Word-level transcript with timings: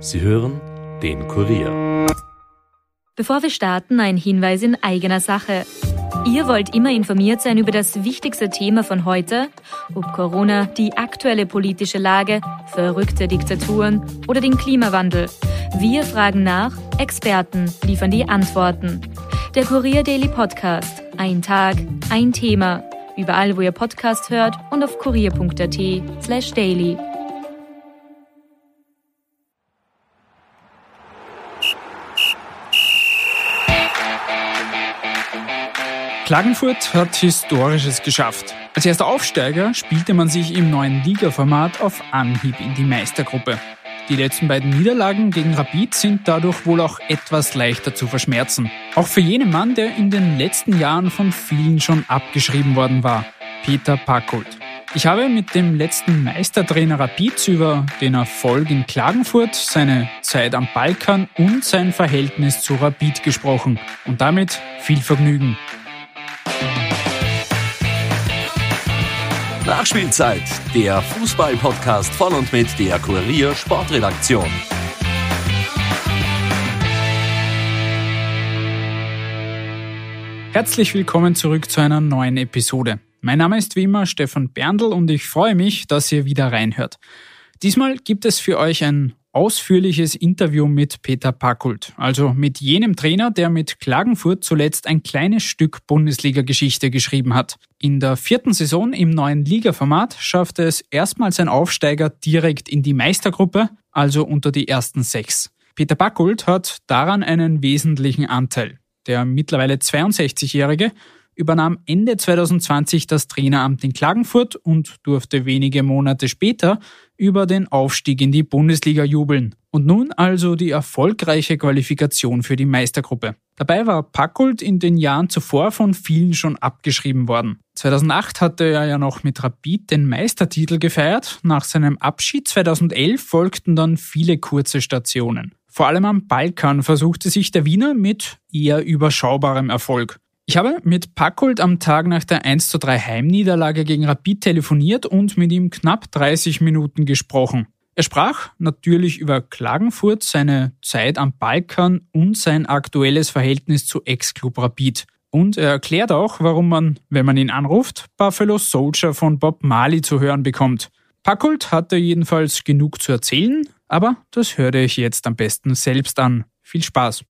Sie 0.00 0.20
hören 0.20 0.60
den 1.02 1.26
Kurier. 1.26 2.06
Bevor 3.16 3.42
wir 3.42 3.50
starten, 3.50 3.98
ein 3.98 4.16
Hinweis 4.16 4.62
in 4.62 4.76
eigener 4.80 5.18
Sache. 5.18 5.66
Ihr 6.24 6.46
wollt 6.46 6.74
immer 6.74 6.90
informiert 6.90 7.40
sein 7.40 7.58
über 7.58 7.72
das 7.72 8.04
wichtigste 8.04 8.48
Thema 8.48 8.84
von 8.84 9.04
heute, 9.04 9.48
ob 9.94 10.12
Corona, 10.12 10.66
die 10.66 10.96
aktuelle 10.96 11.46
politische 11.46 11.98
Lage, 11.98 12.40
verrückte 12.66 13.26
Diktaturen 13.26 14.02
oder 14.28 14.40
den 14.40 14.56
Klimawandel. 14.56 15.28
Wir 15.78 16.04
fragen 16.04 16.44
nach, 16.44 16.76
Experten 16.98 17.72
liefern 17.84 18.10
die 18.10 18.28
Antworten. 18.28 19.00
Der 19.54 19.64
Kurier 19.64 20.04
Daily 20.04 20.28
Podcast. 20.28 21.02
Ein 21.16 21.42
Tag, 21.42 21.76
ein 22.10 22.32
Thema. 22.32 22.84
Überall, 23.16 23.56
wo 23.56 23.62
ihr 23.62 23.72
Podcast 23.72 24.30
hört 24.30 24.54
und 24.70 24.84
auf 24.84 24.96
kurier.at 24.98 26.22
slash 26.22 26.52
daily. 26.52 26.96
Klagenfurt 36.28 36.92
hat 36.92 37.16
Historisches 37.16 38.02
geschafft. 38.02 38.54
Als 38.74 38.84
erster 38.84 39.06
Aufsteiger 39.06 39.72
spielte 39.72 40.12
man 40.12 40.28
sich 40.28 40.54
im 40.54 40.70
neuen 40.70 41.02
Ligaformat 41.02 41.80
auf 41.80 42.02
Anhieb 42.10 42.60
in 42.60 42.74
die 42.74 42.82
Meistergruppe. 42.82 43.58
Die 44.10 44.16
letzten 44.16 44.46
beiden 44.46 44.68
Niederlagen 44.68 45.30
gegen 45.30 45.54
Rapid 45.54 45.94
sind 45.94 46.28
dadurch 46.28 46.66
wohl 46.66 46.82
auch 46.82 47.00
etwas 47.08 47.54
leichter 47.54 47.94
zu 47.94 48.06
verschmerzen. 48.06 48.70
Auch 48.94 49.06
für 49.06 49.22
jenen 49.22 49.50
Mann, 49.50 49.74
der 49.74 49.96
in 49.96 50.10
den 50.10 50.36
letzten 50.36 50.78
Jahren 50.78 51.10
von 51.10 51.32
vielen 51.32 51.80
schon 51.80 52.04
abgeschrieben 52.08 52.76
worden 52.76 53.02
war, 53.02 53.24
Peter 53.64 53.96
Packold. 53.96 54.58
Ich 54.94 55.06
habe 55.06 55.30
mit 55.30 55.54
dem 55.54 55.76
letzten 55.76 56.24
Meistertrainer 56.24 57.00
Rapid 57.00 57.48
über 57.48 57.86
den 58.02 58.12
Erfolg 58.12 58.68
in 58.68 58.86
Klagenfurt, 58.86 59.54
seine 59.54 60.10
Zeit 60.20 60.54
am 60.54 60.68
Balkan 60.74 61.28
und 61.38 61.64
sein 61.64 61.94
Verhältnis 61.94 62.60
zu 62.60 62.74
Rapid 62.74 63.22
gesprochen. 63.22 63.78
Und 64.04 64.20
damit 64.20 64.60
viel 64.80 65.00
Vergnügen. 65.00 65.56
Nachspielzeit, 69.68 70.44
der 70.74 71.02
Fußball-Podcast 71.02 72.10
von 72.14 72.32
und 72.32 72.50
mit 72.54 72.78
der 72.78 72.98
Kurier 72.98 73.54
Sportredaktion. 73.54 74.48
Herzlich 80.52 80.94
willkommen 80.94 81.34
zurück 81.34 81.70
zu 81.70 81.82
einer 81.82 82.00
neuen 82.00 82.38
Episode. 82.38 83.00
Mein 83.20 83.36
Name 83.36 83.58
ist 83.58 83.76
wie 83.76 83.82
immer 83.82 84.06
Stefan 84.06 84.48
Berndl 84.48 84.86
und 84.86 85.10
ich 85.10 85.28
freue 85.28 85.54
mich, 85.54 85.86
dass 85.86 86.10
ihr 86.12 86.24
wieder 86.24 86.50
reinhört. 86.50 86.98
Diesmal 87.62 87.98
gibt 87.98 88.24
es 88.24 88.40
für 88.40 88.56
euch 88.56 88.82
ein 88.84 89.12
ausführliches 89.32 90.14
Interview 90.14 90.66
mit 90.66 91.02
Peter 91.02 91.32
Packult, 91.32 91.92
also 91.96 92.32
mit 92.32 92.60
jenem 92.60 92.96
Trainer, 92.96 93.30
der 93.30 93.50
mit 93.50 93.78
Klagenfurt 93.80 94.44
zuletzt 94.44 94.86
ein 94.86 95.02
kleines 95.02 95.42
Stück 95.42 95.86
Bundesliga-Geschichte 95.86 96.90
geschrieben 96.90 97.34
hat. 97.34 97.56
In 97.80 98.00
der 98.00 98.16
vierten 98.16 98.52
Saison 98.52 98.92
im 98.92 99.10
neuen 99.10 99.44
Ligaformat 99.44 100.16
schaffte 100.18 100.64
es 100.64 100.80
erstmals 100.90 101.38
ein 101.40 101.48
Aufsteiger 101.48 102.10
direkt 102.10 102.68
in 102.68 102.82
die 102.82 102.94
Meistergruppe, 102.94 103.70
also 103.92 104.24
unter 104.24 104.50
die 104.50 104.68
ersten 104.68 105.02
sechs. 105.02 105.50
Peter 105.74 105.94
Packult 105.94 106.46
hat 106.46 106.78
daran 106.86 107.22
einen 107.22 107.62
wesentlichen 107.62 108.26
Anteil. 108.26 108.78
Der 109.06 109.24
mittlerweile 109.24 109.74
62-Jährige 109.74 110.92
übernahm 111.38 111.78
Ende 111.86 112.16
2020 112.16 113.06
das 113.06 113.28
Traineramt 113.28 113.84
in 113.84 113.92
Klagenfurt 113.92 114.56
und 114.56 114.96
durfte 115.04 115.46
wenige 115.46 115.82
Monate 115.82 116.28
später 116.28 116.80
über 117.16 117.46
den 117.46 117.68
Aufstieg 117.68 118.20
in 118.20 118.32
die 118.32 118.42
Bundesliga 118.42 119.04
jubeln. 119.04 119.54
Und 119.70 119.86
nun 119.86 120.12
also 120.12 120.56
die 120.56 120.70
erfolgreiche 120.70 121.58
Qualifikation 121.58 122.42
für 122.42 122.56
die 122.56 122.64
Meistergruppe. 122.64 123.36
Dabei 123.56 123.86
war 123.86 124.02
Packult 124.02 124.62
in 124.62 124.78
den 124.78 124.96
Jahren 124.96 125.28
zuvor 125.28 125.72
von 125.72 125.94
vielen 125.94 126.34
schon 126.34 126.56
abgeschrieben 126.56 127.28
worden. 127.28 127.60
2008 127.74 128.40
hatte 128.40 128.64
er 128.64 128.86
ja 128.86 128.98
noch 128.98 129.24
mit 129.24 129.42
Rapid 129.42 129.90
den 129.90 130.08
Meistertitel 130.08 130.78
gefeiert. 130.78 131.38
Nach 131.42 131.64
seinem 131.64 131.98
Abschied 131.98 132.48
2011 132.48 133.22
folgten 133.22 133.76
dann 133.76 133.96
viele 133.96 134.38
kurze 134.38 134.80
Stationen. 134.80 135.54
Vor 135.66 135.86
allem 135.86 136.06
am 136.06 136.26
Balkan 136.26 136.82
versuchte 136.82 137.30
sich 137.30 137.50
der 137.50 137.64
Wiener 137.64 137.94
mit 137.94 138.38
eher 138.52 138.84
überschaubarem 138.84 139.70
Erfolg. 139.70 140.18
Ich 140.50 140.56
habe 140.56 140.78
mit 140.82 141.14
Packold 141.14 141.60
am 141.60 141.78
Tag 141.78 142.06
nach 142.06 142.24
der 142.24 142.46
1 142.46 142.68
zu 142.68 142.78
3 142.78 142.98
Heimniederlage 142.98 143.84
gegen 143.84 144.06
Rapid 144.06 144.40
telefoniert 144.40 145.04
und 145.04 145.36
mit 145.36 145.52
ihm 145.52 145.68
knapp 145.68 146.10
30 146.10 146.62
Minuten 146.62 147.04
gesprochen. 147.04 147.66
Er 147.94 148.02
sprach 148.02 148.52
natürlich 148.56 149.18
über 149.18 149.42
Klagenfurt, 149.42 150.22
seine 150.22 150.72
Zeit 150.80 151.18
am 151.18 151.34
Balkan 151.36 152.08
und 152.12 152.38
sein 152.38 152.64
aktuelles 152.64 153.28
Verhältnis 153.28 153.84
zu 153.84 154.02
Ex-Club 154.06 154.56
Rapid. 154.56 155.06
Und 155.28 155.58
er 155.58 155.68
erklärt 155.68 156.12
auch, 156.12 156.40
warum 156.40 156.70
man, 156.70 156.98
wenn 157.10 157.26
man 157.26 157.36
ihn 157.36 157.50
anruft, 157.50 158.06
Buffalo 158.16 158.56
Soldier 158.56 159.12
von 159.12 159.38
Bob 159.38 159.62
Marley 159.62 160.00
zu 160.00 160.18
hören 160.18 160.44
bekommt. 160.44 160.88
Packold 161.24 161.72
hatte 161.72 161.96
jedenfalls 161.96 162.64
genug 162.64 163.02
zu 163.02 163.12
erzählen, 163.12 163.68
aber 163.86 164.16
das 164.30 164.56
höre 164.56 164.76
ich 164.76 164.96
jetzt 164.96 165.26
am 165.26 165.36
besten 165.36 165.74
selbst 165.74 166.18
an. 166.18 166.46
Viel 166.62 166.82
Spaß! 166.82 167.22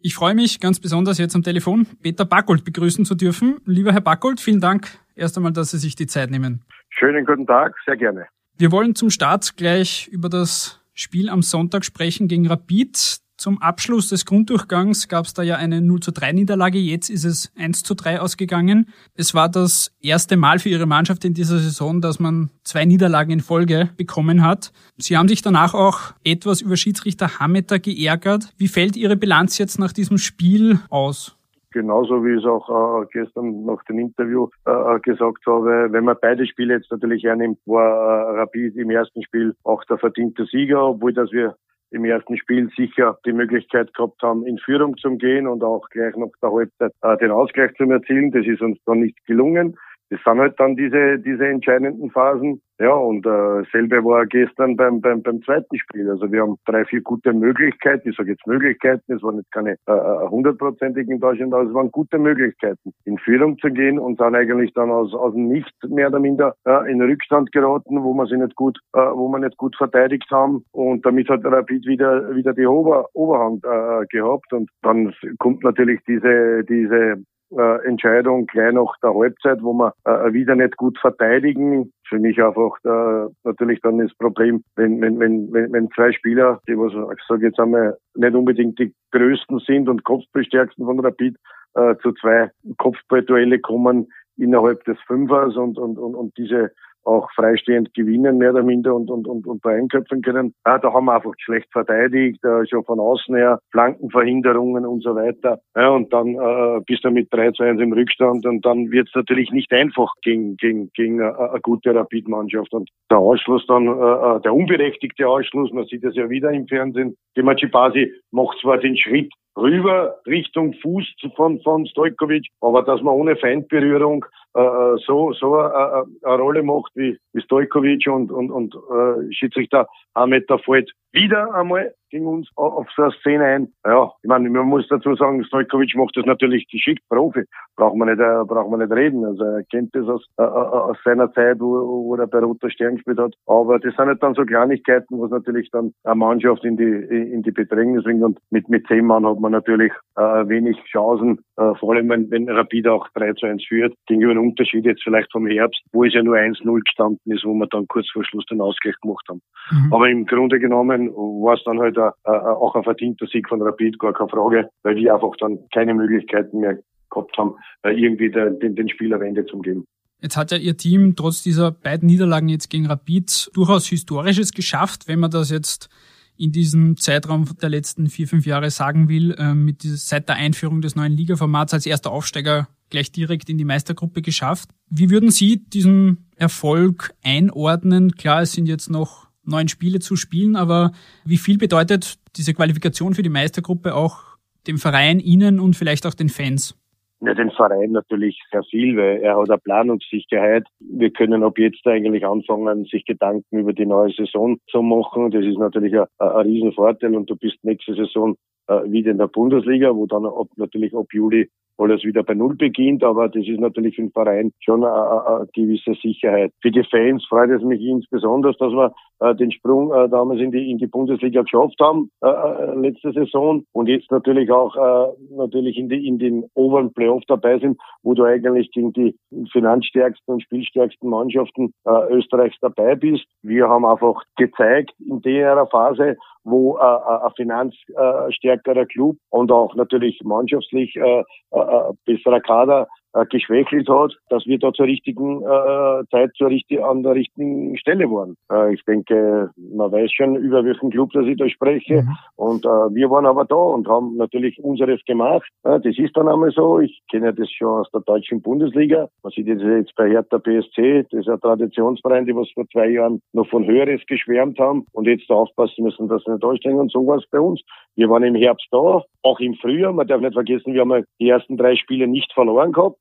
Ich 0.00 0.14
freue 0.14 0.34
mich 0.34 0.60
ganz 0.60 0.78
besonders 0.78 1.18
jetzt 1.18 1.34
am 1.34 1.42
Telefon 1.42 1.86
Peter 2.00 2.24
Backold 2.24 2.64
begrüßen 2.64 3.04
zu 3.04 3.16
dürfen. 3.16 3.56
Lieber 3.64 3.92
Herr 3.92 4.00
Backold, 4.00 4.38
vielen 4.38 4.60
Dank 4.60 4.86
erst 5.16 5.36
einmal, 5.36 5.52
dass 5.52 5.72
Sie 5.72 5.78
sich 5.78 5.96
die 5.96 6.06
Zeit 6.06 6.30
nehmen. 6.30 6.62
Schönen 6.88 7.26
guten 7.26 7.46
Tag, 7.46 7.74
sehr 7.84 7.96
gerne. 7.96 8.26
Wir 8.56 8.70
wollen 8.70 8.94
zum 8.94 9.10
Start 9.10 9.56
gleich 9.56 10.06
über 10.08 10.28
das 10.28 10.80
Spiel 10.94 11.28
am 11.28 11.42
Sonntag 11.42 11.84
sprechen 11.84 12.28
gegen 12.28 12.46
Rapid. 12.46 13.18
Zum 13.38 13.62
Abschluss 13.62 14.08
des 14.08 14.26
Grunddurchgangs 14.26 15.06
gab 15.06 15.24
es 15.24 15.32
da 15.32 15.44
ja 15.44 15.54
eine 15.54 15.80
0 15.80 16.00
zu 16.00 16.10
3 16.10 16.32
Niederlage, 16.32 16.78
jetzt 16.78 17.08
ist 17.08 17.24
es 17.24 17.52
1 17.56 17.84
zu 17.84 17.94
3 17.94 18.20
ausgegangen. 18.20 18.86
Es 19.14 19.32
war 19.32 19.48
das 19.48 19.96
erste 20.02 20.36
Mal 20.36 20.58
für 20.58 20.70
Ihre 20.70 20.86
Mannschaft 20.86 21.24
in 21.24 21.34
dieser 21.34 21.58
Saison, 21.58 22.00
dass 22.00 22.18
man 22.18 22.50
zwei 22.64 22.84
Niederlagen 22.84 23.30
in 23.30 23.38
Folge 23.38 23.90
bekommen 23.96 24.44
hat. 24.44 24.72
Sie 24.96 25.16
haben 25.16 25.28
sich 25.28 25.40
danach 25.40 25.72
auch 25.72 26.14
etwas 26.24 26.60
über 26.62 26.76
Schiedsrichter 26.76 27.38
Hameter 27.38 27.78
geärgert. 27.78 28.52
Wie 28.56 28.66
fällt 28.66 28.96
Ihre 28.96 29.16
Bilanz 29.16 29.56
jetzt 29.58 29.78
nach 29.78 29.92
diesem 29.92 30.18
Spiel 30.18 30.80
aus? 30.90 31.36
genauso 31.70 32.24
wie 32.24 32.32
ich 32.32 32.38
es 32.38 32.46
auch 32.46 33.02
äh, 33.02 33.06
gestern 33.12 33.64
nach 33.64 33.84
dem 33.84 34.00
Interview 34.00 34.48
äh, 34.64 34.98
gesagt 35.00 35.46
habe, 35.46 35.88
wenn 35.92 36.02
man 36.02 36.16
beide 36.20 36.44
Spiele 36.44 36.74
jetzt 36.74 36.90
natürlich 36.90 37.22
hernimmt, 37.22 37.58
war 37.66 38.34
äh, 38.34 38.40
Rapid 38.40 38.74
im 38.74 38.90
ersten 38.90 39.22
Spiel 39.22 39.54
auch 39.62 39.84
der 39.84 39.98
verdiente 39.98 40.46
Sieger, 40.46 40.82
obwohl 40.82 41.12
dass 41.12 41.30
wir 41.30 41.54
im 41.90 42.04
ersten 42.04 42.36
Spiel 42.36 42.68
sicher 42.76 43.18
die 43.24 43.32
Möglichkeit 43.32 43.92
gehabt 43.94 44.22
haben, 44.22 44.46
in 44.46 44.58
Führung 44.58 44.96
zu 44.96 45.16
gehen 45.16 45.46
und 45.46 45.62
auch 45.64 45.88
gleich 45.90 46.14
nach 46.16 46.28
der 46.42 46.52
Halbzeit 46.52 46.92
äh, 47.02 47.16
den 47.18 47.30
Ausgleich 47.30 47.74
zu 47.74 47.84
erzielen. 47.84 48.30
Das 48.30 48.46
ist 48.46 48.60
uns 48.60 48.78
dann 48.84 49.00
nicht 49.00 49.24
gelungen. 49.26 49.76
Das 50.10 50.20
sind 50.24 50.38
halt 50.38 50.58
dann 50.58 50.76
diese, 50.76 51.18
diese 51.18 51.46
entscheidenden 51.46 52.10
Phasen. 52.10 52.60
Ja, 52.80 52.92
und 52.92 53.26
äh, 53.26 53.64
selbe 53.72 54.04
war 54.04 54.24
gestern 54.26 54.76
beim, 54.76 55.00
beim, 55.00 55.20
beim 55.20 55.42
zweiten 55.42 55.76
Spiel. 55.76 56.08
Also 56.08 56.30
wir 56.30 56.42
haben 56.42 56.56
drei, 56.64 56.84
vier 56.84 57.00
gute 57.00 57.32
Möglichkeiten. 57.32 58.08
Ich 58.08 58.16
sage 58.16 58.30
jetzt 58.30 58.46
Möglichkeiten, 58.46 59.12
es 59.12 59.20
waren 59.20 59.38
jetzt 59.38 59.50
keine 59.50 59.72
äh, 59.88 59.92
äh 59.92 60.28
hundertprozentigen 60.28 61.16
äh, 61.16 61.18
Deutschland, 61.18 61.52
aber 61.52 61.64
es 61.64 61.74
waren 61.74 61.90
gute 61.90 62.18
Möglichkeiten, 62.18 62.92
in 63.04 63.18
Führung 63.18 63.58
zu 63.58 63.68
gehen 63.70 63.98
und 63.98 64.20
dann 64.20 64.36
eigentlich 64.36 64.72
dann 64.74 64.92
aus, 64.92 65.12
aus 65.12 65.34
dem 65.34 65.48
Nichts 65.48 65.76
mehr 65.88 66.06
oder 66.06 66.20
minder 66.20 66.54
äh, 66.66 66.88
in 66.88 67.02
Rückstand 67.02 67.50
geraten, 67.50 68.00
wo 68.04 68.14
man 68.14 68.28
sie 68.28 68.36
nicht 68.36 68.54
gut, 68.54 68.78
äh, 68.94 69.00
wo 69.00 69.26
man 69.26 69.40
nicht 69.40 69.56
gut 69.56 69.74
verteidigt 69.74 70.30
haben. 70.30 70.64
Und 70.70 71.04
damit 71.04 71.28
hat 71.28 71.44
Rapid 71.44 71.84
wieder, 71.84 72.32
wieder 72.36 72.52
die 72.52 72.66
Ober, 72.66 73.08
Oberhand 73.12 73.64
äh, 73.64 74.06
gehabt. 74.06 74.52
Und 74.52 74.70
dann 74.82 75.12
kommt 75.38 75.64
natürlich 75.64 76.00
diese, 76.06 76.62
diese 76.62 77.24
äh, 77.56 77.86
Entscheidung 77.86 78.46
gleich 78.46 78.72
nach 78.72 78.94
der 79.02 79.14
Halbzeit, 79.14 79.62
wo 79.62 79.72
wir 79.72 79.94
äh, 80.04 80.32
wieder 80.32 80.54
nicht 80.54 80.76
gut 80.76 80.98
verteidigen. 80.98 81.92
Für 82.08 82.18
mich 82.18 82.42
einfach 82.42 82.76
äh, 82.84 83.30
natürlich 83.44 83.80
dann 83.82 83.98
das 83.98 84.14
Problem, 84.14 84.62
wenn, 84.76 85.00
wenn, 85.00 85.18
wenn, 85.18 85.52
wenn, 85.52 85.72
wenn 85.72 85.90
zwei 85.90 86.12
Spieler, 86.12 86.60
die 86.68 86.76
was 86.76 86.92
ich 86.92 87.24
sage 87.26 87.46
jetzt 87.46 87.60
einmal 87.60 87.96
nicht 88.14 88.34
unbedingt 88.34 88.78
die 88.78 88.94
größten 89.12 89.60
sind 89.60 89.88
und 89.88 90.04
Kopfbestärksten 90.04 90.84
von 90.84 91.00
Rapid, 91.00 91.36
äh, 91.74 91.96
zu 92.02 92.12
zwei 92.12 92.50
Kopfballduelle 92.78 93.58
kommen 93.58 94.08
innerhalb 94.36 94.84
des 94.84 94.98
Fünfers 95.06 95.56
und, 95.56 95.78
und, 95.78 95.98
und, 95.98 96.14
und 96.14 96.36
diese 96.36 96.70
auch 97.08 97.28
freistehend 97.34 97.92
gewinnen, 97.94 98.38
mehr 98.38 98.52
oder 98.52 98.62
minder 98.62 98.94
und, 98.94 99.10
und, 99.10 99.26
und, 99.26 99.46
und 99.46 99.64
einköpfen 99.64 100.22
können. 100.22 100.54
Ja, 100.66 100.78
da 100.78 100.92
haben 100.92 101.06
wir 101.06 101.14
einfach 101.14 101.32
schlecht 101.38 101.68
verteidigt, 101.72 102.44
äh, 102.44 102.66
schon 102.66 102.84
von 102.84 103.00
außen 103.00 103.34
her, 103.34 103.58
Flankenverhinderungen 103.72 104.86
und 104.86 105.02
so 105.02 105.14
weiter. 105.14 105.58
Ja, 105.74 105.88
und 105.90 106.12
dann 106.12 106.34
äh, 106.34 106.80
bist 106.86 107.04
du 107.04 107.10
mit 107.10 107.28
3 107.32 107.52
zu 107.52 107.62
1 107.62 107.80
im 107.80 107.92
Rückstand 107.92 108.46
und 108.46 108.64
dann 108.64 108.90
wird 108.90 109.08
es 109.08 109.14
natürlich 109.14 109.50
nicht 109.50 109.72
einfach 109.72 110.12
gegen, 110.22 110.56
gegen, 110.56 110.90
gegen 110.94 111.20
eine 111.22 111.60
gute 111.62 111.94
Rapid-Mannschaft. 111.94 112.72
Und 112.72 112.90
der 113.10 113.18
Ausschluss 113.18 113.66
dann, 113.66 113.86
äh, 113.86 113.90
äh, 113.90 114.40
der 114.42 114.54
unberechtigte 114.54 115.26
Ausschluss, 115.26 115.72
man 115.72 115.86
sieht 115.86 116.04
das 116.04 116.14
ja 116.14 116.28
wieder 116.28 116.50
im 116.50 116.66
Fernsehen, 116.66 117.16
die 117.36 117.42
Machipasi 117.42 118.12
macht 118.30 118.58
zwar 118.60 118.78
den 118.78 118.96
Schritt 118.96 119.32
rüber 119.58 120.16
Richtung 120.26 120.74
Fuß 120.74 121.04
von, 121.36 121.60
von 121.62 121.86
Stojkovic, 121.86 122.46
aber 122.60 122.82
dass 122.82 123.02
man 123.02 123.14
ohne 123.14 123.36
Feindberührung 123.36 124.24
äh, 124.56 124.60
äh 124.60 124.96
so, 125.06 125.32
so 125.32 125.56
eine, 125.56 125.68
äh, 125.68 126.00
äh, 126.00 126.32
eine 126.32 126.42
Rolle 126.42 126.62
macht 126.62 126.92
wie, 126.94 127.18
wie 127.32 127.42
Stojkovic 127.42 128.06
und, 128.06 128.30
und, 128.30 128.50
und 128.50 128.74
äh, 128.74 129.32
Schiedsrichter 129.32 129.88
Hameter 130.14 130.58
fällt, 130.58 130.92
wieder 131.12 131.54
einmal 131.54 131.94
gegen 132.10 132.26
uns 132.26 132.48
auf 132.54 132.86
so 132.94 133.02
eine 133.02 133.12
Szene 133.12 133.44
ein. 133.44 133.72
Ja, 133.84 134.12
ich 134.22 134.28
meine, 134.28 134.48
man 134.50 134.66
muss 134.66 134.86
dazu 134.88 135.14
sagen, 135.14 135.44
Stojkovic 135.44 135.94
macht 135.94 136.16
das 136.16 136.26
natürlich 136.26 136.66
geschickt, 136.68 137.02
Profi. 137.08 137.44
Braucht 137.76 137.96
man 137.96 138.08
nicht, 138.08 138.20
äh, 138.20 138.44
braucht 138.44 138.70
man 138.70 138.80
nicht 138.80 138.92
reden. 138.92 139.24
Also 139.24 139.44
er 139.44 139.62
kennt 139.64 139.94
das 139.94 140.08
aus, 140.08 140.24
äh, 140.38 140.42
äh 140.42 140.46
aus 140.46 140.96
seiner 141.04 141.32
Zeit, 141.32 141.60
wo, 141.60 142.04
wo 142.06 142.16
er 142.16 142.26
bei 142.26 142.38
Roter 142.38 142.70
Stern 142.70 142.96
gespielt 142.96 143.18
hat. 143.18 143.34
Aber 143.46 143.78
das 143.78 143.94
sind 143.94 144.06
halt 144.06 144.22
dann 144.22 144.34
so 144.34 144.44
Kleinigkeiten, 144.44 145.20
was 145.20 145.30
natürlich 145.30 145.70
dann 145.70 145.92
eine 146.04 146.14
Mannschaft 146.14 146.64
in 146.64 146.76
die, 146.76 146.84
in 146.84 147.42
die 147.42 147.52
Bedrängnis 147.52 148.04
bringt. 148.04 148.22
Und 148.22 148.38
mit, 148.50 148.68
mit 148.68 148.86
zehn 148.86 149.04
Mann 149.04 149.26
hat 149.26 149.40
man 149.40 149.52
natürlich 149.52 149.92
äh, 150.16 150.48
wenig 150.48 150.78
Chancen, 150.90 151.40
äh, 151.58 151.74
vor 151.74 151.94
allem 151.94 152.08
wenn, 152.08 152.30
wenn 152.30 152.48
Rapid 152.48 152.86
auch 152.86 153.08
3 153.14 153.32
zu 153.32 153.46
1 153.46 153.64
führt, 153.66 153.94
gegenüber 154.06 154.32
einem 154.32 154.48
Unterschied 154.48 154.84
jetzt 154.84 155.02
vielleicht 155.02 155.30
vom 155.32 155.46
Herbst, 155.46 155.80
wo 155.92 156.04
es 156.04 156.14
ja 156.14 156.22
nur 156.22 156.36
1-0 156.36 156.80
gestanden 156.84 157.32
ist, 157.32 157.44
wo 157.44 157.52
wir 157.54 157.66
dann 157.66 157.88
kurz 157.88 158.08
vor 158.12 158.24
Schluss 158.24 158.46
den 158.46 158.60
Ausgleich 158.60 158.94
gemacht 159.00 159.26
haben. 159.28 159.42
Mhm. 159.70 159.92
Aber 159.92 160.08
im 160.08 160.24
Grunde 160.24 160.60
genommen 160.60 161.10
war 161.10 161.54
es 161.54 161.64
dann 161.64 161.80
halt 161.80 161.98
a, 161.98 162.14
a, 162.22 162.52
auch 162.52 162.76
ein 162.76 162.84
verdienter 162.84 163.26
Sieg 163.26 163.48
von 163.48 163.60
Rapid, 163.60 163.98
gar 163.98 164.12
keine 164.12 164.28
Frage, 164.28 164.70
weil 164.84 164.96
wir 164.96 165.14
einfach 165.14 165.36
dann 165.38 165.58
keine 165.72 165.94
Möglichkeiten 165.94 166.60
mehr 166.60 166.78
gehabt 167.10 167.36
haben, 167.36 167.54
äh, 167.82 167.90
irgendwie 167.90 168.30
den, 168.30 168.76
den 168.76 168.88
Spieler 168.88 169.18
Wende 169.18 169.44
zu 169.46 169.58
geben. 169.58 169.84
Jetzt 170.20 170.36
hat 170.36 170.50
ja 170.50 170.58
Ihr 170.58 170.76
Team 170.76 171.14
trotz 171.16 171.42
dieser 171.42 171.70
beiden 171.70 172.06
Niederlagen 172.06 172.48
jetzt 172.48 172.70
gegen 172.70 172.86
Rapid 172.86 173.50
durchaus 173.54 173.86
Historisches 173.86 174.52
geschafft, 174.52 175.06
wenn 175.06 175.20
man 175.20 175.30
das 175.30 175.50
jetzt 175.50 175.88
in 176.38 176.52
diesem 176.52 176.96
Zeitraum 176.96 177.46
der 177.60 177.68
letzten 177.68 178.08
vier, 178.08 178.28
fünf 178.28 178.46
Jahre 178.46 178.70
sagen 178.70 179.08
will, 179.08 179.32
äh, 179.32 179.54
mit 179.54 179.82
dieses, 179.82 180.08
seit 180.08 180.28
der 180.28 180.36
Einführung 180.36 180.80
des 180.80 180.94
neuen 180.94 181.12
Ligaformats 181.12 181.74
als 181.74 181.84
erster 181.84 182.12
Aufsteiger 182.12 182.68
gleich 182.90 183.12
direkt 183.12 183.50
in 183.50 183.58
die 183.58 183.64
Meistergruppe 183.64 184.22
geschafft. 184.22 184.70
Wie 184.88 185.10
würden 185.10 185.30
Sie 185.30 185.64
diesen 185.64 186.28
Erfolg 186.36 187.14
einordnen? 187.22 188.12
Klar, 188.12 188.42
es 188.42 188.52
sind 188.52 188.66
jetzt 188.66 188.88
noch 188.88 189.28
neun 189.44 189.68
Spiele 189.68 189.98
zu 189.98 190.16
spielen, 190.16 190.56
aber 190.56 190.92
wie 191.24 191.38
viel 191.38 191.58
bedeutet 191.58 192.18
diese 192.36 192.54
Qualifikation 192.54 193.14
für 193.14 193.22
die 193.22 193.28
Meistergruppe 193.28 193.94
auch 193.94 194.20
dem 194.66 194.78
Verein, 194.78 195.20
Ihnen 195.20 195.58
und 195.58 195.74
vielleicht 195.74 196.06
auch 196.06 196.14
den 196.14 196.28
Fans? 196.28 196.76
Ja, 197.20 197.34
den 197.34 197.50
Verein 197.50 197.90
natürlich 197.90 198.40
sehr 198.52 198.62
viel, 198.64 198.96
weil 198.96 199.20
er 199.22 199.36
hat 199.36 199.50
eine 199.50 199.58
Planungssicherheit. 199.58 200.64
Wir 200.78 201.10
können 201.10 201.42
ab 201.42 201.58
jetzt 201.58 201.84
eigentlich 201.84 202.24
anfangen, 202.24 202.84
sich 202.84 203.04
Gedanken 203.06 203.58
über 203.58 203.72
die 203.72 203.86
neue 203.86 204.12
Saison 204.12 204.58
zu 204.70 204.82
machen. 204.82 205.32
Das 205.32 205.44
ist 205.44 205.58
natürlich 205.58 205.94
ein, 205.98 206.06
ein 206.18 206.46
Riesenvorteil 206.46 207.16
und 207.16 207.28
du 207.28 207.34
bist 207.34 207.56
nächste 207.64 207.94
Saison 207.94 208.36
äh, 208.68 208.90
wieder 208.90 209.10
in 209.10 209.18
der 209.18 209.28
Bundesliga, 209.28 209.94
wo 209.94 210.06
dann 210.06 210.26
ab, 210.26 210.48
natürlich 210.56 210.94
ab 210.94 211.06
Juli 211.12 211.48
alles 211.78 212.02
wieder 212.04 212.22
bei 212.24 212.34
Null 212.34 212.56
beginnt, 212.56 213.04
aber 213.04 213.28
das 213.28 213.46
ist 213.46 213.60
natürlich 213.60 213.94
für 213.94 214.02
den 214.02 214.10
Verein 214.10 214.52
schon 214.60 214.84
eine, 214.84 215.46
gewisse 215.54 215.94
Sicherheit. 215.94 216.52
Für 216.60 216.70
die 216.70 216.82
Fans 216.82 217.24
freut 217.26 217.50
es 217.50 217.62
mich 217.62 217.80
insbesondere, 217.80 218.52
dass 218.58 218.72
wir 218.72 218.92
äh, 219.20 219.34
den 219.36 219.52
Sprung 219.52 219.92
äh, 219.92 220.08
damals 220.08 220.40
in 220.40 220.50
die, 220.50 220.70
in 220.70 220.78
die 220.78 220.86
Bundesliga 220.86 221.42
geschafft 221.42 221.78
haben, 221.80 222.10
äh, 222.20 222.28
äh 222.28 222.74
letzte 222.80 223.12
Saison, 223.12 223.64
und 223.72 223.88
jetzt 223.88 224.10
natürlich 224.10 224.50
auch 224.50 224.74
äh, 224.76 225.12
natürlich 225.36 225.78
in, 225.78 225.88
die, 225.88 226.06
in 226.06 226.18
den 226.18 226.44
oberen 226.54 226.92
Playoff 226.92 227.22
dabei 227.28 227.58
sind, 227.58 227.78
wo 228.02 228.14
du 228.14 228.24
eigentlich 228.24 228.70
gegen 228.72 228.92
die 228.92 229.16
finanzstärksten 229.52 230.34
und 230.34 230.42
spielstärksten 230.42 231.08
Mannschaften 231.08 231.72
äh, 231.84 232.12
Österreichs 232.12 232.56
dabei 232.60 232.96
bist. 232.96 233.24
Wir 233.42 233.68
haben 233.68 233.84
einfach 233.84 234.22
gezeigt 234.36 234.92
in 234.98 235.20
der 235.22 235.66
Phase, 235.66 236.16
wo 236.50 236.76
äh, 236.78 236.82
äh, 236.82 237.26
ein 237.26 237.32
finanzstärkerer 237.36 238.86
Club 238.86 239.16
und 239.30 239.52
auch 239.52 239.74
natürlich 239.74 240.20
mannschaftslich 240.24 240.96
äh, 240.96 241.20
äh, 241.50 241.92
besserer 242.04 242.40
Kader 242.40 242.88
äh, 243.14 243.24
geschwächelt 243.26 243.88
hat, 243.88 244.14
dass 244.28 244.46
wir 244.46 244.58
da 244.58 244.72
zur 244.72 244.86
richtigen 244.86 245.42
äh, 245.42 246.04
Zeit 246.10 246.30
zur 246.36 246.48
richtig, 246.48 246.82
an 246.82 247.02
der 247.02 247.14
richtigen 247.14 247.76
Stelle 247.78 248.04
waren. 248.10 248.36
Äh, 248.50 248.74
ich 248.74 248.84
denke, 248.84 249.50
man 249.56 249.92
weiß 249.92 250.12
schon, 250.12 250.36
über 250.36 250.64
welchen 250.64 250.90
Club 250.90 251.12
dass 251.12 251.26
ich 251.26 251.36
da 251.36 251.48
spreche. 251.48 252.02
Mhm. 252.02 252.16
Und 252.36 252.64
äh, 252.64 252.68
wir 252.68 253.10
waren 253.10 253.26
aber 253.26 253.44
da 253.44 253.56
und 253.56 253.88
haben 253.88 254.16
natürlich 254.16 254.62
unseres 254.62 255.04
gemacht. 255.04 255.48
Äh, 255.64 255.80
das 255.80 255.98
ist 255.98 256.16
dann 256.16 256.28
einmal 256.28 256.50
so. 256.50 256.80
Ich 256.80 257.00
kenne 257.10 257.32
das 257.32 257.50
schon 257.50 257.80
aus 257.80 257.90
der 257.92 258.00
deutschen 258.02 258.42
Bundesliga. 258.42 259.08
Man 259.22 259.32
sieht 259.32 259.48
das 259.48 259.62
jetzt 259.62 259.94
bei 259.96 260.10
Hertha 260.10 260.38
BSC, 260.38 261.04
das 261.10 261.20
ist 261.20 261.28
ein 261.28 261.40
Traditionsverein, 261.40 262.26
die 262.26 262.36
was 262.36 262.50
vor 262.52 262.66
zwei 262.68 262.88
Jahren 262.88 263.20
noch 263.32 263.48
von 263.48 263.66
Höheres 263.66 264.00
geschwärmt 264.06 264.58
haben 264.58 264.86
und 264.92 265.06
jetzt 265.06 265.28
da 265.28 265.34
aufpassen 265.34 265.84
müssen, 265.84 266.08
dass 266.08 266.22
sie 266.24 266.30
nicht 266.30 266.42
durchsteigen. 266.42 266.78
Und 266.78 266.92
so 266.92 267.06
war 267.06 267.18
es 267.18 267.26
bei 267.30 267.40
uns. 267.40 267.60
Wir 267.96 268.08
waren 268.08 268.22
im 268.22 268.34
Herbst 268.34 268.68
da, 268.70 269.02
auch 269.22 269.40
im 269.40 269.54
Frühjahr. 269.54 269.92
Man 269.92 270.06
darf 270.06 270.20
nicht 270.20 270.34
vergessen, 270.34 270.74
wir 270.74 270.82
haben 270.82 271.04
die 271.20 271.28
ersten 271.28 271.56
drei 271.56 271.74
Spiele 271.74 272.06
nicht 272.06 272.32
verloren 272.32 272.72
gehabt 272.72 272.97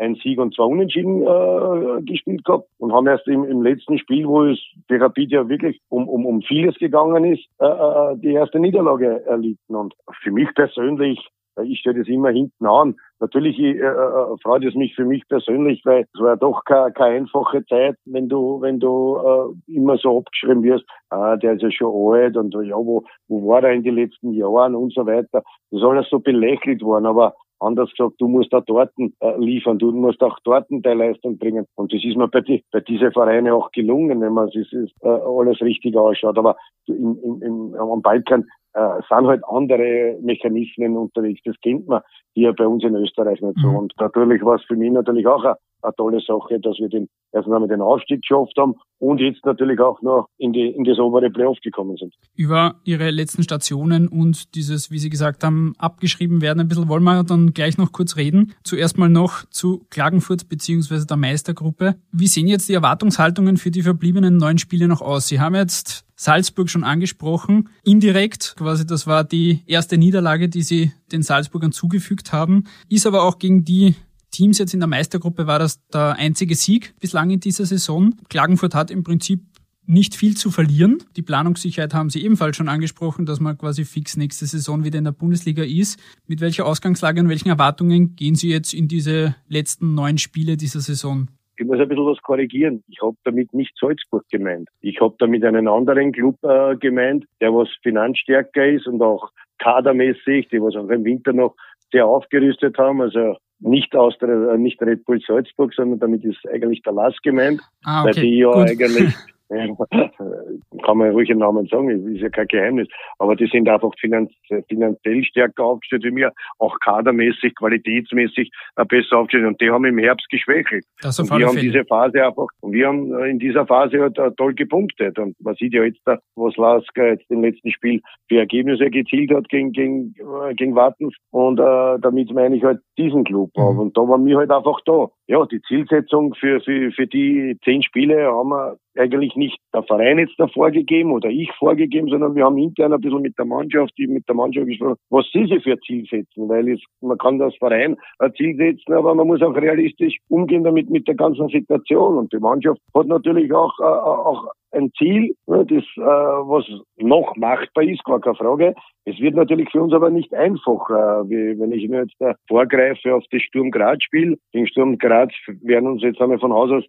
ein 0.00 0.14
Sieg 0.16 0.40
und 0.40 0.54
zwei 0.54 0.64
Unentschieden 0.64 1.22
äh, 1.22 2.02
gespielt 2.02 2.44
gehabt 2.44 2.66
und 2.78 2.92
haben 2.92 3.06
erst 3.06 3.28
im, 3.28 3.44
im 3.44 3.62
letzten 3.62 3.98
Spiel, 3.98 4.26
wo 4.26 4.44
es 4.44 4.58
für 4.88 5.00
Rapid 5.00 5.30
ja 5.30 5.48
wirklich 5.48 5.80
um, 5.90 6.08
um, 6.08 6.24
um 6.24 6.42
vieles 6.42 6.76
gegangen 6.76 7.24
ist, 7.24 7.46
äh, 7.58 7.66
äh, 7.66 8.16
die 8.16 8.32
erste 8.32 8.58
Niederlage 8.58 9.24
erlitten. 9.26 9.76
Und 9.76 9.94
für 10.22 10.32
mich 10.32 10.48
persönlich, 10.54 11.20
ich 11.62 11.80
stelle 11.80 11.98
das 11.98 12.08
immer 12.08 12.30
hinten 12.30 12.64
an. 12.64 12.96
Natürlich 13.20 13.58
äh, 13.58 13.76
äh, 13.76 14.36
freut 14.42 14.64
es 14.64 14.74
mich 14.74 14.94
für 14.94 15.04
mich 15.04 15.28
persönlich, 15.28 15.82
weil 15.84 16.06
es 16.14 16.20
war 16.20 16.38
doch 16.38 16.64
keine, 16.64 16.92
keine 16.92 17.16
einfache 17.16 17.62
Zeit, 17.66 17.96
wenn 18.06 18.30
du, 18.30 18.58
wenn 18.62 18.80
du 18.80 19.18
äh, 19.18 19.74
immer 19.74 19.98
so 19.98 20.20
abgeschrieben 20.20 20.62
wirst, 20.62 20.86
ah, 21.10 21.36
der 21.36 21.54
ist 21.54 21.62
ja 21.62 21.70
schon 21.70 22.14
alt 22.14 22.38
und 22.38 22.54
ja, 22.54 22.76
wo, 22.76 23.04
wo 23.28 23.48
war 23.48 23.62
er 23.64 23.74
in 23.74 23.82
den 23.82 23.96
letzten 23.96 24.32
Jahren 24.32 24.74
und 24.74 24.94
so 24.94 25.04
weiter. 25.04 25.42
Das 25.70 25.80
ist 25.80 25.82
alles 25.82 26.08
so 26.08 26.20
belächelt 26.20 26.80
worden, 26.80 27.04
aber 27.04 27.34
Anders 27.60 27.90
gesagt, 27.90 28.14
du 28.18 28.26
musst 28.26 28.54
auch 28.54 28.64
dort 28.64 28.90
äh, 28.98 29.38
liefern, 29.38 29.78
du 29.78 29.92
musst 29.92 30.22
auch 30.22 30.38
dort 30.44 30.66
deine 30.70 31.06
Leistung 31.06 31.38
bringen. 31.38 31.66
Und 31.74 31.92
das 31.92 32.02
ist 32.02 32.16
mir 32.16 32.28
bei, 32.28 32.40
die, 32.40 32.64
bei 32.72 32.80
diesen 32.80 33.12
Vereinen 33.12 33.52
auch 33.52 33.70
gelungen, 33.72 34.20
wenn 34.20 34.32
man 34.32 34.48
es 34.48 34.72
äh, 34.72 35.08
alles 35.08 35.60
richtig 35.60 35.96
ausschaut. 35.96 36.38
Aber 36.38 36.56
im, 36.86 37.18
im, 37.22 37.42
im, 37.42 37.74
am 37.74 38.02
Balkan 38.02 38.46
äh, 38.72 39.00
sind 39.08 39.26
halt 39.26 39.42
andere 39.48 40.16
Mechanismen 40.22 40.96
unterwegs. 40.96 41.40
Das 41.44 41.56
kennt 41.62 41.88
man 41.88 42.02
hier 42.34 42.52
bei 42.52 42.66
uns 42.66 42.84
in 42.84 42.94
Österreich 42.94 43.40
nicht 43.40 43.58
so. 43.60 43.68
Mhm. 43.68 43.76
Und 43.76 43.94
natürlich 43.98 44.44
war 44.44 44.56
es 44.56 44.64
für 44.64 44.76
mich 44.76 44.92
natürlich 44.92 45.26
auch 45.26 45.42
eine, 45.42 45.56
eine 45.82 45.94
tolle 45.96 46.20
Sache, 46.20 46.60
dass 46.60 46.78
wir 46.78 46.88
den 46.88 47.08
erst 47.32 47.46
einmal 47.46 47.68
den 47.68 47.80
Aufstieg 47.80 48.22
geschafft 48.22 48.56
haben 48.58 48.74
und 48.98 49.20
jetzt 49.20 49.44
natürlich 49.44 49.80
auch 49.80 50.00
noch 50.02 50.28
in, 50.38 50.52
die, 50.52 50.68
in 50.68 50.84
das 50.84 50.98
obere 50.98 51.30
Playoff 51.30 51.58
gekommen 51.62 51.96
sind. 51.96 52.14
Über 52.34 52.76
Ihre 52.84 53.10
letzten 53.10 53.42
Stationen 53.42 54.08
und 54.08 54.54
dieses, 54.54 54.90
wie 54.90 54.98
Sie 54.98 55.10
gesagt 55.10 55.42
haben, 55.42 55.74
abgeschrieben 55.78 56.42
werden 56.42 56.60
ein 56.60 56.68
bisschen, 56.68 56.88
wollen 56.88 57.04
wir 57.04 57.24
dann 57.24 57.52
gleich 57.52 57.78
noch 57.78 57.92
kurz 57.92 58.16
reden. 58.16 58.54
Zuerst 58.64 58.98
mal 58.98 59.08
noch 59.08 59.44
zu 59.50 59.84
Klagenfurt 59.90 60.48
beziehungsweise 60.48 61.06
der 61.06 61.16
Meistergruppe. 61.16 61.96
Wie 62.12 62.26
sehen 62.26 62.46
jetzt 62.46 62.68
die 62.68 62.74
Erwartungshaltungen 62.74 63.56
für 63.56 63.70
die 63.70 63.82
verbliebenen 63.82 64.36
neun 64.36 64.58
Spiele 64.58 64.88
noch 64.88 65.00
aus? 65.00 65.28
Sie 65.28 65.40
haben 65.40 65.54
jetzt 65.54 66.04
Salzburg 66.20 66.68
schon 66.68 66.84
angesprochen. 66.84 67.70
Indirekt, 67.82 68.54
quasi 68.58 68.86
das 68.86 69.06
war 69.06 69.24
die 69.24 69.62
erste 69.66 69.96
Niederlage, 69.96 70.50
die 70.50 70.60
sie 70.60 70.92
den 71.12 71.22
Salzburgern 71.22 71.72
zugefügt 71.72 72.34
haben, 72.34 72.64
ist 72.90 73.06
aber 73.06 73.22
auch 73.22 73.38
gegen 73.38 73.64
die 73.64 73.94
Teams 74.30 74.58
jetzt 74.58 74.74
in 74.74 74.80
der 74.80 74.86
Meistergruppe 74.86 75.46
war 75.46 75.58
das 75.58 75.80
der 75.88 76.16
einzige 76.16 76.54
Sieg 76.54 76.94
bislang 77.00 77.30
in 77.30 77.40
dieser 77.40 77.64
Saison. 77.64 78.14
Klagenfurt 78.28 78.74
hat 78.74 78.90
im 78.90 79.02
Prinzip 79.02 79.40
nicht 79.86 80.14
viel 80.14 80.36
zu 80.36 80.50
verlieren. 80.50 81.02
Die 81.16 81.22
Planungssicherheit 81.22 81.94
haben 81.94 82.10
Sie 82.10 82.22
ebenfalls 82.22 82.54
schon 82.54 82.68
angesprochen, 82.68 83.24
dass 83.24 83.40
man 83.40 83.56
quasi 83.56 83.86
fix 83.86 84.18
nächste 84.18 84.44
Saison 84.46 84.84
wieder 84.84 84.98
in 84.98 85.04
der 85.04 85.12
Bundesliga 85.12 85.64
ist. 85.64 85.98
Mit 86.26 86.42
welcher 86.42 86.66
Ausgangslage 86.66 87.22
und 87.22 87.30
welchen 87.30 87.48
Erwartungen 87.48 88.14
gehen 88.14 88.34
Sie 88.34 88.50
jetzt 88.50 88.74
in 88.74 88.88
diese 88.88 89.36
letzten 89.48 89.94
neun 89.94 90.18
Spiele 90.18 90.58
dieser 90.58 90.80
Saison? 90.80 91.28
Ich 91.60 91.66
muss 91.66 91.78
ein 91.78 91.88
bisschen 91.88 92.06
was 92.06 92.22
korrigieren. 92.22 92.82
Ich 92.88 93.02
habe 93.02 93.16
damit 93.24 93.52
nicht 93.52 93.76
Salzburg 93.78 94.24
gemeint. 94.30 94.66
Ich 94.80 94.98
habe 94.98 95.14
damit 95.18 95.44
einen 95.44 95.68
anderen 95.68 96.10
Club 96.10 96.36
äh, 96.42 96.74
gemeint, 96.76 97.26
der 97.42 97.52
was 97.52 97.68
finanzstärker 97.82 98.66
ist 98.66 98.86
und 98.86 99.02
auch 99.02 99.28
kadermäßig, 99.58 100.48
die 100.48 100.62
was 100.62 100.74
auch 100.74 100.88
im 100.88 101.04
Winter 101.04 101.34
noch 101.34 101.54
sehr 101.92 102.06
aufgerüstet 102.06 102.78
haben. 102.78 103.02
Also 103.02 103.36
nicht 103.58 103.94
aus 103.94 104.16
der, 104.22 104.30
äh, 104.30 104.56
nicht 104.56 104.80
Red 104.80 105.04
Bull 105.04 105.20
Salzburg, 105.20 105.74
sondern 105.74 105.98
damit 105.98 106.24
ist 106.24 106.38
eigentlich 106.48 106.80
der 106.80 106.94
Lass 106.94 107.16
gemeint, 107.22 107.60
ah, 107.84 108.04
okay. 108.04 108.16
weil 108.16 108.22
die 108.22 108.38
ja 108.38 108.52
Gut. 108.52 108.70
eigentlich 108.70 109.14
kann 109.50 110.98
man 110.98 111.10
ruhig 111.10 111.30
einen 111.30 111.40
Namen 111.40 111.66
sagen, 111.66 111.88
ist 112.14 112.22
ja 112.22 112.28
kein 112.28 112.46
Geheimnis. 112.46 112.88
Aber 113.18 113.36
die 113.36 113.46
sind 113.46 113.68
einfach 113.68 113.90
finanz 113.98 114.32
finanziell 114.68 115.24
stärker 115.24 115.64
aufgestellt 115.64 116.04
wie 116.04 116.10
mir, 116.10 116.32
auch 116.58 116.78
kadermäßig, 116.80 117.54
qualitätsmäßig 117.56 118.50
besser 118.88 119.18
aufgestellt. 119.18 119.46
Und 119.46 119.60
die 119.60 119.70
haben 119.70 119.84
im 119.84 119.98
Herbst 119.98 120.28
geschwächelt. 120.30 120.84
Das 121.02 121.18
und 121.18 121.30
wir 121.30 121.46
haben 121.46 121.54
Fälle. 121.54 121.72
diese 121.72 121.84
Phase 121.84 122.24
einfach, 122.24 122.46
und 122.60 122.72
wir 122.72 122.86
haben 122.86 123.12
in 123.24 123.38
dieser 123.38 123.66
Phase 123.66 124.00
halt 124.00 124.36
toll 124.36 124.54
gepunktet. 124.54 125.18
Und 125.18 125.34
man 125.40 125.54
sieht 125.56 125.74
ja 125.74 125.82
jetzt, 125.84 126.00
was 126.04 126.56
Lasker 126.56 127.08
jetzt 127.08 127.30
im 127.30 127.42
letzten 127.42 127.70
Spiel 127.70 128.00
für 128.28 128.38
Ergebnisse 128.38 128.90
gezielt 128.90 129.32
hat 129.32 129.48
gegen, 129.48 129.72
gegen, 129.72 130.14
äh, 130.18 130.54
gegen 130.54 130.74
Wattens. 130.74 131.14
Und 131.30 131.58
äh, 131.58 131.98
damit 132.00 132.32
meine 132.32 132.56
ich 132.56 132.64
halt 132.64 132.80
diesen 132.98 133.24
Club. 133.24 133.50
Mhm. 133.56 133.78
Und 133.78 133.96
da 133.96 134.02
waren 134.02 134.24
wir 134.24 134.38
halt 134.38 134.50
einfach 134.50 134.80
da. 134.84 135.08
Ja, 135.26 135.44
die 135.46 135.60
Zielsetzung 135.62 136.34
für, 136.34 136.60
für, 136.60 136.90
für 136.92 137.06
die 137.06 137.56
zehn 137.64 137.82
Spiele 137.82 138.26
haben 138.26 138.48
wir 138.48 138.76
eigentlich 138.98 139.36
nicht 139.36 139.58
der 139.72 139.82
Verein 139.84 140.18
jetzt 140.18 140.34
da 140.38 140.48
vorgegeben 140.48 141.12
oder 141.12 141.28
ich 141.28 141.50
vorgegeben, 141.58 142.08
sondern 142.08 142.34
wir 142.34 142.44
haben 142.44 142.58
intern 142.58 142.92
ein 142.92 143.00
bisschen 143.00 143.22
mit 143.22 143.38
der 143.38 143.44
Mannschaft, 143.44 143.92
die 143.98 144.06
mit 144.06 144.28
der 144.28 144.34
Mannschaft 144.34 144.66
gesprochen, 144.66 144.96
was 145.10 145.26
sie 145.32 145.46
sich 145.46 145.62
für 145.62 145.78
Ziel 145.80 146.06
setzen, 146.10 146.48
weil 146.48 146.68
es, 146.68 146.80
man 147.00 147.18
kann 147.18 147.38
das 147.38 147.54
Verein 147.56 147.96
ein 148.18 148.34
Ziel 148.34 148.56
setzen, 148.56 148.92
aber 148.92 149.14
man 149.14 149.26
muss 149.26 149.42
auch 149.42 149.54
realistisch 149.54 150.18
umgehen 150.28 150.64
damit 150.64 150.90
mit 150.90 151.06
der 151.08 151.14
ganzen 151.14 151.48
Situation 151.48 152.18
und 152.18 152.32
die 152.32 152.38
Mannschaft 152.38 152.80
hat 152.94 153.06
natürlich 153.06 153.52
auch, 153.52 153.78
äh, 153.80 153.84
auch 153.84 154.46
ein 154.72 154.90
Ziel, 154.96 155.34
das 155.46 155.68
äh, 155.68 156.00
was 156.00 156.64
noch 156.98 157.34
machbar 157.36 157.84
ist, 157.84 158.04
gar 158.04 158.20
keine 158.20 158.36
Frage. 158.36 158.74
Es 159.04 159.18
wird 159.18 159.34
natürlich 159.34 159.68
für 159.70 159.82
uns 159.82 159.92
aber 159.92 160.10
nicht 160.10 160.32
einfach, 160.34 160.88
wie 161.28 161.58
wenn 161.58 161.72
ich 161.72 161.88
mir 161.88 162.02
jetzt 162.02 162.38
vorgreife 162.46 163.14
auf 163.14 163.24
das 163.32 163.42
Sturm 163.42 163.70
Graz 163.70 164.02
Spiel. 164.02 164.38
Gegen 164.52 164.66
Sturm 164.68 164.98
Graz 164.98 165.32
werden 165.62 165.88
uns 165.88 166.02
jetzt 166.02 166.20
einmal 166.20 166.38
von 166.38 166.52
Haus 166.52 166.70
aus 166.70 166.84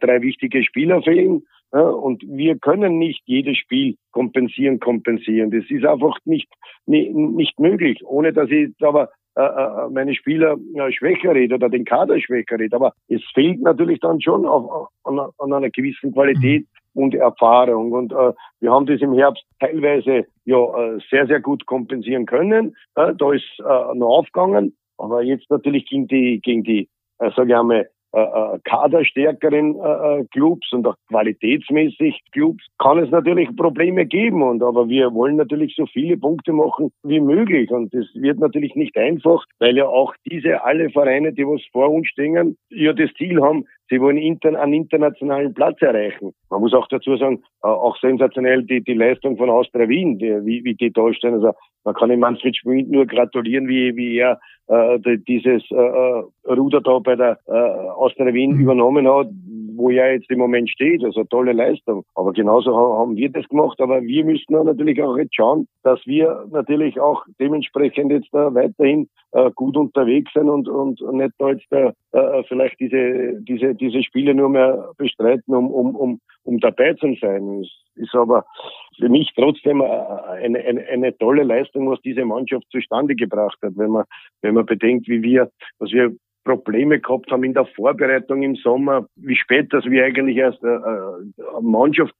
drei 0.00 0.22
wichtige 0.22 0.62
Spieler 0.62 1.02
fehlen. 1.02 1.44
Und 1.70 2.22
wir 2.26 2.58
können 2.58 2.98
nicht 2.98 3.22
jedes 3.24 3.56
Spiel 3.56 3.96
kompensieren, 4.10 4.78
kompensieren. 4.78 5.50
Das 5.50 5.64
ist 5.70 5.86
einfach 5.86 6.18
nicht, 6.26 6.48
nicht, 6.86 7.14
nicht 7.14 7.58
möglich, 7.58 8.04
ohne 8.04 8.32
dass 8.34 8.50
ich 8.50 8.70
aber 8.82 9.08
äh, 9.34 9.40
äh, 9.40 9.88
meine 9.90 10.14
Spieler 10.14 10.58
äh, 10.74 10.92
schwächer 10.92 11.34
rede 11.34 11.54
oder 11.54 11.70
den 11.70 11.86
Kader 11.86 12.20
schwächer 12.20 12.58
rede. 12.58 12.76
Aber 12.76 12.92
es 13.08 13.22
fehlt 13.32 13.62
natürlich 13.62 13.98
dann 14.00 14.20
schon 14.20 14.44
auf, 14.44 14.90
an, 15.04 15.18
an 15.18 15.52
einer 15.52 15.70
gewissen 15.70 16.12
Qualität 16.12 16.66
mhm. 16.92 17.02
und 17.02 17.14
Erfahrung. 17.14 17.92
Und 17.92 18.12
äh, 18.12 18.32
wir 18.60 18.70
haben 18.70 18.84
das 18.84 19.00
im 19.00 19.14
Herbst 19.14 19.42
teilweise 19.58 20.26
ja 20.44 20.58
äh, 20.58 20.98
sehr, 21.10 21.26
sehr 21.26 21.40
gut 21.40 21.64
kompensieren 21.64 22.26
können. 22.26 22.76
Äh, 22.94 23.14
da 23.16 23.32
ist 23.32 23.48
äh, 23.60 23.94
noch 23.94 24.18
aufgegangen. 24.18 24.76
Aber 24.98 25.22
jetzt 25.22 25.50
natürlich 25.50 25.86
gegen 25.88 26.08
die, 26.08 26.38
gegen 26.42 26.62
die, 26.62 26.90
äh, 27.18 27.30
sage 27.34 27.52
ich 27.52 27.56
einmal, 27.56 27.88
äh, 28.14 28.20
äh, 28.20 28.58
kaderstärkeren 28.64 29.74
äh, 29.76 30.20
äh, 30.20 30.24
Clubs 30.32 30.70
und 30.72 30.86
auch 30.86 30.96
qualitätsmäßig 31.08 32.20
Clubs 32.32 32.62
kann 32.78 32.98
es 32.98 33.10
natürlich 33.10 33.48
Probleme 33.56 34.04
geben. 34.04 34.42
Und 34.42 34.62
aber 34.62 34.86
wir 34.90 35.14
wollen 35.14 35.36
natürlich 35.36 35.74
so 35.76 35.86
viele 35.86 36.18
Punkte 36.18 36.52
machen 36.52 36.90
wie 37.02 37.20
möglich. 37.20 37.70
Und 37.70 37.94
das 37.94 38.04
wird 38.14 38.38
natürlich 38.38 38.74
nicht 38.74 38.98
einfach, 38.98 39.46
weil 39.60 39.78
ja 39.78 39.86
auch 39.86 40.14
diese 40.30 40.62
alle 40.62 40.90
Vereine, 40.90 41.32
die 41.32 41.46
was 41.46 41.62
vor 41.72 41.88
uns 41.90 42.06
stehen, 42.08 42.58
ja 42.68 42.92
das 42.92 43.10
Ziel 43.14 43.40
haben, 43.40 43.64
sie 43.92 44.00
wollen 44.00 44.16
inter, 44.16 44.58
einen 44.58 44.72
internationalen 44.72 45.52
Platz 45.52 45.80
erreichen. 45.82 46.32
Man 46.48 46.62
muss 46.62 46.72
auch 46.72 46.88
dazu 46.88 47.14
sagen, 47.16 47.42
äh, 47.62 47.66
auch 47.66 47.96
sensationell 47.98 48.62
die, 48.62 48.82
die 48.82 48.94
Leistung 48.94 49.36
von 49.36 49.50
Austria 49.50 49.86
Wien, 49.86 50.18
die, 50.18 50.30
wie, 50.46 50.64
wie 50.64 50.74
die 50.74 50.90
darstellen. 50.90 51.34
Also 51.34 51.52
man 51.84 51.94
kann 51.94 52.08
dem 52.08 52.20
Manfred 52.20 52.56
Schmidt 52.56 52.90
nur 52.90 53.06
gratulieren, 53.06 53.68
wie, 53.68 53.94
wie 53.94 54.16
er 54.16 54.40
äh, 54.68 54.98
dieses 55.28 55.62
äh, 55.70 55.74
äh, 55.74 56.24
Ruder 56.48 56.80
da 56.80 56.98
bei 57.00 57.16
der 57.16 57.38
äh, 57.46 57.52
Austria 57.52 58.32
Wien 58.32 58.54
mhm. 58.54 58.60
übernommen 58.62 59.06
hat, 59.06 59.28
wo 59.76 59.90
er 59.90 60.14
jetzt 60.14 60.30
im 60.30 60.38
Moment 60.38 60.70
steht. 60.70 61.04
Also 61.04 61.24
tolle 61.24 61.52
Leistung. 61.52 62.04
Aber 62.14 62.32
genauso 62.32 62.74
haben 62.74 63.16
wir 63.16 63.30
das 63.30 63.46
gemacht. 63.48 63.78
Aber 63.78 64.02
wir 64.02 64.24
müssen 64.24 64.54
natürlich 64.54 65.02
auch 65.02 65.18
jetzt 65.18 65.34
schauen, 65.34 65.68
dass 65.82 66.00
wir 66.06 66.46
natürlich 66.50 66.98
auch 66.98 67.24
dementsprechend 67.38 68.10
jetzt 68.10 68.32
äh, 68.32 68.54
weiterhin 68.54 69.10
äh, 69.32 69.50
gut 69.54 69.76
unterwegs 69.76 70.32
sind 70.32 70.48
und, 70.48 70.68
und 70.68 71.00
nicht 71.12 71.32
da 71.38 71.50
jetzt 71.50 71.70
äh, 71.72 71.92
äh, 72.12 72.42
vielleicht 72.48 72.78
diese, 72.80 73.40
diese, 73.40 73.74
diese 73.74 74.02
Spiele 74.02 74.34
nur 74.34 74.48
mehr 74.48 74.90
bestreiten, 74.98 75.54
um, 75.54 75.70
um, 75.70 75.96
um, 75.96 76.20
um 76.44 76.58
dabei 76.60 76.94
zu 76.94 77.14
sein. 77.20 77.62
Es 77.62 77.70
ist 77.96 78.14
aber 78.14 78.44
für 78.98 79.08
mich 79.08 79.30
trotzdem 79.34 79.80
äh, 79.80 79.84
eine, 79.84 80.58
eine, 80.60 80.86
eine 80.86 81.18
tolle 81.18 81.44
Leistung, 81.44 81.90
was 81.90 82.00
diese 82.02 82.24
Mannschaft 82.24 82.66
zustande 82.70 83.14
gebracht 83.14 83.58
hat, 83.62 83.72
wenn 83.76 83.90
man, 83.90 84.04
wenn 84.42 84.54
man 84.54 84.66
bedenkt, 84.66 85.08
wie 85.08 85.22
wir, 85.22 85.50
was 85.78 85.90
wir 85.92 86.14
Probleme 86.44 86.98
gehabt 86.98 87.30
haben 87.30 87.44
in 87.44 87.54
der 87.54 87.66
Vorbereitung 87.66 88.42
im 88.42 88.56
Sommer, 88.56 89.06
wie 89.16 89.36
spät, 89.36 89.72
dass 89.72 89.84
wir 89.84 90.04
eigentlich 90.04 90.36
erst 90.36 90.62
äh, 90.64 90.74
äh 90.74 91.60
Mannschaft 91.60 92.14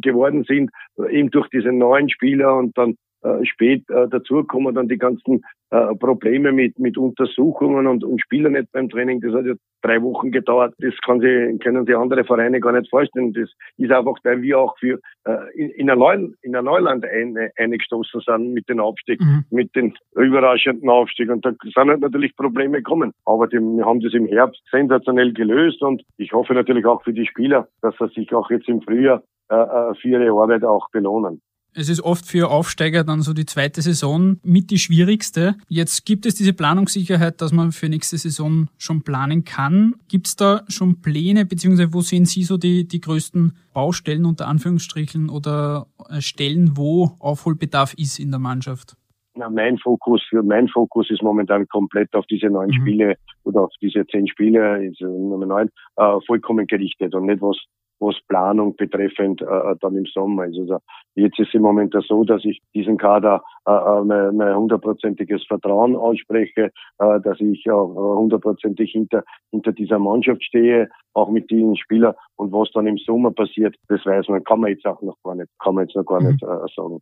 geworden 0.00 0.44
sind, 0.44 0.70
eben 1.10 1.30
durch 1.30 1.48
diese 1.50 1.72
neuen 1.72 2.08
Spieler 2.08 2.56
und 2.56 2.76
dann 2.78 2.96
äh, 3.26 3.44
spät 3.44 3.82
äh, 3.90 4.08
dazu 4.08 4.44
kommen 4.44 4.74
dann 4.74 4.88
die 4.88 4.98
ganzen 4.98 5.42
äh, 5.70 5.94
Probleme 5.96 6.52
mit, 6.52 6.78
mit 6.78 6.96
Untersuchungen 6.96 7.86
und, 7.86 8.04
und 8.04 8.20
Spieler 8.20 8.50
nicht 8.50 8.70
beim 8.72 8.88
Training. 8.88 9.20
Das 9.20 9.34
hat 9.34 9.46
ja 9.46 9.54
drei 9.82 10.00
Wochen 10.00 10.30
gedauert. 10.30 10.74
Das 10.78 10.94
kann 11.04 11.20
sie, 11.20 11.58
können 11.58 11.86
sich 11.86 11.96
andere 11.96 12.24
Vereine 12.24 12.60
gar 12.60 12.72
nicht 12.72 12.88
vorstellen. 12.88 13.32
Das 13.32 13.50
ist 13.76 13.90
einfach, 13.90 14.16
weil 14.22 14.42
wir 14.42 14.60
auch 14.60 14.78
für 14.78 15.00
äh, 15.24 15.36
in, 15.54 15.70
in, 15.70 15.90
ein 15.90 15.98
Neu, 15.98 16.28
in 16.42 16.54
ein 16.54 16.64
Neuland 16.64 17.04
ein, 17.04 17.36
eingestoßen 17.56 18.20
sind 18.20 18.52
mit 18.52 18.68
dem 18.68 18.78
Aufstieg, 18.78 19.20
mhm. 19.20 19.44
mit 19.50 19.74
dem 19.74 19.92
überraschenden 20.14 20.88
Aufstieg. 20.88 21.30
Und 21.30 21.44
da 21.44 21.52
sind 21.62 21.74
halt 21.76 22.00
natürlich 22.00 22.36
Probleme 22.36 22.78
gekommen. 22.78 23.12
Aber 23.24 23.48
die, 23.48 23.58
wir 23.58 23.84
haben 23.84 24.00
das 24.00 24.14
im 24.14 24.26
Herbst 24.26 24.62
sensationell 24.70 25.32
gelöst 25.32 25.82
und 25.82 26.02
ich 26.16 26.32
hoffe 26.32 26.54
natürlich 26.54 26.86
auch 26.86 27.02
für 27.02 27.12
die 27.12 27.26
Spieler, 27.26 27.66
dass 27.82 27.94
sie 27.98 28.08
sich 28.08 28.32
auch 28.32 28.50
jetzt 28.50 28.68
im 28.68 28.82
Frühjahr 28.82 29.22
äh, 29.50 29.54
äh 29.54 29.94
für 30.00 30.08
ihre 30.08 30.30
Arbeit 30.30 30.64
auch 30.64 30.90
belohnen. 30.90 31.40
Es 31.78 31.90
ist 31.90 32.00
oft 32.00 32.24
für 32.24 32.48
Aufsteiger 32.48 33.04
dann 33.04 33.20
so 33.20 33.34
die 33.34 33.44
zweite 33.44 33.82
Saison 33.82 34.38
mit 34.42 34.70
die 34.70 34.78
schwierigste. 34.78 35.56
Jetzt 35.68 36.06
gibt 36.06 36.24
es 36.24 36.34
diese 36.34 36.54
Planungssicherheit, 36.54 37.42
dass 37.42 37.52
man 37.52 37.70
für 37.70 37.90
nächste 37.90 38.16
Saison 38.16 38.68
schon 38.78 39.02
planen 39.02 39.44
kann. 39.44 39.94
Gibt 40.08 40.26
es 40.26 40.36
da 40.36 40.62
schon 40.68 41.02
Pläne, 41.02 41.44
beziehungsweise 41.44 41.92
wo 41.92 42.00
sehen 42.00 42.24
Sie 42.24 42.44
so 42.44 42.56
die, 42.56 42.88
die 42.88 43.02
größten 43.02 43.52
Baustellen 43.74 44.24
unter 44.24 44.48
Anführungsstrichen 44.48 45.28
oder 45.28 45.86
äh, 46.08 46.22
Stellen, 46.22 46.78
wo 46.78 47.10
Aufholbedarf 47.18 47.92
ist 47.98 48.18
in 48.20 48.30
der 48.30 48.40
Mannschaft? 48.40 48.96
Na, 49.34 49.50
mein 49.50 49.76
Fokus, 49.76 50.22
mein 50.32 50.68
Fokus 50.68 51.10
ist 51.10 51.22
momentan 51.22 51.68
komplett 51.68 52.14
auf 52.14 52.24
diese 52.24 52.46
neun 52.46 52.68
mhm. 52.68 52.80
Spiele 52.80 53.16
oder 53.44 53.64
auf 53.64 53.72
diese 53.82 54.06
zehn 54.06 54.26
Spiele, 54.28 54.66
also 54.66 55.04
Nummer 55.04 55.44
neun, 55.44 55.68
äh, 55.96 56.20
vollkommen 56.26 56.66
gerichtet 56.66 57.14
und 57.14 57.26
nicht 57.26 57.42
was 57.42 57.58
was 57.98 58.16
Planung 58.28 58.76
betreffend 58.76 59.42
äh, 59.42 59.74
dann 59.80 59.96
im 59.96 60.06
Sommer 60.06 60.46
ist. 60.46 60.58
Also 60.58 60.78
jetzt 61.14 61.38
ist 61.38 61.54
im 61.54 61.62
Moment 61.62 61.94
so, 62.06 62.24
dass 62.24 62.44
ich 62.44 62.60
diesen 62.74 62.98
Kader 62.98 63.42
äh, 63.66 63.72
äh 63.72 64.04
mein, 64.04 64.36
mein 64.36 64.56
hundertprozentiges 64.56 65.44
Vertrauen 65.46 65.96
ausspreche, 65.96 66.72
äh, 66.98 67.20
dass 67.20 67.40
ich 67.40 67.70
auch 67.70 67.90
äh, 67.92 68.18
hundertprozentig 68.18 68.92
hinter, 68.92 69.24
hinter 69.50 69.72
dieser 69.72 69.98
Mannschaft 69.98 70.44
stehe, 70.44 70.88
auch 71.14 71.30
mit 71.30 71.50
diesen 71.50 71.76
Spielern. 71.76 72.14
Und 72.36 72.52
was 72.52 72.70
dann 72.72 72.86
im 72.86 72.98
Sommer 72.98 73.30
passiert, 73.30 73.76
das 73.88 74.04
weiß 74.04 74.28
man, 74.28 74.44
kann 74.44 74.60
man 74.60 74.70
jetzt 74.70 74.86
auch 74.86 75.00
noch 75.02 75.16
gar 75.22 75.34
nicht, 75.34 75.48
kann 75.58 75.74
man 75.74 75.84
jetzt 75.86 75.96
noch 75.96 76.04
gar 76.04 76.20
mhm. 76.20 76.28
nicht 76.28 76.42
äh, 76.42 76.46
sagen. 76.74 77.00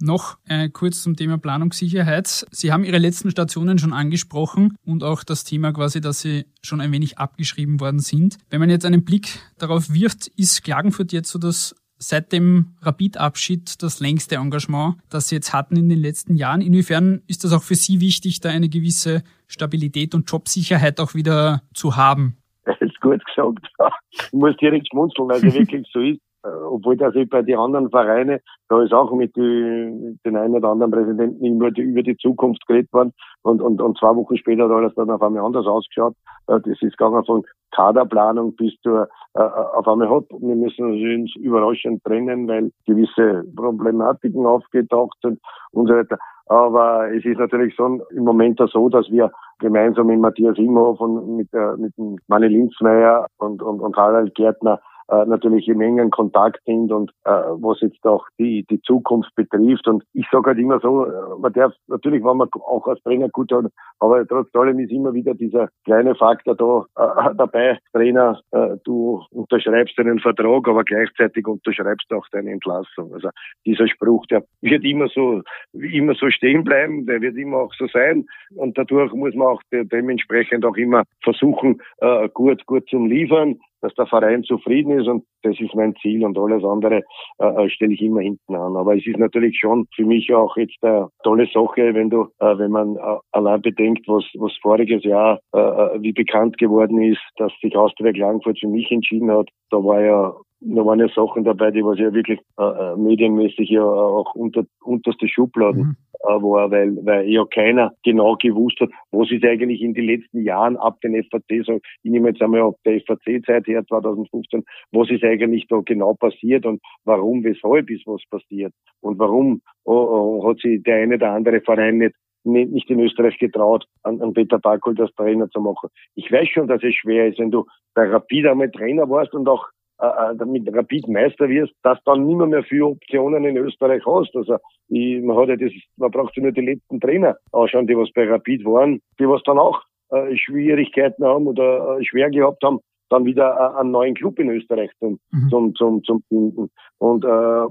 Noch 0.00 0.38
äh, 0.48 0.68
kurz 0.68 1.02
zum 1.02 1.16
Thema 1.16 1.38
Planungssicherheit. 1.38 2.46
Sie 2.50 2.72
haben 2.72 2.84
Ihre 2.84 2.98
letzten 2.98 3.30
Stationen 3.30 3.78
schon 3.78 3.92
angesprochen 3.92 4.76
und 4.84 5.04
auch 5.04 5.22
das 5.24 5.44
Thema 5.44 5.72
quasi, 5.72 6.00
dass 6.00 6.20
Sie 6.20 6.46
schon 6.62 6.80
ein 6.80 6.92
wenig 6.92 7.18
abgeschrieben 7.18 7.80
worden 7.80 8.00
sind. 8.00 8.38
Wenn 8.48 8.60
man 8.60 8.70
jetzt 8.70 8.86
einen 8.86 9.04
Blick 9.04 9.40
darauf 9.58 9.92
wirft, 9.92 10.28
ist 10.28 10.64
Klagenfurt 10.64 11.12
jetzt 11.12 11.30
so 11.30 11.38
das 11.38 11.74
seit 11.98 12.32
dem 12.32 12.76
Rapid-Abschied 12.80 13.82
das 13.82 14.00
längste 14.00 14.36
Engagement, 14.36 14.96
das 15.10 15.28
Sie 15.28 15.36
jetzt 15.36 15.52
hatten 15.52 15.76
in 15.76 15.88
den 15.88 15.98
letzten 15.98 16.34
Jahren. 16.34 16.62
Inwiefern 16.62 17.20
ist 17.26 17.44
das 17.44 17.52
auch 17.52 17.62
für 17.62 17.74
Sie 17.74 18.00
wichtig, 18.00 18.40
da 18.40 18.48
eine 18.48 18.70
gewisse 18.70 19.22
Stabilität 19.46 20.14
und 20.14 20.30
Jobsicherheit 20.30 20.98
auch 20.98 21.14
wieder 21.14 21.62
zu 21.74 21.96
haben? 21.96 22.38
Das 22.64 22.80
ist 22.80 22.98
gut 23.00 23.22
gesagt. 23.24 23.66
Ich 24.12 24.32
muss 24.32 24.56
direkt 24.56 24.88
schmunzeln, 24.88 25.30
es 25.30 25.42
wirklich 25.42 25.86
so 25.92 26.00
ist. 26.00 26.20
Äh, 26.42 26.48
obwohl 26.48 26.96
das 26.96 27.14
ich 27.14 27.28
bei 27.28 27.42
den 27.42 27.58
anderen 27.58 27.90
Vereinen, 27.90 28.40
da 28.68 28.82
ist 28.82 28.94
auch 28.94 29.12
mit, 29.12 29.36
die, 29.36 30.18
den 30.24 30.36
einen 30.36 30.54
oder 30.54 30.70
anderen 30.70 30.92
Präsidenten 30.92 31.44
immer 31.44 31.70
die, 31.70 31.82
über 31.82 32.02
die 32.02 32.16
Zukunft 32.16 32.66
geredet 32.66 32.92
worden 32.92 33.12
und, 33.42 33.60
und, 33.60 33.80
und 33.80 33.98
zwei 33.98 34.14
Wochen 34.16 34.36
später 34.36 34.64
hat 34.64 34.70
alles 34.70 34.94
dann 34.94 35.10
auf 35.10 35.22
einmal 35.22 35.44
anders 35.44 35.66
ausgeschaut. 35.66 36.14
Äh, 36.46 36.60
das 36.60 36.80
ist 36.80 36.96
gegangen 36.96 37.24
von 37.24 37.44
Kaderplanung 37.72 38.56
bis 38.56 38.72
zu 38.82 38.96
äh, 38.96 39.06
äh 39.34 39.40
auf 39.40 39.86
einmal 39.86 40.08
hat. 40.08 40.24
Wir 40.30 40.56
müssen 40.56 40.86
uns 40.86 41.34
überraschend 41.36 42.02
trennen, 42.04 42.48
weil 42.48 42.70
gewisse 42.86 43.44
Problematiken 43.54 44.46
aufgetaucht 44.46 45.18
sind 45.22 45.40
und 45.72 45.88
so 45.88 45.94
weiter. 45.94 46.18
Aber 46.46 47.08
es 47.12 47.24
ist 47.24 47.38
natürlich 47.38 47.74
schon 47.74 48.02
im 48.10 48.24
Moment 48.24 48.60
so, 48.72 48.88
dass 48.88 49.08
wir 49.10 49.30
gemeinsam 49.60 50.08
mit 50.08 50.18
Matthias 50.18 50.58
Imhoff 50.58 50.98
und 51.00 51.36
mit, 51.36 51.52
äh, 51.52 51.76
mit 51.76 51.92
Manni 52.28 52.48
Linzmeier 52.48 53.26
und, 53.38 53.62
und, 53.62 53.80
und 53.80 53.96
Harald 53.96 54.34
Gärtner 54.34 54.80
äh, 55.10 55.26
natürlich 55.26 55.68
im 55.68 55.80
engen 55.80 56.10
Kontakt 56.10 56.60
sind 56.64 56.92
und 56.92 57.10
äh, 57.24 57.30
was 57.30 57.80
jetzt 57.80 58.04
auch 58.04 58.26
die, 58.38 58.64
die 58.70 58.80
Zukunft 58.82 59.34
betrifft. 59.34 59.86
Und 59.88 60.04
ich 60.12 60.26
sage 60.30 60.50
halt 60.50 60.58
immer 60.58 60.80
so, 60.80 61.06
äh, 61.06 61.10
man 61.38 61.52
darf 61.52 61.72
natürlich, 61.88 62.22
wenn 62.24 62.36
man 62.36 62.48
auch 62.52 62.86
als 62.86 63.02
Trainer 63.02 63.28
gut 63.28 63.52
hat, 63.52 63.66
aber 63.98 64.26
trotz 64.26 64.54
allem 64.54 64.78
ist 64.78 64.92
immer 64.92 65.12
wieder 65.12 65.34
dieser 65.34 65.68
kleine 65.84 66.14
Faktor 66.14 66.56
da 66.56 66.84
äh, 66.96 67.34
dabei. 67.34 67.78
Trainer, 67.92 68.40
äh, 68.52 68.76
du 68.84 69.22
unterschreibst 69.30 69.98
einen 69.98 70.20
Vertrag, 70.20 70.68
aber 70.68 70.84
gleichzeitig 70.84 71.46
unterschreibst 71.46 72.12
auch 72.12 72.26
deine 72.32 72.52
Entlassung. 72.52 73.12
Also 73.12 73.30
dieser 73.66 73.88
Spruch, 73.88 74.26
der 74.26 74.44
wird 74.60 74.84
immer 74.84 75.08
so, 75.08 75.42
immer 75.72 76.14
so 76.14 76.30
stehen 76.30 76.64
bleiben, 76.64 77.06
der 77.06 77.20
wird 77.20 77.36
immer 77.36 77.58
auch 77.58 77.74
so 77.74 77.86
sein. 77.88 78.26
Und 78.54 78.78
dadurch 78.78 79.12
muss 79.12 79.34
man 79.34 79.48
auch 79.48 79.62
de 79.72 79.84
dementsprechend 79.84 80.64
auch 80.64 80.76
immer 80.76 81.04
versuchen, 81.22 81.80
äh, 81.98 82.28
gut, 82.28 82.64
gut 82.66 82.88
zum 82.88 83.06
liefern 83.06 83.58
dass 83.80 83.94
der 83.94 84.06
Verein 84.06 84.44
zufrieden 84.44 84.98
ist 84.98 85.08
und 85.08 85.24
das 85.42 85.58
ist 85.60 85.74
mein 85.74 85.94
Ziel 85.96 86.24
und 86.24 86.38
alles 86.38 86.64
andere 86.64 87.02
äh, 87.38 87.46
äh, 87.46 87.70
stelle 87.70 87.94
ich 87.94 88.02
immer 88.02 88.20
hinten 88.20 88.54
an. 88.54 88.76
Aber 88.76 88.96
es 88.96 89.06
ist 89.06 89.18
natürlich 89.18 89.58
schon 89.58 89.86
für 89.94 90.04
mich 90.04 90.32
auch 90.32 90.56
jetzt 90.56 90.76
eine 90.82 91.08
tolle 91.22 91.46
Sache, 91.46 91.94
wenn 91.94 92.10
du, 92.10 92.28
äh, 92.38 92.58
wenn 92.58 92.70
man 92.70 92.96
äh, 92.96 93.18
allein 93.32 93.62
bedenkt, 93.62 94.06
was, 94.06 94.24
was 94.34 94.52
voriges 94.60 95.04
Jahr 95.04 95.40
äh, 95.54 95.58
äh, 95.58 96.02
wie 96.02 96.12
bekannt 96.12 96.58
geworden 96.58 97.00
ist, 97.02 97.22
dass 97.36 97.52
sich 97.60 97.76
Austria 97.76 98.12
Klagenfurt 98.12 98.58
für 98.58 98.68
mich 98.68 98.90
entschieden 98.90 99.30
hat. 99.30 99.48
Da 99.70 99.78
war 99.78 100.00
ja 100.00 100.34
da 100.62 100.84
waren 100.84 101.00
ja 101.00 101.08
Sachen 101.08 101.44
dabei, 101.44 101.70
die 101.70 101.82
was 101.82 101.98
ja 101.98 102.12
wirklich 102.12 102.38
äh, 102.58 102.94
medienmäßig 102.94 103.70
ja 103.70 103.82
auch 103.82 104.34
unter 104.34 104.64
unterste 104.82 105.26
Schubladen. 105.26 105.82
Mhm 105.82 105.96
war, 106.22 106.70
weil, 106.70 106.96
weil 107.04 107.28
ja 107.28 107.44
keiner 107.46 107.92
genau 108.04 108.36
gewusst 108.36 108.80
hat, 108.80 108.90
was 109.10 109.30
ist 109.30 109.44
eigentlich 109.44 109.80
in 109.80 109.94
den 109.94 110.04
letzten 110.04 110.42
Jahren 110.42 110.76
ab 110.76 111.00
den 111.00 111.22
FAC, 111.24 111.64
so, 111.64 111.80
ich 112.02 112.10
nehme 112.10 112.28
jetzt 112.28 112.42
einmal 112.42 112.62
ab 112.62 112.76
der 112.84 113.00
FAC-Zeit 113.00 113.66
her, 113.66 113.84
2015, 113.86 114.64
was 114.92 115.10
ist 115.10 115.24
eigentlich 115.24 115.66
da 115.68 115.80
genau 115.84 116.14
passiert 116.14 116.66
und 116.66 116.80
warum, 117.04 117.44
weshalb 117.44 117.90
ist 117.90 118.06
was 118.06 118.22
passiert 118.30 118.72
und 119.00 119.18
warum 119.18 119.62
oh, 119.84 119.92
oh, 120.40 120.48
hat 120.48 120.58
sich 120.58 120.82
der 120.82 120.96
eine 120.96 121.16
oder 121.16 121.32
andere 121.32 121.60
Verein 121.60 121.98
nicht 121.98 122.14
nicht 122.42 122.88
in 122.88 123.00
Österreich 123.00 123.38
getraut, 123.38 123.86
an, 124.02 124.20
an 124.22 124.32
Peter 124.32 124.58
Barkold 124.58 124.98
als 124.98 125.14
Trainer 125.14 125.50
zu 125.50 125.60
machen. 125.60 125.90
Ich 126.14 126.32
weiß 126.32 126.48
schon, 126.48 126.68
dass 126.68 126.82
es 126.82 126.94
schwer 126.94 127.28
ist, 127.28 127.38
wenn 127.38 127.50
du 127.50 127.66
bei 127.94 128.08
Rapid 128.08 128.46
einmal 128.46 128.70
Trainer 128.70 129.10
warst 129.10 129.34
und 129.34 129.46
auch 129.46 129.66
äh, 130.00 130.32
äh, 130.32 130.44
mit 130.46 130.74
Rapid 130.74 131.08
Meister 131.08 131.48
wirst, 131.48 131.74
dass 131.82 132.02
dann 132.04 132.26
nimmer 132.26 132.46
mehr 132.46 132.62
viele 132.62 132.86
Optionen 132.86 133.44
in 133.44 133.56
Österreich 133.56 134.04
hast. 134.06 134.34
Also 134.34 134.56
ich, 134.88 135.22
man 135.22 135.36
hat 135.36 135.48
ja 135.48 135.56
das, 135.56 135.72
man 135.96 136.10
braucht 136.10 136.34
sich 136.34 136.42
nur 136.42 136.52
die 136.52 136.60
letzten 136.60 137.00
Trainer 137.00 137.36
anschauen, 137.52 137.86
die 137.86 137.96
was 137.96 138.10
bei 138.12 138.28
Rapid 138.28 138.64
waren, 138.64 139.00
die 139.18 139.28
was 139.28 139.42
dann 139.44 139.58
auch 139.58 139.80
äh, 140.10 140.36
Schwierigkeiten 140.36 141.24
haben 141.24 141.46
oder 141.46 141.98
äh, 141.98 142.04
schwer 142.04 142.30
gehabt 142.30 142.62
haben, 142.64 142.80
dann 143.10 143.24
wieder 143.24 143.54
äh, 143.54 143.80
einen 143.80 143.90
neuen 143.90 144.14
Club 144.14 144.38
in 144.38 144.50
Österreich 144.50 144.90
zum, 144.98 145.18
mhm. 145.32 145.48
zum, 145.50 145.74
zum, 145.74 146.04
zum 146.04 146.22
finden. 146.28 146.70
Und 146.98 147.24
äh, 147.24 147.66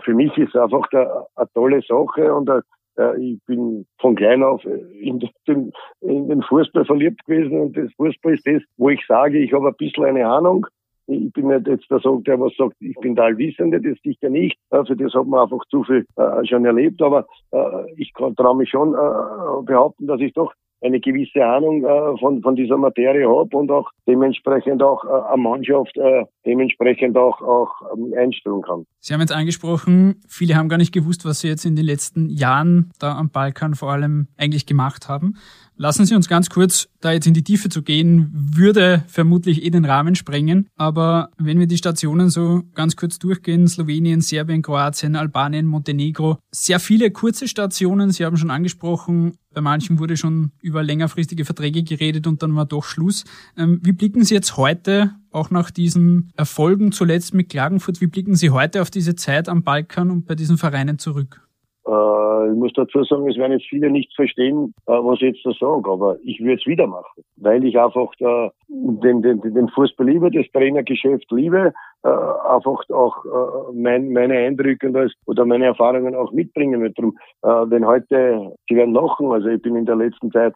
für 0.00 0.14
mich 0.14 0.36
ist 0.38 0.54
es 0.54 0.60
einfach 0.60 0.86
eine, 0.92 1.26
eine 1.34 1.48
tolle 1.54 1.82
Sache 1.82 2.32
und 2.34 2.48
äh, 2.48 2.62
ich 3.18 3.38
bin 3.46 3.86
von 4.00 4.14
klein 4.14 4.42
auf 4.42 4.64
in 4.64 5.18
den, 5.46 5.72
in 6.00 6.28
den 6.28 6.42
Fußball 6.42 6.84
verliebt 6.84 7.24
gewesen 7.24 7.58
und 7.58 7.76
das 7.76 7.92
Fußball 7.96 8.34
ist 8.34 8.46
das, 8.46 8.62
wo 8.76 8.90
ich 8.90 9.04
sage, 9.06 9.38
ich 9.38 9.52
habe 9.52 9.68
ein 9.68 9.74
bisschen 9.76 10.04
eine 10.04 10.26
Ahnung, 10.26 10.66
ich 11.12 11.32
bin 11.32 11.48
nicht 11.48 11.66
jetzt 11.66 11.90
der, 11.90 11.98
der 11.98 12.40
was 12.40 12.54
sagt, 12.56 12.76
ich 12.80 12.96
bin 12.96 13.14
da 13.14 13.24
Allwissende, 13.24 13.80
das 13.80 13.98
sicher 14.02 14.30
nicht. 14.30 14.58
Also 14.70 14.94
das 14.94 15.12
hat 15.14 15.26
man 15.26 15.40
einfach 15.40 15.64
zu 15.70 15.84
viel 15.84 16.06
äh, 16.16 16.44
schon 16.46 16.64
erlebt. 16.64 17.00
Aber 17.02 17.26
äh, 17.52 17.92
ich 17.96 18.12
traue 18.12 18.56
mich 18.56 18.70
schon 18.70 18.94
äh, 18.94 19.62
behaupten, 19.64 20.06
dass 20.06 20.20
ich 20.20 20.32
doch 20.32 20.52
eine 20.82 21.00
gewisse 21.00 21.44
Ahnung 21.44 21.84
äh, 21.84 22.18
von, 22.18 22.42
von 22.42 22.56
dieser 22.56 22.76
Materie 22.76 23.28
habe 23.28 23.56
und 23.56 23.70
auch 23.70 23.90
dementsprechend 24.06 24.82
auch 24.82 25.04
äh, 25.04 25.32
eine 25.32 25.42
Mannschaft 25.42 25.96
äh, 25.96 26.24
dementsprechend 26.44 27.16
auch, 27.16 27.40
auch 27.40 27.70
ähm, 27.94 28.12
einstellen 28.18 28.62
kann. 28.62 28.86
Sie 28.98 29.14
haben 29.14 29.20
jetzt 29.20 29.32
angesprochen, 29.32 30.16
viele 30.28 30.56
haben 30.56 30.68
gar 30.68 30.78
nicht 30.78 30.92
gewusst, 30.92 31.24
was 31.24 31.40
Sie 31.40 31.48
jetzt 31.48 31.64
in 31.64 31.76
den 31.76 31.84
letzten 31.84 32.28
Jahren 32.28 32.90
da 32.98 33.16
am 33.16 33.30
Balkan 33.30 33.74
vor 33.74 33.92
allem 33.92 34.28
eigentlich 34.36 34.66
gemacht 34.66 35.08
haben. 35.08 35.36
Lassen 35.82 36.06
Sie 36.06 36.14
uns 36.14 36.28
ganz 36.28 36.48
kurz, 36.48 36.86
da 37.00 37.10
jetzt 37.10 37.26
in 37.26 37.34
die 37.34 37.42
Tiefe 37.42 37.68
zu 37.68 37.82
gehen, 37.82 38.30
würde 38.32 39.02
vermutlich 39.08 39.64
eh 39.64 39.70
den 39.70 39.84
Rahmen 39.84 40.14
sprengen. 40.14 40.68
Aber 40.76 41.30
wenn 41.38 41.58
wir 41.58 41.66
die 41.66 41.76
Stationen 41.76 42.30
so 42.30 42.62
ganz 42.76 42.94
kurz 42.94 43.18
durchgehen, 43.18 43.66
Slowenien, 43.66 44.20
Serbien, 44.20 44.62
Kroatien, 44.62 45.16
Albanien, 45.16 45.66
Montenegro, 45.66 46.38
sehr 46.52 46.78
viele 46.78 47.10
kurze 47.10 47.48
Stationen. 47.48 48.12
Sie 48.12 48.24
haben 48.24 48.36
schon 48.36 48.52
angesprochen, 48.52 49.32
bei 49.52 49.60
manchen 49.60 49.98
wurde 49.98 50.16
schon 50.16 50.52
über 50.60 50.84
längerfristige 50.84 51.44
Verträge 51.44 51.82
geredet 51.82 52.28
und 52.28 52.44
dann 52.44 52.54
war 52.54 52.66
doch 52.66 52.84
Schluss. 52.84 53.24
Ähm, 53.56 53.80
wie 53.82 53.90
blicken 53.90 54.22
Sie 54.22 54.34
jetzt 54.34 54.56
heute, 54.56 55.16
auch 55.32 55.50
nach 55.50 55.72
diesen 55.72 56.30
Erfolgen 56.36 56.92
zuletzt 56.92 57.34
mit 57.34 57.48
Klagenfurt, 57.48 58.00
wie 58.00 58.06
blicken 58.06 58.36
Sie 58.36 58.50
heute 58.50 58.82
auf 58.82 58.90
diese 58.92 59.16
Zeit 59.16 59.48
am 59.48 59.64
Balkan 59.64 60.12
und 60.12 60.26
bei 60.26 60.36
diesen 60.36 60.58
Vereinen 60.58 61.00
zurück? 61.00 61.42
Äh, 61.86 62.50
ich 62.50 62.56
muss 62.56 62.72
dazu 62.74 63.02
sagen, 63.04 63.28
es 63.28 63.36
werden 63.36 63.52
jetzt 63.52 63.68
viele 63.68 63.90
nicht 63.90 64.14
verstehen, 64.14 64.74
äh, 64.86 64.92
was 64.92 65.16
ich 65.16 65.34
jetzt 65.34 65.44
da 65.44 65.52
sage, 65.52 65.90
aber 65.90 66.16
ich 66.22 66.40
würde 66.40 66.54
es 66.60 66.66
wieder 66.66 66.86
machen, 66.86 67.24
weil 67.36 67.64
ich 67.64 67.78
einfach 67.78 68.12
äh, 68.20 68.50
den, 68.68 69.22
den, 69.22 69.40
den 69.40 69.68
Fußball 69.68 70.06
liebe, 70.06 70.30
das 70.30 70.46
Trainergeschäft 70.52 71.30
liebe, 71.32 71.72
äh, 72.04 72.08
einfach 72.08 72.88
auch 72.90 73.24
äh, 73.24 73.72
mein, 73.74 74.12
meine 74.12 74.34
Eindrücke 74.34 75.10
oder 75.26 75.44
meine 75.44 75.66
Erfahrungen 75.66 76.14
auch 76.14 76.32
mitbringen 76.32 76.82
will. 76.82 76.92
Drum, 76.92 77.16
äh, 77.42 77.48
wenn 77.48 77.86
heute, 77.86 78.52
Sie 78.68 78.76
werden 78.76 78.94
lachen, 78.94 79.32
also 79.32 79.48
ich 79.48 79.62
bin 79.62 79.76
in 79.76 79.86
der 79.86 79.96
letzten 79.96 80.30
Zeit 80.30 80.54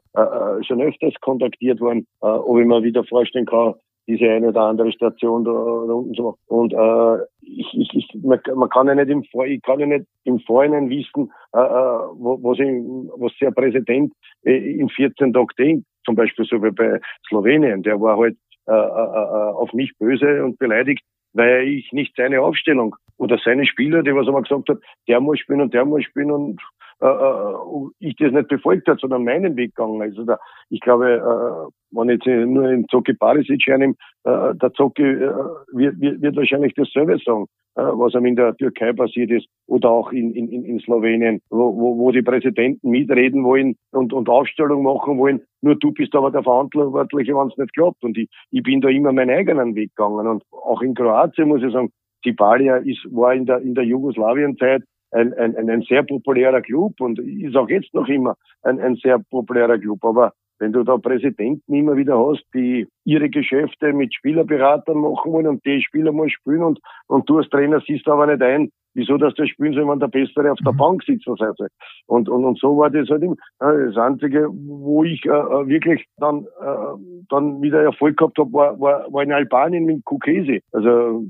schon 0.63 0.81
öfters 0.81 1.15
kontaktiert 1.21 1.81
worden, 1.81 2.07
ob 2.21 2.59
ich 2.59 2.67
mir 2.67 2.83
wieder 2.83 3.05
vorstellen 3.05 3.47
kann, 3.47 3.75
diese 4.07 4.31
eine 4.31 4.49
oder 4.49 4.63
andere 4.63 4.93
Station 4.93 5.45
da, 5.45 5.51
da 5.51 5.93
unten 5.93 6.15
zu 6.15 6.23
machen. 6.23 6.39
Und 6.47 6.73
äh, 6.73 7.25
ich, 7.43 7.67
ich, 7.75 7.95
ich, 7.95 8.23
man, 8.23 8.41
man 8.55 8.69
kann 8.69 8.87
ja 8.87 8.95
nicht 8.95 9.09
im 9.09 9.25
Vor, 9.25 9.47
ich 9.47 9.63
kann 9.63 9.81
ja 9.81 9.87
nicht 9.87 10.07
im 10.25 10.39
Vorhinein 10.41 10.89
wissen, 10.89 11.31
äh, 11.53 11.59
äh 11.59 11.63
was, 11.63 12.59
ich, 12.59 13.21
was 13.21 13.33
der 13.41 13.51
Präsident 13.51 14.13
äh, 14.45 14.79
in 14.79 14.89
14 14.89 15.33
Tagen 15.33 15.49
denkt. 15.59 15.87
Zum 16.05 16.15
Beispiel 16.15 16.45
so 16.45 16.63
wie 16.63 16.71
bei 16.71 17.01
Slowenien, 17.29 17.83
der 17.83 18.01
war 18.01 18.17
halt 18.17 18.37
äh, 18.69 18.73
äh, 18.73 18.75
äh, 18.75 19.53
auf 19.55 19.73
mich 19.73 19.97
böse 19.99 20.45
und 20.45 20.59
beleidigt, 20.59 21.05
weil 21.33 21.69
ich 21.69 21.93
nicht 21.93 22.15
seine 22.17 22.41
Aufstellung 22.41 22.97
oder 23.17 23.39
seine 23.45 23.65
Spieler, 23.65 24.03
die 24.03 24.13
was 24.13 24.27
er 24.27 24.33
mal 24.33 24.43
gesagt 24.43 24.69
hat, 24.69 24.79
der 25.07 25.21
muss 25.21 25.39
spielen 25.39 25.61
und 25.61 25.73
der 25.73 25.85
muss 25.85 26.03
spielen 26.03 26.33
und 26.33 26.61
äh, 27.01 27.07
äh, 27.07 27.55
ich 27.99 28.17
das 28.17 28.33
nicht 28.33 28.49
befolgt 28.49 28.89
hat, 28.89 29.01
sondern 29.01 29.25
meinen 29.25 29.57
Weg 29.57 29.75
gegangen. 29.75 30.01
Also 30.01 30.25
da, 30.25 30.39
ich 30.71 30.81
glaube, 30.81 31.17
äh, 31.17 31.71
wenn 31.91 32.09
ich 32.09 32.25
jetzt 32.25 32.49
nur 32.49 32.69
den 32.69 32.87
Zocki 32.89 33.13
Barisic 33.13 33.63
hernehme, 33.67 33.95
äh, 34.25 34.55
der 34.55 34.73
Zocki 34.73 35.03
äh, 35.03 35.33
wird, 35.73 36.01
wird, 36.01 36.23
wird 36.23 36.37
wahrscheinlich 36.37 36.75
dasselbe 36.75 37.19
sagen, 37.25 37.47
äh, 37.77 37.83
was 37.83 38.15
ihm 38.15 38.25
in 38.25 38.37
der 38.37 38.57
Türkei 38.57 38.93
passiert 38.95 39.31
ist 39.31 39.47
oder 39.67 39.91
auch 39.91 40.11
in, 40.11 40.33
in, 40.33 40.65
in 40.65 40.81
Slowenien, 40.81 41.43
wo, 41.51 41.77
wo, 41.77 41.99
wo 41.99 42.11
die 42.13 42.23
Präsidenten 42.23 42.89
mitreden 42.89 43.45
wollen 43.45 43.77
und, 43.93 44.15
und 44.15 44.29
Aufstellung 44.31 44.83
machen 44.83 45.19
wollen. 45.19 45.43
Nur 45.61 45.75
du 45.75 45.93
bist 45.93 46.15
aber 46.15 46.31
der 46.31 46.43
Verantwortliche, 46.43 47.35
wenn 47.35 47.49
es 47.49 47.59
nicht 47.59 47.75
klappt. 47.75 48.03
Und 48.03 48.17
ich, 48.17 48.31
ich 48.51 48.63
bin 48.63 48.81
da 48.81 48.89
immer 48.89 49.13
meinen 49.13 49.37
eigenen 49.37 49.75
Weg 49.75 49.95
gegangen. 49.95 50.27
Und 50.27 50.43
auch 50.51 50.81
in 50.81 50.95
Kroatien 50.95 51.49
muss 51.49 51.63
ich 51.63 51.73
sagen, 51.73 51.91
Tibalia 52.23 52.77
ist, 52.77 53.05
war 53.11 53.35
in 53.35 53.45
der, 53.45 53.59
in 53.59 53.75
der 53.75 53.85
Jugoslawienzeit 53.85 54.83
ein, 55.11 55.33
ein, 55.35 55.71
ein 55.71 55.83
sehr 55.83 56.03
populärer 56.03 56.61
Club 56.61 57.01
und 57.01 57.19
ist 57.19 57.57
auch 57.57 57.69
jetzt 57.69 57.93
noch 57.95 58.09
immer 58.09 58.37
ein, 58.63 58.81
ein 58.81 58.97
sehr 58.97 59.19
populärer 59.19 59.79
Club. 59.79 60.05
Aber 60.05 60.33
wenn 60.59 60.73
du 60.73 60.85
da 60.85 60.97
Präsidenten 60.97 61.75
immer 61.75 61.97
wieder 61.97 62.19
hast, 62.19 62.45
die 62.55 62.89
ihre 63.05 63.29
Geschäfte 63.29 63.93
mit 63.93 64.15
Spielerberatern 64.15 64.99
machen 64.99 65.33
wollen 65.33 65.47
und 65.47 65.65
die 65.65 65.83
Spieler 65.83 66.13
muss 66.13 66.33
spielen 66.33 66.63
und, 66.63 66.81
und 67.07 67.29
du 67.29 67.39
als 67.39 67.49
Trainer 67.51 67.81
siehst 67.87 68.09
aber 68.09 68.27
nicht 68.27 68.43
ein, 68.43 68.71
wieso 68.97 69.19
dass 69.19 69.35
der 69.35 69.47
spielen 69.47 69.75
soll, 69.75 69.87
wenn 69.89 70.01
der 70.01 70.09
Bessere 70.09 70.51
auf 70.51 70.59
der 70.65 70.73
mhm. 70.73 70.79
Bank 70.79 71.05
sitzen 71.05 71.37
sollte. 71.37 71.69
Und, 72.07 72.29
und, 72.29 72.45
und 72.45 72.59
so 72.59 72.77
war 72.79 72.91
das 72.91 73.09
halt 73.09 73.23
immer. 73.23 73.37
Das 73.59 73.97
Einzige, 73.97 74.49
wo 74.51 75.05
ich 75.05 75.25
äh, 75.27 75.29
äh, 75.29 75.69
wirklich 75.69 76.05
dann, 76.17 76.47
äh, 76.61 77.25
dann 77.29 77.63
wieder 77.63 77.83
Erfolg 77.83 78.17
gehabt 78.17 78.39
habe, 78.39 78.53
war, 78.53 78.81
war, 78.81 79.13
war 79.13 79.23
in 79.23 79.33
Albanien 79.33 79.85
mit 79.85 80.05
Kukesi. 80.05 80.63
Also 80.73 81.25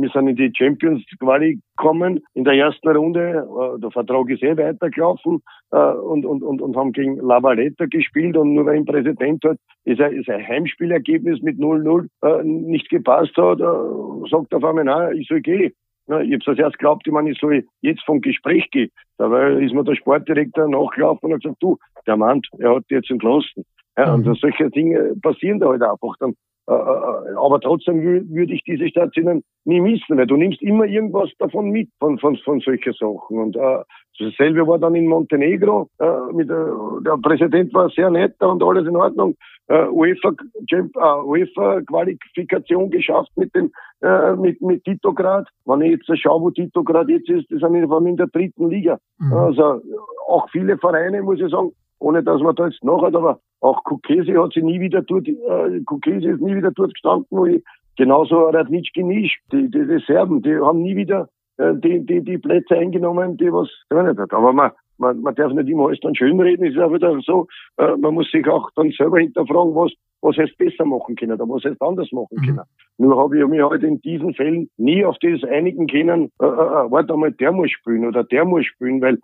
wir 0.00 0.08
sind 0.10 0.28
in 0.28 0.36
die 0.36 0.52
Champions 0.54 1.04
Quali 1.18 1.60
gekommen 1.76 2.20
in 2.34 2.44
der 2.44 2.54
ersten 2.54 2.88
Runde. 2.88 3.46
Äh, 3.46 3.80
der 3.80 3.90
Vertrag 3.90 4.30
ist 4.30 4.42
eh 4.42 4.56
weitergelaufen 4.56 5.42
äh, 5.72 5.76
und, 5.76 6.24
und, 6.24 6.42
und, 6.42 6.62
und 6.62 6.76
haben 6.76 6.92
gegen 6.92 7.16
Lavaletta 7.16 7.86
gespielt 7.86 8.36
und 8.36 8.54
nur 8.54 8.66
weil 8.66 8.76
ein 8.76 8.84
Präsident 8.84 9.44
hat, 9.44 9.58
ist 9.84 10.00
ein, 10.00 10.12
ist 10.12 10.28
ein 10.28 10.46
Heimspielergebnis 10.46 11.42
mit 11.42 11.58
0-0 11.58 12.06
äh, 12.22 12.44
nicht 12.44 12.88
gepasst 12.90 13.36
hat, 13.36 13.60
äh, 13.60 14.28
sagt 14.30 14.54
auf 14.54 14.64
einmal, 14.64 14.84
nein, 14.84 15.16
ich 15.16 15.26
soll 15.26 15.40
gehen. 15.40 15.72
Ja, 16.08 16.20
ich 16.20 16.32
habe 16.32 16.44
das 16.44 16.58
erst 16.58 16.78
geglaubt, 16.78 17.06
ich 17.06 17.12
meine, 17.12 17.30
ich 17.30 17.38
soll 17.38 17.64
jetzt 17.82 18.02
vom 18.04 18.20
Gespräch 18.20 18.70
gehen. 18.70 18.90
Dabei 19.18 19.52
ist 19.52 19.74
mir 19.74 19.84
der 19.84 19.94
Sportdirektor 19.94 20.66
nachgelaufen 20.68 21.26
und 21.26 21.34
hat 21.34 21.42
gesagt, 21.42 21.62
du, 21.62 21.76
der 22.06 22.16
Mann, 22.16 22.40
er 22.58 22.76
hat 22.76 22.84
jetzt 22.88 23.10
entlassen. 23.10 23.64
Ja, 23.98 24.16
mhm. 24.16 24.26
und 24.26 24.38
solche 24.38 24.70
Dinge 24.70 25.14
passieren 25.22 25.60
da 25.60 25.68
halt 25.68 25.82
einfach. 25.82 26.14
Dann, 26.20 26.34
äh, 26.68 26.72
äh 26.72 27.34
aber 27.36 27.60
trotzdem 27.60 28.00
würde 28.02 28.54
ich 28.54 28.62
diese 28.64 28.88
Stationen 28.88 29.42
nie 29.64 29.80
missen, 29.80 30.16
weil 30.16 30.26
du 30.26 30.36
nimmst 30.36 30.62
immer 30.62 30.86
irgendwas 30.86 31.30
davon 31.38 31.70
mit, 31.70 31.90
von, 31.98 32.18
von, 32.18 32.36
von 32.38 32.60
solchen 32.60 32.92
Sachen. 32.94 33.38
Und 33.38 33.56
äh, 33.56 33.82
dasselbe 34.18 34.66
war 34.66 34.78
dann 34.78 34.94
in 34.94 35.08
Montenegro. 35.08 35.90
Äh, 35.98 36.32
mit, 36.32 36.48
äh, 36.48 36.54
der 37.04 37.18
Präsident 37.20 37.74
war 37.74 37.90
sehr 37.90 38.08
nett 38.08 38.40
und 38.40 38.62
alles 38.62 38.86
in 38.86 38.96
Ordnung 38.96 39.36
äh, 39.68 39.86
UEFA, 39.88 40.32
äh, 40.70 41.24
UEFA 41.24 41.80
Qualifikation 41.82 42.90
geschafft 42.90 43.30
mit 43.36 43.54
dem 43.54 43.70
äh, 44.02 44.34
mit 44.36 44.60
mit 44.60 44.84
Titograd. 44.84 45.48
Wenn 45.64 45.82
ich 45.82 45.92
jetzt 45.92 46.20
schaue, 46.20 46.42
wo 46.42 46.50
Titograd 46.50 47.08
jetzt 47.08 47.28
ist, 47.28 47.50
das 47.50 47.60
sind 47.60 47.72
wir 47.72 48.06
in 48.06 48.16
der 48.16 48.28
dritten 48.28 48.68
Liga. 48.68 48.98
Mhm. 49.18 49.32
Also 49.32 49.80
auch 50.28 50.48
viele 50.50 50.78
Vereine, 50.78 51.22
muss 51.22 51.40
ich 51.40 51.50
sagen, 51.50 51.72
ohne 52.00 52.22
dass 52.22 52.40
man 52.40 52.54
da 52.54 52.66
jetzt 52.66 52.84
nachhat, 52.84 53.14
aber 53.14 53.40
auch 53.60 53.82
Kukesi 53.84 54.32
hat 54.32 54.52
sie 54.52 54.62
nie 54.62 54.80
wieder 54.80 55.02
dort, 55.02 55.26
äh, 55.26 55.80
Kukesi 55.84 56.28
ist 56.28 56.40
nie 56.40 56.56
wieder 56.56 56.70
dort 56.70 56.94
gestanden, 56.94 57.26
wo 57.30 57.46
ich 57.46 57.62
genauso 57.96 58.48
Radnitschki 58.48 59.02
Nisch, 59.02 59.38
die, 59.52 59.68
die, 59.70 59.86
die 59.86 60.04
Serben, 60.06 60.42
die 60.42 60.56
haben 60.56 60.82
nie 60.82 60.96
wieder 60.96 61.28
äh, 61.58 61.74
die, 61.74 62.04
die, 62.06 62.22
die 62.22 62.38
Plätze 62.38 62.76
eingenommen, 62.76 63.36
die 63.36 63.52
was 63.52 63.68
drin 63.90 64.06
hat. 64.06 64.32
Aber 64.32 64.52
man, 64.52 64.70
man, 64.98 65.20
man 65.20 65.34
darf 65.34 65.52
nicht 65.52 65.68
immer 65.68 65.86
alles 65.86 66.00
dann 66.00 66.14
schönreden, 66.14 66.66
ist 66.66 66.76
ja 66.76 66.92
wieder 66.92 67.18
so, 67.20 67.46
äh, 67.78 67.96
man 67.96 68.14
muss 68.14 68.30
sich 68.30 68.46
auch 68.48 68.70
dann 68.76 68.90
selber 68.92 69.18
hinterfragen, 69.18 69.74
was, 69.74 69.92
was 70.20 70.36
heißt 70.36 70.56
besser 70.58 70.84
machen 70.84 71.16
können 71.16 71.32
oder 71.32 71.48
was 71.48 71.64
heißt 71.64 71.80
anders 71.80 72.10
machen 72.12 72.36
mhm. 72.40 72.46
können. 72.46 72.60
Nur 72.98 73.16
habe 73.16 73.38
ich 73.38 73.46
mich 73.46 73.62
halt 73.62 73.82
in 73.82 74.00
diesen 74.00 74.34
Fällen 74.34 74.68
nie 74.76 75.04
auf 75.04 75.16
das 75.20 75.44
einigen 75.44 75.86
können, 75.86 76.30
äh, 76.40 76.46
äh, 76.46 76.48
äh, 76.48 76.90
warte 76.90 77.12
einmal, 77.12 77.32
der 77.32 77.52
muss 77.52 77.70
spielen 77.70 78.06
oder 78.06 78.24
der 78.24 78.44
muss 78.44 78.66
spielen, 78.66 79.00
weil 79.00 79.18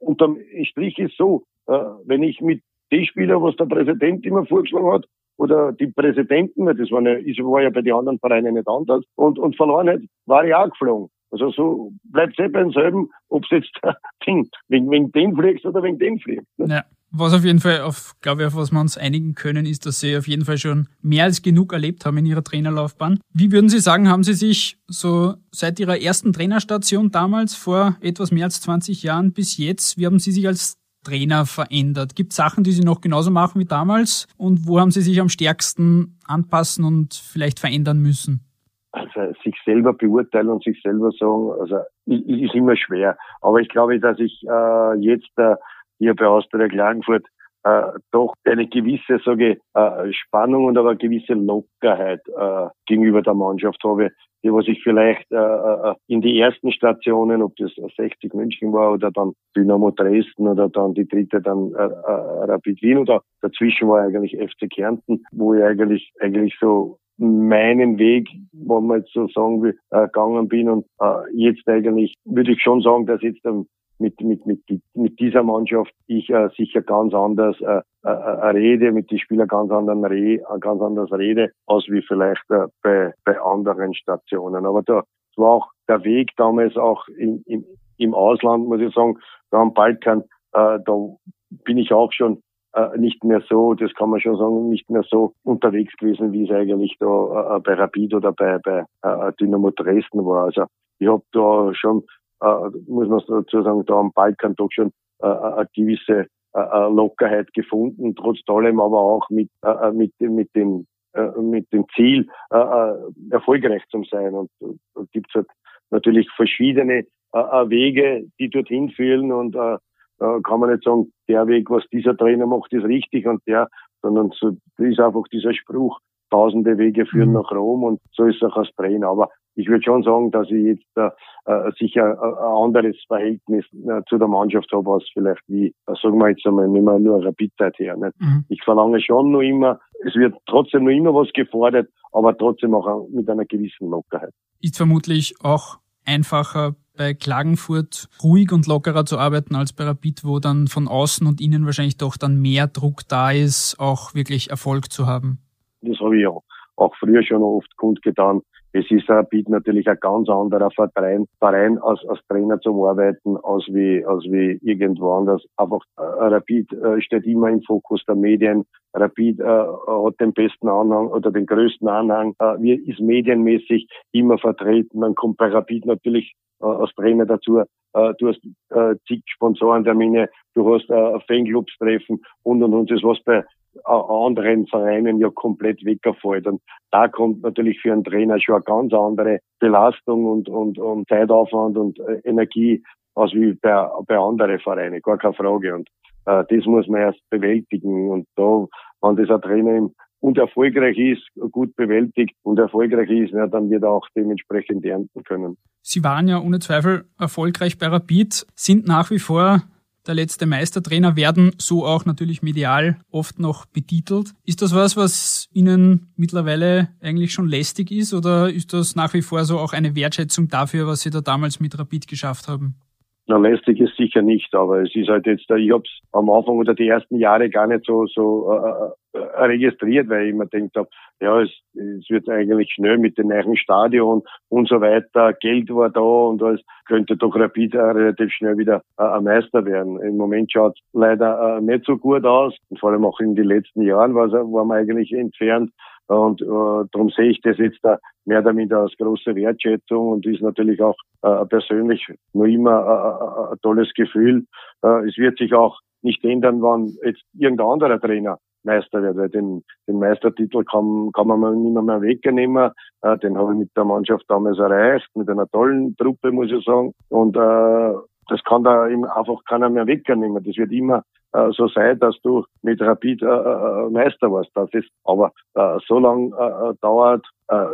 unterm 0.00 0.38
Strich 0.64 0.98
ist 0.98 1.16
so, 1.16 1.44
äh, 1.66 1.78
wenn 2.04 2.22
ich 2.22 2.40
mit 2.40 2.62
den 2.92 3.06
Spieler, 3.06 3.40
was 3.40 3.56
der 3.56 3.66
Präsident 3.66 4.26
immer 4.26 4.44
vorgeschlagen 4.46 4.92
hat, 4.92 5.06
oder 5.36 5.72
die 5.72 5.86
Präsidenten, 5.86 6.66
das 6.66 6.90
war, 6.90 7.00
ja, 7.02 7.44
war 7.44 7.62
ja 7.62 7.70
bei 7.70 7.80
den 7.80 7.94
anderen 7.94 8.18
Vereinen 8.18 8.54
nicht 8.54 8.68
anders, 8.68 9.02
und, 9.14 9.38
und 9.38 9.56
verloren 9.56 9.88
hat, 9.88 10.00
war 10.26 10.44
ich 10.44 10.54
auch 10.54 10.68
geflogen. 10.68 11.08
Also 11.30 11.50
so 11.50 11.92
bleibt 12.04 12.38
es 12.38 12.44
eh 12.44 12.48
beim 12.48 12.72
selben, 12.72 13.10
ob 13.28 13.44
es 13.44 13.50
jetzt 13.50 13.72
Ding. 14.26 14.48
Wegen, 14.68 14.90
wegen 14.90 15.12
dem 15.12 15.36
fliegst 15.36 15.64
oder 15.64 15.82
wegen 15.82 15.98
dem 15.98 16.18
fliegst. 16.18 16.46
Ne? 16.58 16.66
Ja. 16.68 16.84
Was 17.12 17.34
auf 17.34 17.44
jeden 17.44 17.58
Fall, 17.58 17.80
auf, 17.80 18.14
glaube 18.20 18.42
ich, 18.42 18.46
auf 18.46 18.54
was 18.54 18.70
wir 18.70 18.80
uns 18.80 18.96
einigen 18.96 19.34
können, 19.34 19.66
ist, 19.66 19.84
dass 19.84 19.98
Sie 19.98 20.16
auf 20.16 20.28
jeden 20.28 20.44
Fall 20.44 20.58
schon 20.58 20.86
mehr 21.02 21.24
als 21.24 21.42
genug 21.42 21.72
erlebt 21.72 22.06
haben 22.06 22.16
in 22.18 22.26
Ihrer 22.26 22.44
Trainerlaufbahn. 22.44 23.18
Wie 23.32 23.50
würden 23.50 23.68
Sie 23.68 23.80
sagen, 23.80 24.08
haben 24.08 24.22
Sie 24.22 24.34
sich 24.34 24.78
so 24.86 25.34
seit 25.50 25.80
Ihrer 25.80 26.00
ersten 26.00 26.32
Trainerstation 26.32 27.10
damals 27.10 27.56
vor 27.56 27.96
etwas 28.00 28.30
mehr 28.30 28.44
als 28.44 28.60
20 28.60 29.02
Jahren 29.02 29.32
bis 29.32 29.56
jetzt, 29.56 29.98
wie 29.98 30.06
haben 30.06 30.20
Sie 30.20 30.30
sich 30.30 30.46
als 30.46 30.78
Trainer 31.02 31.46
verändert? 31.46 32.14
Gibt 32.14 32.32
Sachen, 32.32 32.62
die 32.62 32.72
Sie 32.72 32.82
noch 32.82 33.00
genauso 33.00 33.32
machen 33.32 33.60
wie 33.60 33.64
damals? 33.64 34.28
Und 34.36 34.68
wo 34.68 34.78
haben 34.78 34.92
Sie 34.92 35.02
sich 35.02 35.20
am 35.20 35.28
stärksten 35.28 36.18
anpassen 36.24 36.84
und 36.84 37.14
vielleicht 37.14 37.58
verändern 37.58 37.98
müssen? 38.00 38.44
Also 38.92 39.32
sich 39.44 39.54
selber 39.64 39.92
beurteilen 39.92 40.48
und 40.48 40.64
sich 40.64 40.80
selber 40.82 41.10
sagen, 41.12 41.52
also 41.60 41.78
ist 42.06 42.54
immer 42.54 42.76
schwer. 42.76 43.16
Aber 43.40 43.60
ich 43.60 43.68
glaube, 43.68 44.00
dass 44.00 44.18
ich 44.18 44.42
äh, 44.48 44.94
jetzt 44.96 45.30
äh, 45.36 45.54
hier 45.98 46.14
bei 46.14 46.26
Austria 46.26 46.68
Klagenfurt 46.68 47.26
äh, 47.62 47.82
doch 48.10 48.34
eine 48.44 48.66
gewisse, 48.66 49.20
sage 49.24 49.52
ich, 49.52 49.58
äh, 49.74 50.12
Spannung 50.12 50.64
und 50.64 50.78
aber 50.78 50.90
eine 50.90 50.98
gewisse 50.98 51.34
Lockerheit 51.34 52.22
äh, 52.28 52.68
gegenüber 52.86 53.22
der 53.22 53.34
Mannschaft 53.34 53.82
habe, 53.84 54.10
die 54.42 54.52
was 54.52 54.66
ich 54.66 54.82
vielleicht 54.82 55.30
äh, 55.30 55.36
äh 55.36 55.94
in 56.06 56.22
die 56.22 56.40
ersten 56.40 56.72
Stationen, 56.72 57.42
ob 57.42 57.54
das 57.56 57.72
60 57.74 58.32
München 58.34 58.72
war 58.72 58.92
oder 58.92 59.10
dann 59.10 59.32
Dynamo 59.54 59.90
Dresden 59.90 60.48
oder 60.48 60.68
dann 60.68 60.94
die 60.94 61.06
dritte 61.06 61.42
dann 61.42 61.72
äh, 61.74 61.84
äh, 61.84 62.44
Rapid 62.50 62.80
Wien 62.82 62.98
oder 62.98 63.22
dazwischen 63.42 63.88
war 63.88 64.00
eigentlich 64.00 64.36
FC 64.38 64.70
Kärnten, 64.70 65.24
wo 65.32 65.54
ich 65.54 65.62
eigentlich 65.62 66.12
eigentlich 66.20 66.56
so 66.58 66.98
meinen 67.20 67.98
Weg, 67.98 68.28
wenn 68.52 68.86
man 68.86 69.00
jetzt 69.00 69.12
so 69.12 69.28
sagen 69.28 69.62
will, 69.62 69.78
äh, 69.90 70.06
gegangen 70.06 70.48
bin 70.48 70.68
und 70.68 70.86
äh, 71.00 71.30
jetzt 71.34 71.68
eigentlich 71.68 72.14
würde 72.24 72.52
ich 72.52 72.62
schon 72.62 72.80
sagen, 72.80 73.06
dass 73.06 73.20
jetzt 73.22 73.44
ähm, 73.44 73.66
mit, 73.98 74.18
mit, 74.22 74.46
mit, 74.46 74.60
mit 74.94 75.20
dieser 75.20 75.42
Mannschaft 75.42 75.92
ich 76.06 76.30
äh, 76.30 76.48
sicher 76.56 76.80
ganz 76.80 77.12
anders 77.12 77.60
äh, 77.60 77.82
äh, 78.02 78.08
äh, 78.08 78.46
rede, 78.50 78.92
mit 78.92 79.10
den 79.10 79.18
Spielern 79.18 79.48
ganz 79.48 79.70
anderen 79.70 80.04
re, 80.04 80.36
äh, 80.36 80.58
ganz 80.60 80.80
anders 80.80 81.12
rede, 81.12 81.52
als 81.66 81.84
wie 81.88 82.02
vielleicht 82.02 82.50
äh, 82.50 82.66
bei, 82.82 83.12
bei 83.24 83.38
anderen 83.38 83.94
Stationen. 83.94 84.64
Aber 84.64 84.82
da 84.82 85.02
war 85.36 85.50
auch 85.50 85.68
der 85.88 86.02
Weg 86.04 86.30
damals 86.36 86.76
auch 86.76 87.06
im, 87.08 87.42
im, 87.46 87.64
im 87.98 88.14
Ausland, 88.14 88.66
muss 88.66 88.80
ich 88.80 88.94
sagen, 88.94 89.18
da 89.50 89.58
am 89.58 89.74
Balkan, 89.74 90.22
äh, 90.52 90.78
da 90.84 91.16
bin 91.64 91.76
ich 91.76 91.92
auch 91.92 92.12
schon 92.12 92.42
äh, 92.74 92.98
nicht 92.98 93.24
mehr 93.24 93.42
so, 93.48 93.74
das 93.74 93.92
kann 93.94 94.10
man 94.10 94.20
schon 94.20 94.36
sagen, 94.36 94.68
nicht 94.68 94.88
mehr 94.90 95.04
so 95.08 95.32
unterwegs 95.44 95.94
gewesen, 95.96 96.32
wie 96.32 96.44
es 96.44 96.50
eigentlich 96.50 96.96
da 96.98 97.56
äh, 97.56 97.60
bei 97.60 97.74
Rapid 97.74 98.14
oder 98.14 98.32
bei, 98.32 98.58
bei 98.58 98.84
äh, 99.02 99.32
Dynamo 99.40 99.70
Dresden 99.70 100.24
war. 100.24 100.44
Also 100.44 100.64
ich 100.98 101.08
habe 101.08 101.22
da 101.32 101.72
schon 101.74 102.04
äh, 102.42 102.70
muss 102.86 103.08
man 103.08 103.22
dazu 103.26 103.62
sagen, 103.62 103.84
da 103.86 103.94
am 103.94 104.12
Balkan 104.12 104.54
doch 104.56 104.70
schon 104.72 104.92
äh, 105.20 105.26
eine 105.26 105.68
gewisse 105.74 106.26
äh, 106.54 106.88
Lockerheit 106.90 107.52
gefunden, 107.54 108.14
trotz 108.14 108.38
allem 108.46 108.80
aber 108.80 108.98
auch 108.98 109.28
mit, 109.30 109.50
äh, 109.62 109.92
mit, 109.92 110.12
mit 110.20 110.54
dem 110.54 110.86
äh, 111.12 111.40
mit 111.40 111.72
dem 111.72 111.86
Ziel, 111.94 112.28
äh, 112.52 112.56
äh 112.56 112.94
erfolgreich 113.30 113.82
zu 113.90 114.04
sein. 114.10 114.34
Und 114.34 114.50
da 114.60 115.02
gibt 115.12 115.32
halt 115.34 115.48
natürlich 115.90 116.28
verschiedene 116.36 117.04
äh, 117.32 117.68
Wege, 117.68 118.26
die 118.38 118.48
dorthin 118.48 118.90
führen. 118.90 119.32
Und 119.32 119.56
äh, 119.56 119.76
da 120.20 120.38
kann 120.44 120.60
man 120.60 120.70
nicht 120.70 120.84
sagen, 120.84 121.12
der 121.28 121.46
Weg, 121.48 121.70
was 121.70 121.82
dieser 121.90 122.16
Trainer 122.16 122.46
macht, 122.46 122.72
ist 122.72 122.84
richtig 122.84 123.26
und 123.26 123.42
der, 123.46 123.68
sondern 124.02 124.30
so 124.38 124.56
ist 124.78 125.00
einfach 125.00 125.24
dieser 125.32 125.54
Spruch, 125.54 125.98
tausende 126.30 126.78
Wege 126.78 127.06
führen 127.06 127.30
mhm. 127.30 127.34
nach 127.34 127.50
Rom 127.50 127.82
und 127.82 128.00
so 128.12 128.24
ist 128.24 128.36
es 128.36 128.42
auch 128.42 128.56
als 128.56 128.68
Trainer. 128.76 129.08
Aber 129.08 129.30
ich 129.56 129.68
würde 129.68 129.82
schon 129.82 130.02
sagen, 130.02 130.30
dass 130.30 130.46
ich 130.48 130.64
jetzt 130.64 130.86
äh, 130.94 131.70
sicher 131.78 132.22
ein 132.22 132.64
anderes 132.64 132.96
Verhältnis 133.08 133.64
äh, 133.72 134.02
zu 134.08 134.18
der 134.18 134.28
Mannschaft 134.28 134.70
habe, 134.72 134.92
als 134.92 135.04
vielleicht 135.12 135.42
wie, 135.48 135.74
äh, 135.86 135.94
sagen 136.00 136.18
wir 136.18 136.28
jetzt 136.28 136.46
einmal, 136.46 136.68
nicht 136.68 136.84
mehr 136.84 136.98
nur 136.98 137.16
eine 137.16 137.26
Rapid-Zeit 137.26 137.78
her. 137.78 137.96
Nicht? 137.96 138.20
Mhm. 138.20 138.44
Ich 138.48 138.62
verlange 138.62 139.00
schon 139.00 139.32
noch 139.32 139.40
immer, 139.40 139.80
es 140.04 140.14
wird 140.14 140.34
trotzdem 140.46 140.84
noch 140.84 140.92
immer 140.92 141.14
was 141.14 141.32
gefordert, 141.32 141.88
aber 142.12 142.36
trotzdem 142.36 142.74
auch 142.74 143.08
mit 143.08 143.28
einer 143.28 143.44
gewissen 143.44 143.88
Lockerheit. 143.88 144.32
Ist 144.60 144.76
vermutlich 144.76 145.34
auch 145.42 145.78
einfacher 146.04 146.74
bei 146.96 147.14
Klagenfurt 147.14 148.08
ruhig 148.22 148.52
und 148.52 148.66
lockerer 148.66 149.06
zu 149.06 149.18
arbeiten 149.18 149.54
als 149.54 149.72
bei 149.72 149.84
Rapid, 149.84 150.22
wo 150.24 150.38
dann 150.38 150.66
von 150.66 150.86
außen 150.86 151.26
und 151.26 151.40
innen 151.40 151.64
wahrscheinlich 151.64 151.96
doch 151.96 152.16
dann 152.16 152.40
mehr 152.40 152.66
Druck 152.66 153.08
da 153.08 153.30
ist, 153.30 153.76
auch 153.78 154.14
wirklich 154.14 154.50
Erfolg 154.50 154.92
zu 154.92 155.06
haben. 155.06 155.38
Das 155.80 155.98
habe 156.00 156.16
ich 156.16 156.22
ja 156.22 156.28
auch 156.28 156.94
früher 156.98 157.22
schon 157.22 157.42
oft 157.42 157.74
kundgetan, 157.76 158.42
es 158.72 158.88
ist 158.90 159.08
Rapid 159.08 159.48
natürlich 159.48 159.88
ein 159.88 159.98
ganz 160.00 160.28
anderer 160.28 160.70
Verein, 160.70 161.26
Verein 161.38 161.78
als, 161.78 162.00
als 162.08 162.20
Trainer 162.28 162.60
zum 162.60 162.82
Arbeiten, 162.84 163.36
als 163.42 163.64
wie, 163.68 164.04
als 164.04 164.22
wie 164.24 164.58
irgendwo 164.62 165.12
anders. 165.12 165.42
Einfach 165.56 165.80
äh, 165.96 166.02
Rapid 166.02 166.72
äh, 166.72 167.00
steht 167.00 167.26
immer 167.26 167.48
im 167.48 167.62
Fokus 167.62 168.04
der 168.06 168.14
Medien. 168.14 168.64
Rapid 168.94 169.40
äh, 169.40 169.44
hat 169.44 170.20
den 170.20 170.32
besten 170.32 170.68
Anhang 170.68 171.08
oder 171.08 171.32
den 171.32 171.46
größten 171.46 171.88
Anhang, 171.88 172.34
äh, 172.40 172.74
ist 172.74 173.00
medienmäßig 173.00 173.88
immer 174.12 174.38
vertreten. 174.38 175.00
Man 175.00 175.16
kommt 175.16 175.38
bei 175.38 175.48
Rapid 175.48 175.86
natürlich 175.86 176.34
äh, 176.60 176.66
als 176.66 176.94
Trainer 176.94 177.26
dazu. 177.26 177.58
Äh, 177.58 178.14
du 178.18 178.28
hast 178.28 178.40
äh, 178.70 178.94
zig 179.08 179.22
Sponsorentermine, 179.26 180.28
du 180.54 180.72
hast 180.72 180.88
äh, 180.90 181.20
Fanclubs 181.26 181.76
treffen 181.78 182.22
und 182.44 182.62
und 182.62 182.72
und. 182.72 182.90
Das 182.90 183.02
was 183.02 183.20
bei 183.24 183.44
anderen 183.84 184.66
Vereinen 184.66 185.18
ja 185.18 185.30
komplett 185.30 185.84
weggefallen. 185.84 186.46
Und 186.46 186.62
da 186.90 187.08
kommt 187.08 187.42
natürlich 187.42 187.80
für 187.80 187.92
einen 187.92 188.04
Trainer 188.04 188.40
schon 188.40 188.56
eine 188.56 188.64
ganz 188.64 188.92
andere 188.92 189.38
Belastung 189.58 190.26
und, 190.26 190.48
und, 190.48 190.78
und 190.78 191.08
Zeitaufwand 191.08 191.76
und 191.76 191.98
äh, 192.00 192.20
Energie 192.24 192.82
als 193.14 193.32
wie 193.32 193.52
bei, 193.54 193.88
bei 194.06 194.18
anderen 194.18 194.58
Vereinen, 194.60 195.00
gar 195.02 195.18
keine 195.18 195.34
Frage. 195.34 195.74
Und 195.74 195.88
äh, 196.26 196.44
das 196.48 196.66
muss 196.66 196.86
man 196.88 197.00
erst 197.00 197.20
bewältigen. 197.30 198.10
Und 198.10 198.26
da, 198.36 198.66
wenn 199.02 199.16
das 199.16 199.40
Trainer 199.40 199.90
und 200.20 200.38
erfolgreich 200.38 200.98
ist, 200.98 201.22
gut 201.50 201.74
bewältigt 201.76 202.34
und 202.42 202.58
erfolgreich 202.58 203.10
ist, 203.10 203.32
ja, 203.32 203.46
dann 203.46 203.70
wird 203.70 203.82
er 203.82 203.90
auch 203.90 204.06
dementsprechend 204.14 204.84
ernten 204.84 205.22
können. 205.24 205.56
Sie 205.82 206.04
waren 206.04 206.28
ja 206.28 206.40
ohne 206.40 206.58
Zweifel 206.58 207.04
erfolgreich 207.18 207.78
bei 207.78 207.86
Rapid, 207.86 208.46
sind 208.54 208.86
nach 208.86 209.10
wie 209.10 209.18
vor 209.18 209.62
der 210.06 210.14
letzte 210.14 210.46
Meistertrainer 210.46 211.16
werden 211.16 211.52
so 211.58 211.86
auch 211.86 212.04
natürlich 212.04 212.42
medial 212.42 212.98
oft 213.10 213.38
noch 213.38 213.66
betitelt. 213.66 214.32
Ist 214.44 214.62
das 214.62 214.74
was, 214.74 214.96
was 214.96 215.48
Ihnen 215.52 216.12
mittlerweile 216.16 216.88
eigentlich 217.00 217.32
schon 217.32 217.48
lästig 217.48 217.90
ist 217.90 218.14
oder 218.14 218.50
ist 218.50 218.72
das 218.72 218.96
nach 218.96 219.12
wie 219.14 219.22
vor 219.22 219.44
so 219.44 219.58
auch 219.58 219.72
eine 219.72 219.94
Wertschätzung 219.94 220.48
dafür, 220.48 220.86
was 220.86 221.02
Sie 221.02 221.10
da 221.10 221.20
damals 221.20 221.60
mit 221.60 221.78
Rapid 221.78 222.06
geschafft 222.06 222.48
haben? 222.48 222.76
Na, 223.30 223.36
lästig 223.36 223.78
ist 223.78 223.96
sicher 223.96 224.22
nicht, 224.22 224.52
aber 224.56 224.82
es 224.82 224.92
ist 224.96 225.08
halt 225.08 225.24
jetzt, 225.24 225.48
ich 225.48 225.70
habe 225.70 225.84
es 225.84 226.00
am 226.10 226.28
Anfang 226.28 226.56
oder 226.56 226.74
die 226.74 226.88
ersten 226.88 227.16
Jahre 227.16 227.48
gar 227.48 227.68
nicht 227.68 227.84
so 227.86 228.04
so 228.06 228.50
äh, 228.52 229.16
äh 229.16 229.44
registriert, 229.44 230.08
weil 230.08 230.24
ich 230.24 230.30
immer 230.30 230.46
denkt 230.46 230.74
habe, 230.76 230.88
ja, 231.20 231.40
es, 231.40 231.50
es 231.74 232.10
wird 232.10 232.28
eigentlich 232.28 232.72
schnell 232.72 232.98
mit 232.98 233.18
dem 233.18 233.28
neuen 233.28 233.56
Stadion 233.56 234.22
und 234.48 234.68
so 234.68 234.80
weiter, 234.80 235.32
Geld 235.34 235.70
war 235.70 235.90
da 235.90 236.00
und 236.00 236.42
alles 236.42 236.60
könnte 236.86 237.16
doch 237.16 237.36
Rapid 237.36 237.76
relativ 237.76 238.32
schnell 238.32 238.58
wieder 238.58 238.82
äh, 238.98 239.04
ein 239.04 239.22
Meister 239.22 239.64
werden. 239.64 240.00
Im 240.00 240.16
Moment 240.16 240.50
schaut 240.50 240.76
leider 240.92 241.58
äh, 241.58 241.60
nicht 241.60 241.84
so 241.84 241.98
gut 241.98 242.24
aus 242.24 242.56
und 242.68 242.80
vor 242.80 242.90
allem 242.90 243.04
auch 243.04 243.20
in 243.20 243.36
den 243.36 243.46
letzten 243.46 243.82
Jahren 243.82 244.16
war, 244.16 244.28
war 244.32 244.64
man 244.64 244.78
eigentlich 244.78 245.12
entfernt. 245.12 245.70
Und 246.10 246.42
äh, 246.42 246.88
darum 246.90 247.10
sehe 247.10 247.30
ich 247.30 247.40
das 247.42 247.56
jetzt 247.58 247.78
da 247.82 247.96
mehr 248.24 248.42
damit 248.42 248.72
als 248.72 248.92
große 248.96 249.32
Wertschätzung 249.36 250.08
und 250.08 250.26
ist 250.26 250.42
natürlich 250.42 250.82
auch 250.82 250.96
äh, 251.22 251.46
persönlich 251.46 252.04
noch 252.32 252.46
immer 252.46 252.80
äh, 252.80 253.50
äh, 253.50 253.52
ein 253.52 253.60
tolles 253.62 253.92
Gefühl. 253.94 254.44
Äh, 254.82 255.08
es 255.08 255.16
wird 255.18 255.38
sich 255.38 255.54
auch 255.54 255.78
nicht 256.02 256.24
ändern, 256.24 256.62
wann 256.62 256.92
jetzt 257.04 257.22
irgendein 257.38 257.68
anderer 257.68 258.00
Trainer 258.00 258.38
Meister 258.64 259.02
wird, 259.02 259.16
weil 259.16 259.28
den, 259.28 259.62
den 259.86 260.00
Meistertitel 260.00 260.64
kann, 260.64 261.10
kann 261.12 261.28
man 261.28 261.62
nicht 261.62 261.80
mehr 261.80 262.02
wegnehmen. 262.02 262.72
Äh, 263.02 263.18
den 263.18 263.38
habe 263.38 263.52
ich 263.52 263.58
mit 263.60 263.70
der 263.76 263.84
Mannschaft 263.84 264.24
damals 264.26 264.58
erreicht, 264.58 265.08
mit 265.14 265.28
einer 265.28 265.46
tollen 265.46 265.94
Truppe, 265.96 266.32
muss 266.32 266.50
ich 266.50 266.64
sagen. 266.64 266.92
Und 267.08 267.36
äh, 267.36 267.92
das 268.30 268.42
kann 268.44 268.64
da 268.64 268.84
einfach 268.84 269.44
keiner 269.48 269.68
mehr 269.68 269.86
wegnehmen. 269.86 270.42
Das 270.44 270.56
wird 270.56 270.72
immer 270.72 271.04
äh, 271.32 271.50
so 271.52 271.68
sein, 271.68 271.98
dass 271.98 272.20
du 272.22 272.44
mit 272.62 272.80
Rapid 272.80 273.22
äh, 273.22 273.26
äh, 273.26 273.90
Meister 273.90 274.30
warst. 274.32 274.50
Das 274.54 274.68
ist, 274.72 274.88
aber 275.04 275.32
äh, 275.54 275.78
so 275.86 275.98
lang 275.98 276.32
äh, 276.32 276.70
äh 276.70 276.74
dauert, 276.80 277.26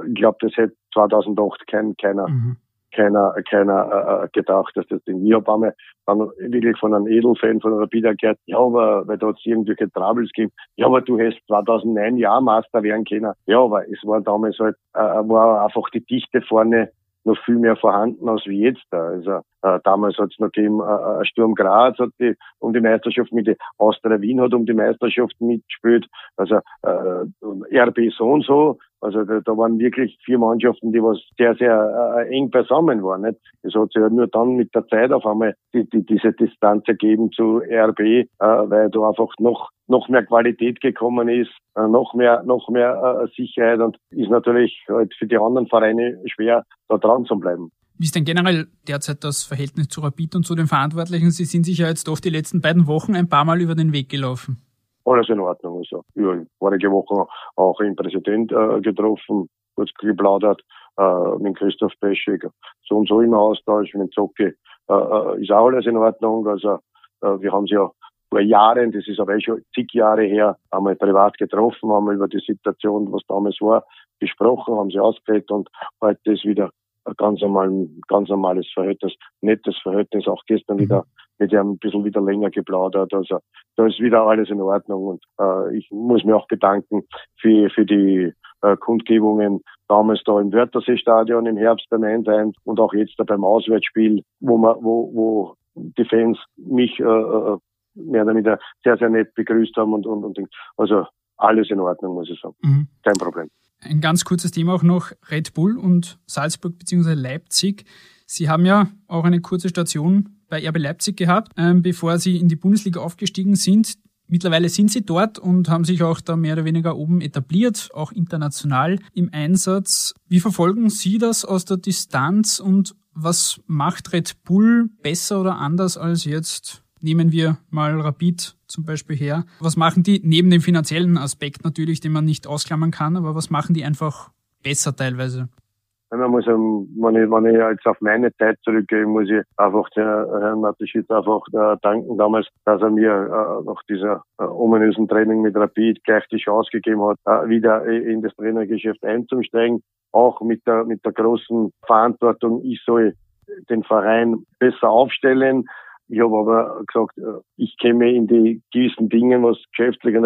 ich 0.08 0.14
glaube, 0.14 0.38
das 0.40 0.56
hätte 0.56 0.74
2008 0.94 1.66
kein, 1.66 1.94
keiner, 1.98 2.26
mhm. 2.28 2.56
keiner, 2.92 3.34
keiner 3.46 4.26
gedacht, 4.32 4.74
dass 4.74 4.86
das 4.86 5.04
Ding. 5.04 5.22
Ich 5.26 5.34
habe 5.34 5.52
einmal 5.52 5.74
dann 6.06 6.20
wirklich 6.38 6.78
von 6.78 6.94
einem 6.94 7.06
Edelfan 7.06 7.60
von 7.60 7.74
Rapid 7.74 8.18
gehört, 8.18 8.38
ja, 8.46 8.56
aber 8.56 9.06
weil 9.06 9.18
da 9.18 9.26
hat 9.26 9.36
es 9.36 9.44
irgendwelche 9.44 9.92
Troubles 9.92 10.30
gegeben, 10.32 10.50
ja, 10.76 10.86
aber 10.86 11.02
du 11.02 11.18
hast 11.18 11.36
2009 11.46 12.16
Jahr 12.16 12.40
Master 12.40 12.82
werden 12.82 13.04
können. 13.04 13.34
Ja, 13.44 13.60
aber 13.60 13.86
es 13.86 13.98
war 14.02 14.22
damals 14.22 14.58
halt, 14.58 14.76
war 14.94 15.66
einfach 15.66 15.90
die 15.90 16.00
Dichte 16.00 16.40
vorne 16.40 16.90
noch 17.26 17.38
viel 17.44 17.56
mehr 17.56 17.76
vorhanden 17.76 18.28
als 18.28 18.46
wie 18.46 18.62
jetzt. 18.62 18.86
Also 18.90 19.40
äh, 19.62 19.80
damals 19.84 20.16
hat 20.16 20.30
es 20.32 20.38
noch 20.38 20.50
gegeben, 20.52 20.80
äh, 20.80 21.22
äh, 21.22 21.24
Sturm 21.26 21.54
Graz 21.54 21.98
hat 21.98 22.10
die 22.20 22.34
um 22.58 22.72
die 22.72 22.80
Meisterschaft 22.80 23.32
mit, 23.32 23.48
Austria 23.78 24.20
Wien 24.20 24.40
hat 24.40 24.54
um 24.54 24.64
die 24.64 24.72
Meisterschaft 24.72 25.34
mitgespielt, 25.40 26.06
also 26.36 26.60
äh, 26.82 27.78
RB 27.78 28.12
so 28.16 28.30
und 28.32 28.44
so. 28.44 28.78
Also 29.06 29.22
da, 29.22 29.38
da 29.38 29.56
waren 29.56 29.78
wirklich 29.78 30.18
vier 30.24 30.36
Mannschaften, 30.36 30.92
die 30.92 31.00
was 31.00 31.20
sehr, 31.38 31.54
sehr 31.54 32.16
äh, 32.18 32.36
eng 32.36 32.50
beisammen 32.50 33.04
waren. 33.04 33.22
Nicht? 33.22 33.38
Es 33.62 33.72
hat 33.72 33.92
sich 33.92 34.02
ja 34.02 34.10
nur 34.10 34.26
dann 34.26 34.56
mit 34.56 34.74
der 34.74 34.84
Zeit 34.88 35.12
auf 35.12 35.24
einmal 35.24 35.54
die, 35.72 35.88
die, 35.88 36.04
diese 36.04 36.32
Distanz 36.32 36.82
ergeben 36.88 37.30
zu 37.30 37.58
RB, 37.58 38.00
äh, 38.00 38.26
weil 38.40 38.90
da 38.90 39.08
einfach 39.08 39.32
noch 39.38 39.70
noch 39.88 40.08
mehr 40.08 40.26
Qualität 40.26 40.80
gekommen 40.80 41.28
ist, 41.28 41.52
äh, 41.76 41.86
noch 41.86 42.14
mehr 42.14 42.42
noch 42.42 42.68
mehr 42.68 43.22
äh, 43.22 43.28
Sicherheit 43.36 43.78
und 43.78 43.96
ist 44.10 44.28
natürlich 44.30 44.84
halt 44.88 45.14
für 45.16 45.28
die 45.28 45.38
anderen 45.38 45.68
Vereine 45.68 46.20
schwer, 46.26 46.64
da 46.88 46.98
dran 46.98 47.26
zu 47.26 47.36
bleiben. 47.36 47.70
Wie 47.96 48.06
ist 48.06 48.16
denn 48.16 48.24
generell 48.24 48.66
derzeit 48.88 49.22
das 49.22 49.44
Verhältnis 49.44 49.86
zu 49.86 50.00
Rapid 50.00 50.34
und 50.34 50.44
zu 50.44 50.56
den 50.56 50.66
Verantwortlichen? 50.66 51.30
Sie 51.30 51.44
sind 51.44 51.64
sich 51.64 51.78
ja 51.78 51.86
jetzt 51.86 52.08
oft 52.08 52.24
die 52.24 52.30
letzten 52.30 52.60
beiden 52.60 52.88
Wochen 52.88 53.14
ein 53.14 53.28
paar 53.28 53.44
Mal 53.44 53.60
über 53.60 53.76
den 53.76 53.92
Weg 53.92 54.08
gelaufen. 54.08 54.65
Alles 55.06 55.28
in 55.28 55.40
Ordnung. 55.40 55.78
Also, 55.78 56.02
ja, 56.14 56.42
vorige 56.58 56.90
Woche 56.90 57.26
auch 57.54 57.78
den 57.78 57.94
Präsident 57.94 58.50
äh, 58.52 58.80
getroffen, 58.80 59.48
kurz 59.76 59.90
geplaudert, 60.00 60.60
äh, 60.98 61.36
mit 61.38 61.56
Christoph 61.56 61.92
Peschig, 62.00 62.44
so 62.88 62.96
und 62.96 63.08
so 63.08 63.20
im 63.20 63.32
Austausch, 63.32 63.94
mit 63.94 64.12
Zocki, 64.12 64.52
äh, 64.88 64.92
äh, 64.92 65.40
ist 65.40 65.52
auch 65.52 65.68
alles 65.68 65.86
in 65.86 65.96
Ordnung. 65.96 66.48
Also, 66.48 66.78
äh, 67.22 67.40
wir 67.40 67.52
haben 67.52 67.66
sie 67.66 67.74
ja 67.74 67.88
vor 68.30 68.40
Jahren, 68.40 68.90
das 68.90 69.06
ist 69.06 69.20
aber 69.20 69.36
eh 69.36 69.40
schon 69.40 69.62
zig 69.72 69.86
Jahre 69.92 70.24
her, 70.24 70.56
einmal 70.72 70.96
privat 70.96 71.38
getroffen, 71.38 71.92
haben 71.92 72.10
über 72.10 72.26
die 72.26 72.42
Situation, 72.44 73.12
was 73.12 73.22
damals 73.28 73.60
war, 73.60 73.84
gesprochen, 74.18 74.74
haben 74.74 74.90
sie 74.90 74.98
ausgeredet 74.98 75.52
und 75.52 75.68
heute 76.00 76.32
ist 76.32 76.44
wieder 76.44 76.70
ein 77.04 77.14
ganz, 77.16 77.40
normal, 77.40 77.70
ganz 78.08 78.28
normales 78.28 78.66
Verhältnis, 78.74 79.14
nettes 79.40 79.76
Verhältnis, 79.80 80.26
auch 80.26 80.42
gestern 80.48 80.80
wieder 80.80 81.04
mit 81.38 81.52
ihm 81.52 81.72
ein 81.72 81.78
bisschen 81.78 82.04
wieder 82.04 82.20
länger 82.20 82.50
geplaudert. 82.50 83.12
Also 83.12 83.38
da 83.76 83.86
ist 83.86 84.00
wieder 84.00 84.22
alles 84.22 84.50
in 84.50 84.60
Ordnung 84.60 85.04
und 85.06 85.24
äh, 85.40 85.76
ich 85.76 85.88
muss 85.90 86.24
mich 86.24 86.34
auch 86.34 86.48
bedanken 86.48 87.02
für, 87.40 87.70
für 87.70 87.84
die 87.84 88.32
äh, 88.62 88.76
Kundgebungen 88.76 89.60
damals 89.88 90.22
da 90.24 90.40
im 90.40 90.52
Wörthersee-Stadion 90.52 91.46
im 91.46 91.56
Herbst 91.56 91.86
beim 91.90 92.04
1 92.04 92.26
und 92.64 92.80
auch 92.80 92.92
jetzt 92.94 93.14
da 93.18 93.24
beim 93.24 93.44
Auswärtsspiel, 93.44 94.22
wo 94.40 94.56
man, 94.58 94.76
wo, 94.80 95.10
wo 95.14 95.54
die 95.74 96.04
Fans 96.04 96.38
mich 96.56 96.98
äh, 96.98 97.04
äh, 97.04 97.58
mehr 97.94 98.22
oder 98.22 98.34
weniger 98.34 98.58
sehr, 98.82 98.96
sehr 98.96 99.08
nett 99.08 99.34
begrüßt 99.34 99.76
haben 99.76 99.92
und, 99.92 100.06
und, 100.06 100.24
und 100.24 100.48
also 100.76 101.06
alles 101.36 101.70
in 101.70 101.80
Ordnung, 101.80 102.14
muss 102.14 102.30
ich 102.30 102.40
sagen. 102.40 102.54
Mhm. 102.62 102.88
Kein 103.02 103.14
Problem. 103.14 103.48
Ein 103.82 104.00
ganz 104.00 104.24
kurzes 104.24 104.50
Thema 104.50 104.74
auch 104.74 104.82
noch 104.82 105.12
Red 105.30 105.54
Bull 105.54 105.76
und 105.76 106.18
Salzburg 106.26 106.78
bzw. 106.78 107.12
Leipzig. 107.12 107.84
Sie 108.26 108.48
haben 108.48 108.64
ja 108.64 108.88
auch 109.06 109.24
eine 109.24 109.40
kurze 109.40 109.68
Station 109.68 110.35
bei 110.48 110.66
RB 110.66 110.78
Leipzig 110.78 111.16
gehabt, 111.16 111.52
ähm, 111.56 111.82
bevor 111.82 112.18
Sie 112.18 112.36
in 112.36 112.48
die 112.48 112.56
Bundesliga 112.56 113.00
aufgestiegen 113.00 113.56
sind. 113.56 113.94
Mittlerweile 114.28 114.68
sind 114.68 114.90
Sie 114.90 115.02
dort 115.02 115.38
und 115.38 115.68
haben 115.68 115.84
sich 115.84 116.02
auch 116.02 116.20
da 116.20 116.36
mehr 116.36 116.54
oder 116.54 116.64
weniger 116.64 116.96
oben 116.96 117.20
etabliert, 117.20 117.90
auch 117.94 118.10
international 118.12 118.98
im 119.14 119.30
Einsatz. 119.32 120.14
Wie 120.28 120.40
verfolgen 120.40 120.90
Sie 120.90 121.18
das 121.18 121.44
aus 121.44 121.64
der 121.64 121.76
Distanz 121.76 122.58
und 122.58 122.94
was 123.14 123.60
macht 123.66 124.12
Red 124.12 124.42
Bull 124.44 124.90
besser 125.02 125.40
oder 125.40 125.58
anders 125.58 125.96
als 125.96 126.24
jetzt 126.24 126.82
Nehmen 127.00 127.30
wir 127.30 127.58
mal 127.70 128.00
Rapid 128.00 128.56
zum 128.66 128.84
Beispiel 128.84 129.16
her. 129.16 129.44
Was 129.60 129.76
machen 129.76 130.02
die 130.02 130.20
neben 130.24 130.50
dem 130.50 130.62
finanziellen 130.62 131.18
Aspekt 131.18 131.62
natürlich, 131.62 132.00
den 132.00 132.12
man 132.12 132.24
nicht 132.24 132.46
ausklammern 132.46 132.90
kann, 132.90 133.16
aber 133.16 133.34
was 133.34 133.50
machen 133.50 133.74
die 133.74 133.84
einfach 133.84 134.30
besser 134.62 134.96
teilweise? 134.96 135.48
Man 136.10 136.30
muss, 136.30 136.46
wenn 136.46 137.16
ich, 137.16 137.30
wenn 137.30 137.46
ich 137.46 137.56
jetzt 137.56 137.86
auf 137.86 138.00
meine 138.00 138.32
Zeit 138.36 138.58
zurückgehe, 138.62 139.06
muss 139.06 139.28
ich 139.28 139.42
einfach 139.56 139.88
Herrn 139.94 140.60
Mateschitz 140.60 141.10
einfach 141.10 141.42
äh, 141.52 141.76
danken 141.82 142.16
damals, 142.16 142.46
dass 142.64 142.80
er 142.80 142.90
mir 142.90 143.10
äh, 143.10 143.64
nach 143.64 143.82
dieser 143.88 144.22
äh, 144.38 144.44
ominösen 144.44 145.08
Training 145.08 145.42
mit 145.42 145.56
Rapid 145.56 146.04
gleich 146.04 146.24
die 146.28 146.38
Chance 146.38 146.70
gegeben 146.70 147.02
hat, 147.02 147.18
wieder 147.48 147.84
in 147.84 148.22
das 148.22 148.34
Trainergeschäft 148.36 149.02
einzusteigen. 149.04 149.82
Auch 150.12 150.40
mit 150.42 150.64
der, 150.66 150.84
mit 150.84 151.04
der 151.04 151.12
großen 151.12 151.72
Verantwortung, 151.84 152.62
ich 152.64 152.80
soll 152.84 153.14
den 153.68 153.82
Verein 153.82 154.44
besser 154.60 154.88
aufstellen, 154.88 155.64
ich 156.08 156.20
habe 156.20 156.38
aber 156.38 156.84
gesagt, 156.86 157.18
ich 157.56 157.76
kenne 157.78 158.12
in 158.12 158.28
die 158.28 158.62
gewissen 158.72 159.08
Dingen, 159.08 159.42
was 159.42 159.58
geschäftlich 159.76 160.16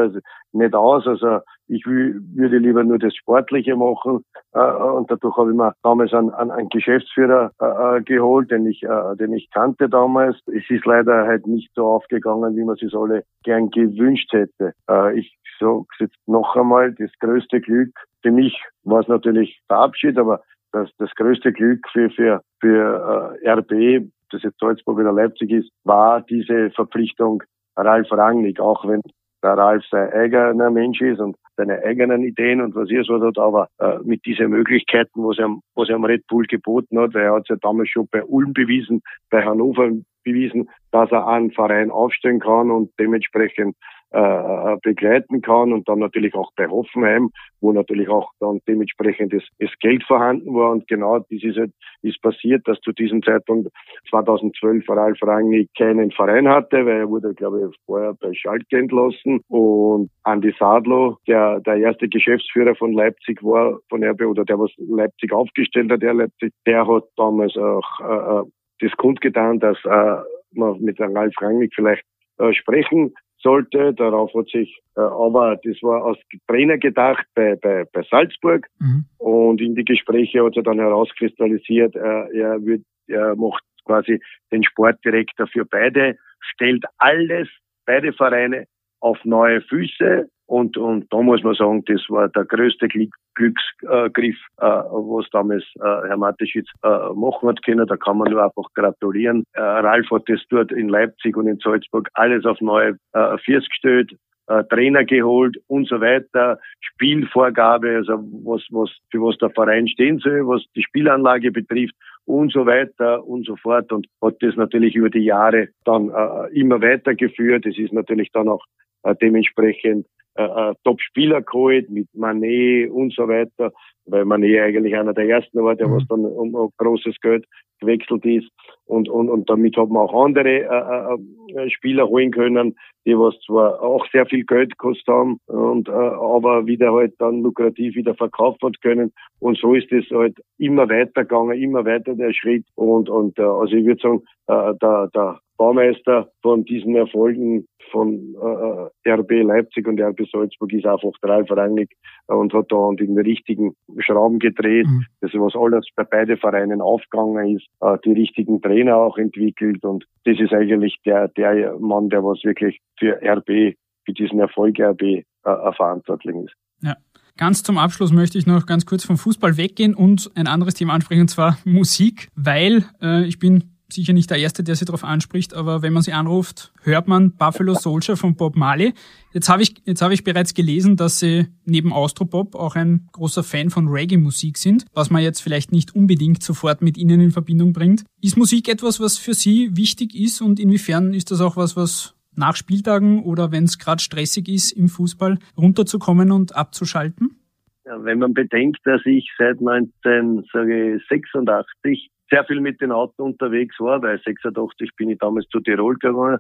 nicht 0.53 0.75
aus. 0.75 1.07
Also 1.07 1.41
ich 1.71 1.87
will, 1.87 2.21
würde 2.35 2.59
lieber 2.59 2.85
nur 2.85 2.99
das 2.99 3.15
Sportliche 3.15 3.77
machen. 3.77 4.25
Äh, 4.53 4.61
und 4.61 5.11
dadurch 5.11 5.37
habe 5.37 5.51
ich 5.51 5.57
mir 5.57 5.75
damals 5.83 6.13
einen, 6.13 6.31
einen 6.31 6.69
Geschäftsführer 6.69 7.53
äh, 7.61 8.03
geholt, 8.03 8.51
den 8.51 8.67
ich, 8.67 8.81
den 8.81 9.33
ich 9.33 9.51
kannte 9.51 9.89
damals. 9.89 10.37
Es 10.47 10.69
ist 10.69 10.85
leider 10.85 11.27
halt 11.27 11.47
nicht 11.47 11.71
so 11.75 11.87
aufgegangen, 11.87 12.57
wie 12.57 12.65
man 12.65 12.77
es 12.81 12.95
alle 12.95 13.25
gern 13.45 13.71
gewünscht 13.71 14.33
hätte. 14.33 14.73
Ich 15.15 15.37
sage 15.59 15.85
jetzt 15.99 16.17
noch 16.27 16.57
einmal, 16.57 16.93
das 16.93 17.11
größte 17.21 17.61
Glück 17.61 17.93
für 18.23 18.31
mich 18.31 18.63
war 18.85 19.01
es 19.01 19.09
natürlich 19.09 19.61
der 19.71 19.79
Abschied, 19.79 20.19
aber 20.19 20.43
das, 20.73 20.91
das 20.99 21.11
größte 21.15 21.53
Glück 21.53 21.87
für, 21.93 22.11
für, 22.11 22.43
für 22.61 23.39
äh, 23.43 23.51
RB 23.51 24.11
das 24.33 24.43
jetzt 24.43 24.61
Salzburg 24.61 24.99
oder 24.99 25.13
Leipzig 25.13 25.51
ist, 25.51 25.71
war 25.85 26.21
diese 26.23 26.71
Verpflichtung 26.71 27.43
Ralf 27.77 28.11
Rangnick, 28.13 28.61
auch 28.61 28.87
wenn 28.87 29.01
der 29.43 29.53
Ralf 29.53 29.85
sein 29.91 30.13
eigener 30.13 30.71
Mensch 30.71 31.01
ist 31.01 31.21
und 31.21 31.37
seine 31.57 31.83
eigenen 31.83 32.23
Ideen 32.23 32.61
und 32.61 32.75
was 32.75 32.91
er 32.91 33.05
so 33.05 33.21
hat, 33.21 33.39
aber 33.39 33.69
äh, 33.79 33.99
mit 34.03 34.25
diesen 34.25 34.51
Möglichkeiten, 34.51 35.23
was 35.23 35.39
er, 35.39 35.55
was 35.75 35.89
er 35.89 35.97
am 35.97 36.05
Red 36.05 36.27
Bull 36.27 36.47
geboten 36.47 36.99
hat, 36.99 37.15
weil 37.15 37.25
er 37.25 37.35
hat 37.35 37.43
es 37.43 37.49
ja 37.49 37.57
damals 37.61 37.91
schon 37.91 38.09
bei 38.11 38.25
Ulm 38.25 38.53
bewiesen, 38.53 39.03
bei 39.31 39.45
Hannover 39.45 39.91
bewiesen, 40.25 40.69
dass 40.91 41.11
er 41.13 41.27
einen 41.27 41.51
Verein 41.51 41.91
aufstellen 41.91 42.41
kann 42.41 42.71
und 42.71 42.91
dementsprechend 42.99 43.77
äh, 44.13 44.77
begleiten 44.83 45.41
kann 45.41 45.73
und 45.73 45.89
dann 45.89 46.01
natürlich 46.01 46.35
auch 46.35 46.51
bei 46.57 46.67
Hoffenheim, 46.69 47.31
wo 47.61 47.73
natürlich 47.73 48.09
auch 48.09 48.31
dann 48.41 48.61
dementsprechend 48.67 49.33
das, 49.33 49.43
das 49.59 49.71
Geld 49.81 50.03
vorhanden 50.05 50.55
war. 50.55 50.73
Und 50.73 50.89
genau 50.89 51.19
das 51.19 51.43
ist, 51.43 51.57
halt, 51.57 51.71
ist 52.03 52.21
passiert, 52.21 52.67
dass 52.67 52.81
zu 52.81 52.93
diesem 52.93 53.23
Zeitpunkt 53.23 53.71
2012 54.11 54.89
Ralf 54.89 55.19
Rangnick 55.23 55.69
keinen 55.77 56.11
Verein 56.11 56.49
hatte, 56.49 56.85
weil 56.87 57.01
er 57.01 57.09
wurde, 57.09 57.35
glaube 57.35 57.69
ich, 57.71 57.77
vorher 57.87 58.15
bei 58.15 58.33
Schalke 58.35 58.79
entlassen. 58.79 59.41
Und 59.49 60.11
Andi 60.25 60.55
Sadlo, 60.59 61.19
der 61.29 61.61
der 61.61 61.77
erste 61.77 62.09
Geschäftsführer 62.09 62.75
von 62.75 62.93
Leipzig 62.93 63.43
war, 63.43 63.79
von 63.89 64.03
RB 64.03 64.23
oder 64.23 64.45
der 64.45 64.59
was 64.59 64.73
Leipzig 64.79 65.33
aufgestellt 65.33 65.91
hat, 65.93 66.03
der 66.03 66.15
Leipzig, 66.15 66.53
der 66.67 66.87
hat 66.87 67.05
damals 67.17 67.57
auch 67.57 68.01
äh, 68.01 68.41
äh 68.41 68.45
das 68.83 68.93
kundgetan, 68.97 69.61
dass 69.61 69.77
äh, 69.85 70.17
man 70.53 70.81
mit 70.81 70.99
Ralf 70.99 71.35
Rangnick 71.39 71.75
vielleicht 71.75 72.03
äh, 72.39 72.55
sprechen 72.55 73.13
sollte. 73.43 73.95
Darauf 73.95 74.33
hat 74.35 74.49
sich, 74.49 74.81
äh, 74.97 75.01
aber 75.01 75.57
das 75.63 75.83
war 75.83 76.05
als 76.05 76.19
Trainer 76.47 76.79
gedacht 76.79 77.27
bei, 77.35 77.57
bei, 77.57 77.85
bei 77.93 78.03
Salzburg. 78.11 78.67
Mhm. 78.79 79.05
Und 79.19 79.61
in 79.61 79.75
die 79.75 79.85
Gespräche 79.85 80.45
hat 80.45 80.55
sich 80.55 80.65
dann 80.65 80.79
herauskristallisiert, 80.79 81.97
äh, 81.97 82.39
er, 82.39 82.65
wird, 82.65 82.83
er 83.07 83.37
macht 83.37 83.65
quasi 83.85 84.21
den 84.53 84.63
Sportdirektor 84.63 85.47
für 85.47 85.65
beide, 85.65 86.17
stellt 86.41 86.85
alles, 86.99 87.49
beide 87.87 88.13
Vereine 88.13 88.67
auf 89.01 89.19
neue 89.25 89.61
Füße 89.63 90.29
und, 90.51 90.77
und 90.77 91.07
da 91.13 91.23
muss 91.23 91.45
man 91.45 91.55
sagen, 91.55 91.85
das 91.87 92.03
war 92.09 92.29
der 92.29 92.45
größte 92.45 92.89
Glück, 92.89 93.15
Glücksgriff, 93.37 94.37
äh, 94.59 94.67
was 94.67 95.31
damals 95.31 95.63
äh, 95.77 96.09
Herr 96.09 96.17
Mateschitz 96.17 96.67
äh, 96.83 96.89
machen 97.15 97.49
hat 97.49 97.63
können. 97.63 97.87
Da 97.87 97.97
kann 97.97 98.19
man 98.19 98.33
nur 98.33 98.43
einfach 98.43 98.69
gratulieren. 98.75 99.45
Äh, 99.53 99.61
Ralf 99.61 100.11
hat 100.11 100.25
das 100.27 100.41
dort 100.51 100.73
in 100.73 100.89
Leipzig 100.89 101.37
und 101.37 101.47
in 101.47 101.61
Salzburg 101.61 102.09
alles 102.15 102.45
auf 102.47 102.61
neue 102.61 102.97
äh, 103.13 103.39
Füße 103.39 103.69
gestellt. 103.69 104.13
Äh, 104.49 104.65
Trainer 104.65 105.05
geholt 105.05 105.57
und 105.69 105.87
so 105.87 106.01
weiter, 106.01 106.59
Spielvorgabe, 106.81 107.99
also 107.99 108.15
was, 108.43 108.63
was, 108.71 108.91
für 109.13 109.23
was 109.23 109.39
der 109.39 109.51
Verein 109.51 109.87
stehen 109.87 110.19
soll, 110.19 110.49
was 110.49 110.65
die 110.75 110.83
Spielanlage 110.83 111.53
betrifft 111.53 111.95
und 112.25 112.53
so 112.53 112.67
weiter 112.67 113.25
und 113.25 113.47
so 113.47 113.55
fort 113.55 113.93
und 113.93 114.09
hat 114.21 114.35
das 114.41 114.57
natürlich 114.57 114.97
über 114.97 115.11
die 115.11 115.25
Jahre 115.25 115.69
dann 115.85 116.09
äh, 116.09 116.59
immer 116.59 116.83
weitergeführt. 116.83 117.65
Es 117.67 117.79
ist 117.79 117.93
natürlich 117.93 118.33
dann 118.33 118.49
auch 118.49 118.65
äh, 119.05 119.15
dementsprechend 119.15 120.07
äh, 120.35 120.45
äh, 120.45 120.75
Top-Spieler 120.85 121.43
geholt 121.43 121.91
mit 121.91 122.09
Manet 122.15 122.91
und 122.91 123.13
so 123.13 123.27
weiter, 123.29 123.73
weil 124.07 124.25
Manet 124.25 124.61
eigentlich 124.61 124.95
einer 124.97 125.13
der 125.13 125.29
ersten 125.29 125.63
war, 125.63 125.75
der 125.75 125.89
mhm. 125.89 125.97
was 125.97 126.07
dann 126.09 126.25
um, 126.25 126.55
um 126.55 126.71
großes 126.77 127.21
Geld 127.21 127.45
gewechselt 127.81 128.25
ist. 128.25 128.49
Und 128.85 129.09
und 129.09 129.29
und 129.29 129.49
damit 129.51 129.77
hat 129.77 129.89
man 129.89 130.03
auch 130.03 130.25
andere 130.25 130.49
äh, 130.49 131.61
äh, 131.61 131.71
Spieler 131.71 132.09
holen 132.09 132.31
können, 132.31 132.77
die 133.07 133.17
was 133.17 133.39
zwar 133.41 133.83
auch 133.83 134.07
sehr 134.13 134.27
viel 134.27 134.45
Geld 134.45 134.71
gekostet 134.79 135.09
haben 135.09 135.39
und 135.47 135.89
äh, 135.89 135.93
aber 135.93 136.67
wieder 136.67 136.93
halt 136.93 137.15
dann 137.19 137.43
lukrativ 137.43 137.97
wieder 137.97 138.15
verkauft 138.15 138.63
hat 138.63 138.81
können. 138.83 139.13
Und 139.41 139.59
so 139.59 139.75
ist 139.75 139.91
es 139.91 140.09
halt 140.11 140.39
immer 140.59 140.89
weitergegangen, 140.89 141.61
immer 141.61 141.85
weiter 141.85 142.15
der 142.15 142.33
Schritt. 142.33 142.67
Und 142.77 143.09
und 143.09 143.39
äh, 143.39 143.43
also 143.43 143.75
ich 143.75 143.85
würde 143.85 144.01
sagen, 144.01 144.23
äh, 144.47 144.75
der 144.81 145.09
der 145.15 145.41
Baumeister 145.61 146.31
von 146.41 146.65
diesen 146.65 146.97
Erfolgen 146.97 147.67
von 147.91 148.35
äh, 149.05 149.11
RB 149.11 149.43
Leipzig 149.43 149.87
und 149.87 150.01
RB 150.01 150.23
Salzburg 150.33 150.73
ist 150.73 150.87
einfach 150.87 151.13
dreifrangig 151.21 151.91
und 152.29 152.55
hat 152.55 152.73
da 152.73 152.77
an 152.89 152.97
den 152.97 153.19
richtigen 153.19 153.75
Schrauben 153.99 154.39
gedreht. 154.39 154.87
Mhm. 154.87 155.05
Das 155.21 155.33
was 155.35 155.55
alles 155.55 155.87
bei 155.95 156.05
beiden 156.05 156.39
Vereinen 156.39 156.81
aufgegangen 156.81 157.59
ist, 157.59 157.67
äh, 157.83 157.99
die 158.07 158.13
richtigen 158.13 158.63
Trainer 158.63 158.97
auch 158.97 159.19
entwickelt 159.19 159.85
und 159.85 160.07
das 160.25 160.41
ist 160.41 160.55
eigentlich 160.55 160.97
der 161.05 161.29
der 161.29 161.77
Mann, 161.79 162.09
der 162.09 162.25
was 162.25 162.43
wirklich 162.43 162.81
für 162.99 163.21
RB, 163.23 163.77
für 164.07 164.13
diesen 164.15 164.41
Erfolg 164.41 164.81
RB 164.81 165.03
äh, 165.03 165.25
verantwortlich 165.45 166.37
ist. 166.37 166.55
Ja. 166.81 166.97
Ganz 167.37 167.63
zum 167.63 167.77
Abschluss 167.77 168.13
möchte 168.13 168.39
ich 168.39 168.47
noch 168.47 168.65
ganz 168.65 168.87
kurz 168.87 169.05
vom 169.05 169.19
Fußball 169.19 169.59
weggehen 169.59 169.95
und 169.95 170.31
ein 170.37 170.47
anderes 170.47 170.73
Thema 170.73 170.95
ansprechen, 170.95 171.23
und 171.23 171.29
zwar 171.29 171.59
Musik, 171.67 172.29
weil 172.35 172.85
äh, 173.03 173.25
ich 173.25 173.39
bin 173.39 173.80
sicher 173.93 174.13
nicht 174.13 174.31
der 174.31 174.39
Erste, 174.39 174.63
der 174.63 174.77
sie 174.77 174.85
darauf 174.85 175.05
anspricht, 175.05 175.55
aber 175.55 175.83
wenn 175.83 175.93
man 175.93 176.03
sie 176.03 176.13
anruft, 176.13 176.73
hört 176.83 177.09
man 177.09 177.33
Buffalo 177.33 177.75
Soldier 177.75 178.17
von 178.17 178.35
Bob 178.35 178.57
Marley. 178.57 178.93
Jetzt 179.33 179.49
habe 179.49 179.63
ich, 179.63 179.75
jetzt 179.85 180.03
habe 180.03 180.15
ich 180.15 180.25
bereits 180.25 180.55
gelesen, 180.55 180.97
dass 180.97 181.21
sie 181.21 181.47
neben 181.65 181.93
Austropop 181.93 182.55
auch 182.55 182.77
ein 182.77 183.09
großer 183.13 183.43
Fan 183.43 183.71
von 183.71 183.89
Reggae-Musik 183.89 184.59
sind, 184.59 184.87
was 184.93 185.11
man 185.11 185.23
jetzt 185.23 185.41
vielleicht 185.41 185.73
nicht 185.73 185.95
unbedingt 185.95 186.43
sofort 186.43 186.83
mit 186.83 186.99
ihnen 186.99 187.21
in 187.21 187.31
Verbindung 187.31 187.73
bringt. 187.73 188.05
Ist 188.21 188.37
Musik 188.37 188.69
etwas, 188.69 189.01
was 189.01 189.19
für 189.19 189.35
Sie 189.35 189.77
wichtig 189.77 190.15
ist 190.15 190.41
und 190.41 190.59
inwiefern 190.59 191.15
ist 191.15 191.31
das 191.31 191.41
auch 191.41 191.57
was, 191.57 191.77
was 191.77 192.17
nach 192.37 192.57
Spieltagen 192.57 193.23
oder 193.23 193.53
wenn 193.53 193.65
es 193.65 193.79
gerade 193.79 194.03
stressig 194.03 194.49
ist 194.49 194.73
im 194.73 194.89
Fußball 194.89 195.39
runterzukommen 195.57 196.33
und 196.33 196.57
abzuschalten? 196.57 197.37
Wenn 197.85 198.21
man 198.21 198.35
bedenkt, 198.35 198.79
dass 198.85 199.01
ich 199.05 199.29
seit 199.37 199.59
1986 199.59 202.11
sehr 202.31 202.45
viel 202.45 202.61
mit 202.61 202.81
den 202.81 202.93
Autos 202.93 203.19
unterwegs 203.19 203.79
war, 203.81 204.03
weil 204.03 204.21
86 204.21 204.91
bin 204.97 205.11
ich 205.11 205.19
damals 205.19 205.47
zu 205.49 205.61
Tirol 205.61 205.97
gegangen, 205.97 206.39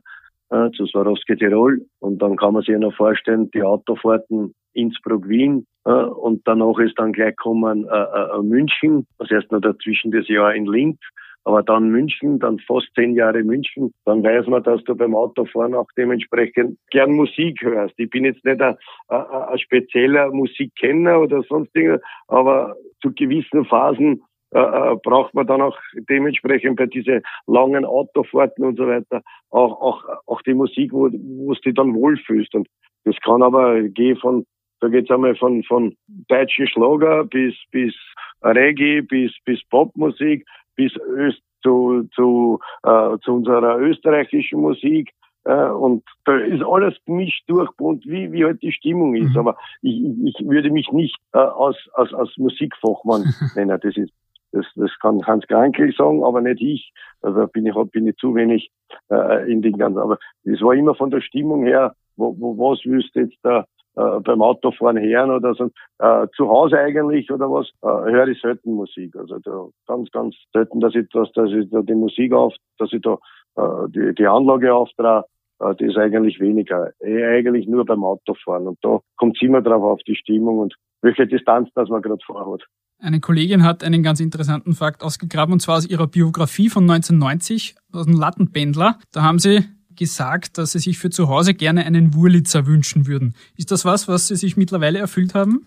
äh, 0.50 0.70
zu 0.70 0.86
Swarovski 0.86 1.36
Tirol. 1.36 1.80
Und 1.98 2.20
dann 2.22 2.36
kann 2.36 2.54
man 2.54 2.62
sich 2.62 2.72
ja 2.72 2.78
noch 2.78 2.94
vorstellen, 2.94 3.50
die 3.52 3.62
Autofahrten 3.62 4.54
Innsbruck-Wien 4.72 5.66
äh, 5.84 5.90
und 5.90 6.42
danach 6.46 6.78
ist 6.78 6.98
dann 6.98 7.12
gleich 7.12 7.36
kommen 7.36 7.86
äh, 7.88 7.96
äh, 7.96 8.42
München, 8.42 9.06
das 9.18 9.30
erst 9.30 9.50
noch 9.50 9.60
dazwischen 9.60 10.10
das 10.10 10.28
Jahr 10.28 10.54
in 10.54 10.66
Linz. 10.66 10.98
Aber 11.44 11.62
dann 11.62 11.88
München, 11.88 12.38
dann 12.38 12.58
fast 12.58 12.88
zehn 12.94 13.14
Jahre 13.14 13.42
München, 13.42 13.94
dann 14.04 14.22
weiß 14.22 14.46
man, 14.48 14.62
dass 14.62 14.84
du 14.84 14.94
beim 14.94 15.14
Autofahren 15.14 15.74
auch 15.74 15.88
dementsprechend 15.96 16.78
gern 16.90 17.12
Musik 17.12 17.62
hörst. 17.62 17.94
Ich 17.96 18.10
bin 18.10 18.26
jetzt 18.26 18.44
nicht 18.44 18.60
ein, 18.60 18.76
ein, 19.08 19.24
ein 19.24 19.58
spezieller 19.58 20.30
Musikkenner 20.30 21.18
oder 21.18 21.42
sonst 21.48 21.74
irgendwas, 21.74 22.02
aber 22.28 22.76
zu 23.00 23.10
gewissen 23.14 23.64
Phasen 23.64 24.22
äh, 24.52 24.58
äh, 24.58 24.96
braucht 25.02 25.34
man 25.34 25.46
dann 25.46 25.62
auch 25.62 25.78
dementsprechend 26.08 26.76
bei 26.76 26.86
diese 26.86 27.22
langen 27.46 27.84
Autofahrten 27.84 28.64
und 28.64 28.76
so 28.76 28.86
weiter 28.86 29.22
auch, 29.50 29.80
auch, 29.80 30.04
auch 30.26 30.42
die 30.42 30.54
Musik, 30.54 30.92
wo, 30.92 31.08
wo 31.12 31.54
du 31.54 31.60
dich 31.60 31.74
dann 31.74 31.94
wohlfühlst. 31.94 32.54
Und 32.54 32.68
das 33.04 33.16
kann 33.24 33.42
aber 33.42 33.80
gehen 33.82 34.16
von, 34.16 34.44
da 34.80 34.88
geht's 34.88 35.10
einmal 35.10 35.36
von, 35.36 35.62
von 35.64 35.96
deutschen 36.28 36.66
Schlager 36.66 37.24
bis, 37.24 37.54
bis 37.70 37.94
Reggae, 38.42 39.02
bis, 39.02 39.32
bis 39.44 39.62
Popmusik, 39.68 40.44
bis 40.74 40.92
Öst, 40.96 41.42
zu, 41.62 42.08
zu, 42.14 42.58
äh, 42.82 43.18
zu 43.22 43.34
unserer 43.34 43.78
österreichischen 43.78 44.60
Musik. 44.60 45.10
Äh, 45.44 45.70
und 45.70 46.02
da 46.24 46.36
ist 46.38 46.62
alles 46.62 46.94
gemischt 47.06 47.44
durchbunt, 47.48 48.04
wie, 48.06 48.32
wie 48.32 48.44
halt 48.44 48.62
die 48.62 48.72
Stimmung 48.72 49.14
ist. 49.14 49.30
Mhm. 49.30 49.38
Aber 49.38 49.56
ich, 49.82 50.02
ich 50.24 50.34
würde 50.40 50.70
mich 50.70 50.90
nicht 50.92 51.16
äh, 51.34 51.38
als, 51.38 51.76
als, 51.94 52.12
als 52.14 52.36
Musikfachmann 52.36 53.24
nennen. 53.54 53.78
Das 53.80 53.96
ist 53.96 54.12
das, 54.52 54.66
das 54.74 54.90
kann 55.00 55.24
Hans 55.26 55.46
Krankel 55.46 55.92
sagen, 55.92 56.24
aber 56.24 56.40
nicht 56.40 56.60
ich. 56.60 56.92
Also 57.22 57.46
bin 57.48 57.66
ich, 57.66 57.74
bin 57.92 58.06
ich 58.06 58.16
zu 58.16 58.34
wenig 58.34 58.70
äh, 59.10 59.50
in 59.50 59.62
den 59.62 59.78
ganzen. 59.78 59.98
Aber 59.98 60.18
es 60.44 60.60
war 60.60 60.74
immer 60.74 60.94
von 60.94 61.10
der 61.10 61.20
Stimmung 61.20 61.64
her, 61.64 61.94
wo, 62.16 62.34
wo 62.38 62.56
was 62.58 62.80
willst 62.84 63.14
jetzt 63.14 63.38
da 63.42 63.64
äh, 63.96 64.20
beim 64.20 64.42
Autofahren 64.42 64.98
hören 64.98 65.30
oder 65.30 65.54
so. 65.54 65.70
Äh, 65.98 66.26
zu 66.36 66.48
Hause 66.48 66.78
eigentlich 66.78 67.30
oder 67.30 67.50
was, 67.50 67.68
äh, 67.82 68.10
höre 68.10 68.28
ich 68.28 68.40
selten 68.40 68.74
Musik. 68.74 69.14
Also 69.16 69.38
da, 69.38 69.66
ganz, 69.86 70.10
ganz 70.10 70.36
selten, 70.52 70.80
dass 70.80 70.94
ich, 70.94 71.08
dass, 71.10 71.30
dass 71.32 71.50
ich 71.50 71.68
da 71.70 71.82
die 71.82 71.94
Musik 71.94 72.32
auf, 72.32 72.54
dass 72.78 72.92
ich 72.92 73.02
da 73.02 73.18
äh, 73.56 73.88
die, 73.88 74.14
die 74.14 74.26
Anlage 74.26 74.74
auftrage. 74.74 75.26
Äh, 75.60 75.74
das 75.76 75.88
ist 75.88 75.96
eigentlich 75.96 76.40
weniger. 76.40 76.92
Eigentlich 77.00 77.66
nur 77.66 77.84
beim 77.84 78.04
Autofahren. 78.04 78.68
Und 78.68 78.78
da 78.82 79.00
kommt 79.16 79.36
es 79.36 79.42
immer 79.42 79.62
drauf 79.62 79.82
auf 79.82 80.00
die 80.06 80.16
Stimmung 80.16 80.58
und 80.58 80.74
welche 81.02 81.26
Distanz 81.26 81.70
das 81.74 81.88
man 81.88 82.02
gerade 82.02 82.22
vorhat. 82.24 82.62
Eine 83.02 83.20
Kollegin 83.20 83.64
hat 83.64 83.82
einen 83.82 84.02
ganz 84.02 84.20
interessanten 84.20 84.74
Fakt 84.74 85.02
ausgegraben, 85.02 85.54
und 85.54 85.60
zwar 85.60 85.78
aus 85.78 85.88
ihrer 85.88 86.06
Biografie 86.06 86.68
von 86.68 86.82
1990, 86.82 87.74
aus 87.92 88.04
dem 88.04 88.14
Lattenpendler. 88.14 88.98
Da 89.12 89.22
haben 89.22 89.38
sie 89.38 89.64
gesagt, 89.96 90.58
dass 90.58 90.72
sie 90.72 90.80
sich 90.80 90.98
für 90.98 91.10
zu 91.10 91.28
Hause 91.28 91.54
gerne 91.54 91.86
einen 91.86 92.14
Wurlitzer 92.14 92.66
wünschen 92.66 93.06
würden. 93.06 93.34
Ist 93.56 93.70
das 93.70 93.84
was, 93.84 94.06
was 94.08 94.28
Sie 94.28 94.36
sich 94.36 94.56
mittlerweile 94.56 94.98
erfüllt 94.98 95.34
haben? 95.34 95.66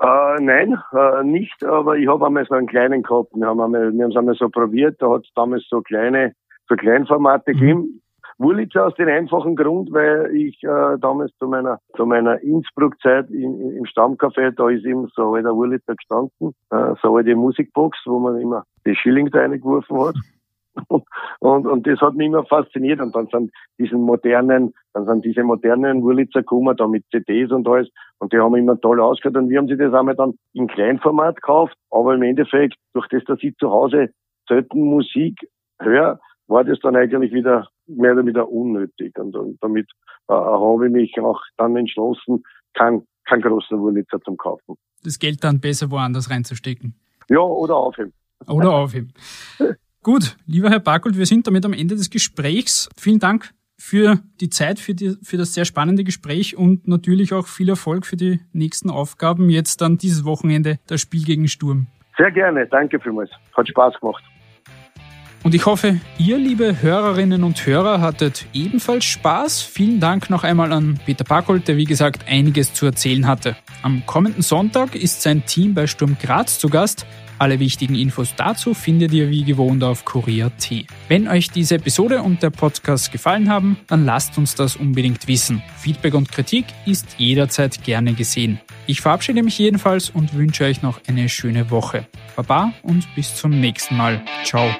Äh, 0.00 0.40
nein, 0.40 0.78
äh, 0.92 1.24
nicht, 1.24 1.64
aber 1.64 1.96
ich 1.96 2.08
habe 2.08 2.26
einmal 2.26 2.46
so 2.46 2.54
einen 2.54 2.66
kleinen 2.66 3.02
gehabt. 3.02 3.34
Wir 3.34 3.46
haben 3.46 3.60
einmal, 3.60 3.92
wir 3.92 4.04
haben 4.04 4.10
es 4.10 4.16
einmal 4.16 4.34
so 4.34 4.50
probiert, 4.50 5.00
da 5.00 5.10
hat 5.10 5.24
es 5.24 5.32
damals 5.34 5.64
so 5.70 5.80
kleine, 5.80 6.34
so 6.68 6.76
Kleinformate 6.76 7.54
mhm. 7.54 7.58
gegeben. 7.58 8.02
Wurlitzer 8.38 8.86
aus 8.86 8.94
dem 8.94 9.08
einfachen 9.08 9.56
Grund, 9.56 9.92
weil 9.92 10.34
ich 10.34 10.62
äh, 10.62 10.98
damals 10.98 11.32
zu 11.38 11.48
meiner 11.48 11.78
zu 11.96 12.04
meiner 12.04 12.40
Innsbruck-Zeit 12.42 13.30
im 13.30 13.84
Stammcafé, 13.84 14.50
da 14.50 14.68
ist 14.68 14.84
eben 14.84 15.08
so 15.14 15.34
alter 15.34 15.54
Wurlitzer 15.54 15.94
gestanden, 15.94 16.54
äh, 16.70 16.94
so 17.02 17.16
alte 17.16 17.34
Musikbox, 17.34 17.98
wo 18.04 18.18
man 18.18 18.40
immer 18.40 18.64
die 18.86 18.94
Schilling 18.94 19.30
da 19.30 19.40
reingeworfen 19.40 19.98
hat. 19.98 20.16
Und, 21.40 21.66
und, 21.66 21.86
das 21.86 22.00
hat 22.00 22.14
mich 22.14 22.26
immer 22.26 22.44
fasziniert. 22.44 23.00
Und 23.00 23.14
dann 23.14 23.28
sind 23.28 23.50
diesen 23.78 24.02
modernen, 24.02 24.74
dann 24.92 25.06
sind 25.06 25.24
diese 25.24 25.42
modernen 25.42 26.02
Wurlitzer 26.02 26.40
gekommen, 26.40 26.76
da 26.76 26.86
mit 26.86 27.04
CDs 27.10 27.50
und 27.50 27.66
alles. 27.68 27.88
Und 28.18 28.32
die 28.32 28.38
haben 28.38 28.54
immer 28.56 28.78
toll 28.80 29.00
ausgehört. 29.00 29.36
Und 29.36 29.48
wir 29.48 29.58
haben 29.58 29.68
sich 29.68 29.78
das 29.78 29.94
einmal 29.94 30.16
dann 30.16 30.34
in 30.52 30.66
Kleinformat 30.66 31.36
gekauft. 31.36 31.76
Aber 31.90 32.14
im 32.14 32.22
Endeffekt, 32.22 32.76
durch 32.92 33.06
das, 33.08 33.24
dass 33.24 33.42
ich 33.42 33.56
zu 33.56 33.70
Hause 33.70 34.10
selten 34.48 34.82
Musik 34.82 35.48
höre, 35.80 36.20
war 36.48 36.64
das 36.64 36.78
dann 36.80 36.96
eigentlich 36.96 37.32
wieder 37.32 37.68
mehr 37.86 38.12
oder 38.12 38.22
weniger 38.22 38.48
unnötig. 38.48 39.18
Und, 39.18 39.36
und 39.36 39.62
damit 39.62 39.88
äh, 40.28 40.32
habe 40.32 40.86
ich 40.86 40.92
mich 40.92 41.20
auch 41.20 41.40
dann 41.56 41.76
entschlossen, 41.76 42.42
kein, 42.74 43.02
kein 43.24 43.40
großer 43.40 43.78
Wurlitzer 43.78 44.20
zum 44.22 44.36
Kaufen. 44.36 44.76
Das 45.02 45.18
Geld 45.18 45.42
dann 45.42 45.60
besser 45.60 45.90
woanders 45.90 46.30
reinzustecken. 46.30 46.94
Ja, 47.28 47.40
oder 47.40 47.76
aufheben. 47.76 48.12
Oder 48.46 48.72
aufheben. 48.72 49.12
Gut, 50.02 50.36
lieber 50.46 50.70
Herr 50.70 50.78
Barkold, 50.78 51.18
wir 51.18 51.26
sind 51.26 51.46
damit 51.46 51.64
am 51.64 51.72
Ende 51.72 51.96
des 51.96 52.10
Gesprächs. 52.10 52.88
Vielen 52.96 53.18
Dank 53.18 53.50
für 53.76 54.20
die 54.40 54.50
Zeit, 54.50 54.78
für, 54.78 54.94
die, 54.94 55.16
für 55.22 55.36
das 55.36 55.54
sehr 55.54 55.64
spannende 55.64 56.04
Gespräch 56.04 56.56
und 56.56 56.86
natürlich 56.86 57.32
auch 57.32 57.46
viel 57.46 57.68
Erfolg 57.68 58.06
für 58.06 58.16
die 58.16 58.40
nächsten 58.52 58.88
Aufgaben. 58.88 59.50
Jetzt 59.50 59.80
dann 59.80 59.98
dieses 59.98 60.24
Wochenende 60.24 60.78
das 60.86 61.00
Spiel 61.00 61.24
gegen 61.24 61.48
Sturm. 61.48 61.88
Sehr 62.16 62.30
gerne, 62.30 62.66
danke 62.66 63.00
vielmals. 63.00 63.30
Hat 63.54 63.68
Spaß 63.68 64.00
gemacht. 64.00 64.22
Und 65.42 65.54
ich 65.54 65.64
hoffe, 65.66 66.00
ihr, 66.18 66.38
liebe 66.38 66.82
Hörerinnen 66.82 67.44
und 67.44 67.64
Hörer, 67.64 68.00
hattet 68.00 68.46
ebenfalls 68.52 69.04
Spaß. 69.04 69.62
Vielen 69.62 70.00
Dank 70.00 70.28
noch 70.28 70.42
einmal 70.42 70.72
an 70.72 70.98
Peter 71.06 71.24
Packold, 71.24 71.68
der 71.68 71.76
wie 71.76 71.84
gesagt 71.84 72.24
einiges 72.28 72.74
zu 72.74 72.86
erzählen 72.86 73.26
hatte. 73.26 73.56
Am 73.82 74.04
kommenden 74.06 74.42
Sonntag 74.42 74.94
ist 74.96 75.22
sein 75.22 75.46
Team 75.46 75.74
bei 75.74 75.86
Sturm 75.86 76.16
Graz 76.20 76.58
zu 76.58 76.68
Gast. 76.68 77.06
Alle 77.38 77.60
wichtigen 77.60 77.94
Infos 77.94 78.34
dazu 78.36 78.72
findet 78.74 79.12
ihr 79.12 79.30
wie 79.30 79.44
gewohnt 79.44 79.84
auf 79.84 80.04
Kurier.at. 80.04 80.70
Wenn 81.08 81.28
euch 81.28 81.50
diese 81.50 81.76
Episode 81.76 82.22
und 82.22 82.42
der 82.42 82.50
Podcast 82.50 83.12
gefallen 83.12 83.50
haben, 83.50 83.76
dann 83.86 84.04
lasst 84.04 84.38
uns 84.38 84.54
das 84.54 84.76
unbedingt 84.76 85.28
wissen. 85.28 85.62
Feedback 85.78 86.14
und 86.14 86.32
Kritik 86.32 86.64
ist 86.86 87.16
jederzeit 87.18 87.84
gerne 87.84 88.14
gesehen. 88.14 88.60
Ich 88.86 89.00
verabschiede 89.00 89.42
mich 89.42 89.58
jedenfalls 89.58 90.10
und 90.10 90.34
wünsche 90.34 90.64
euch 90.64 90.82
noch 90.82 91.00
eine 91.06 91.28
schöne 91.28 91.70
Woche. 91.70 92.06
Baba 92.36 92.72
und 92.82 93.06
bis 93.14 93.34
zum 93.34 93.60
nächsten 93.60 93.96
Mal. 93.96 94.22
Ciao. 94.44 94.70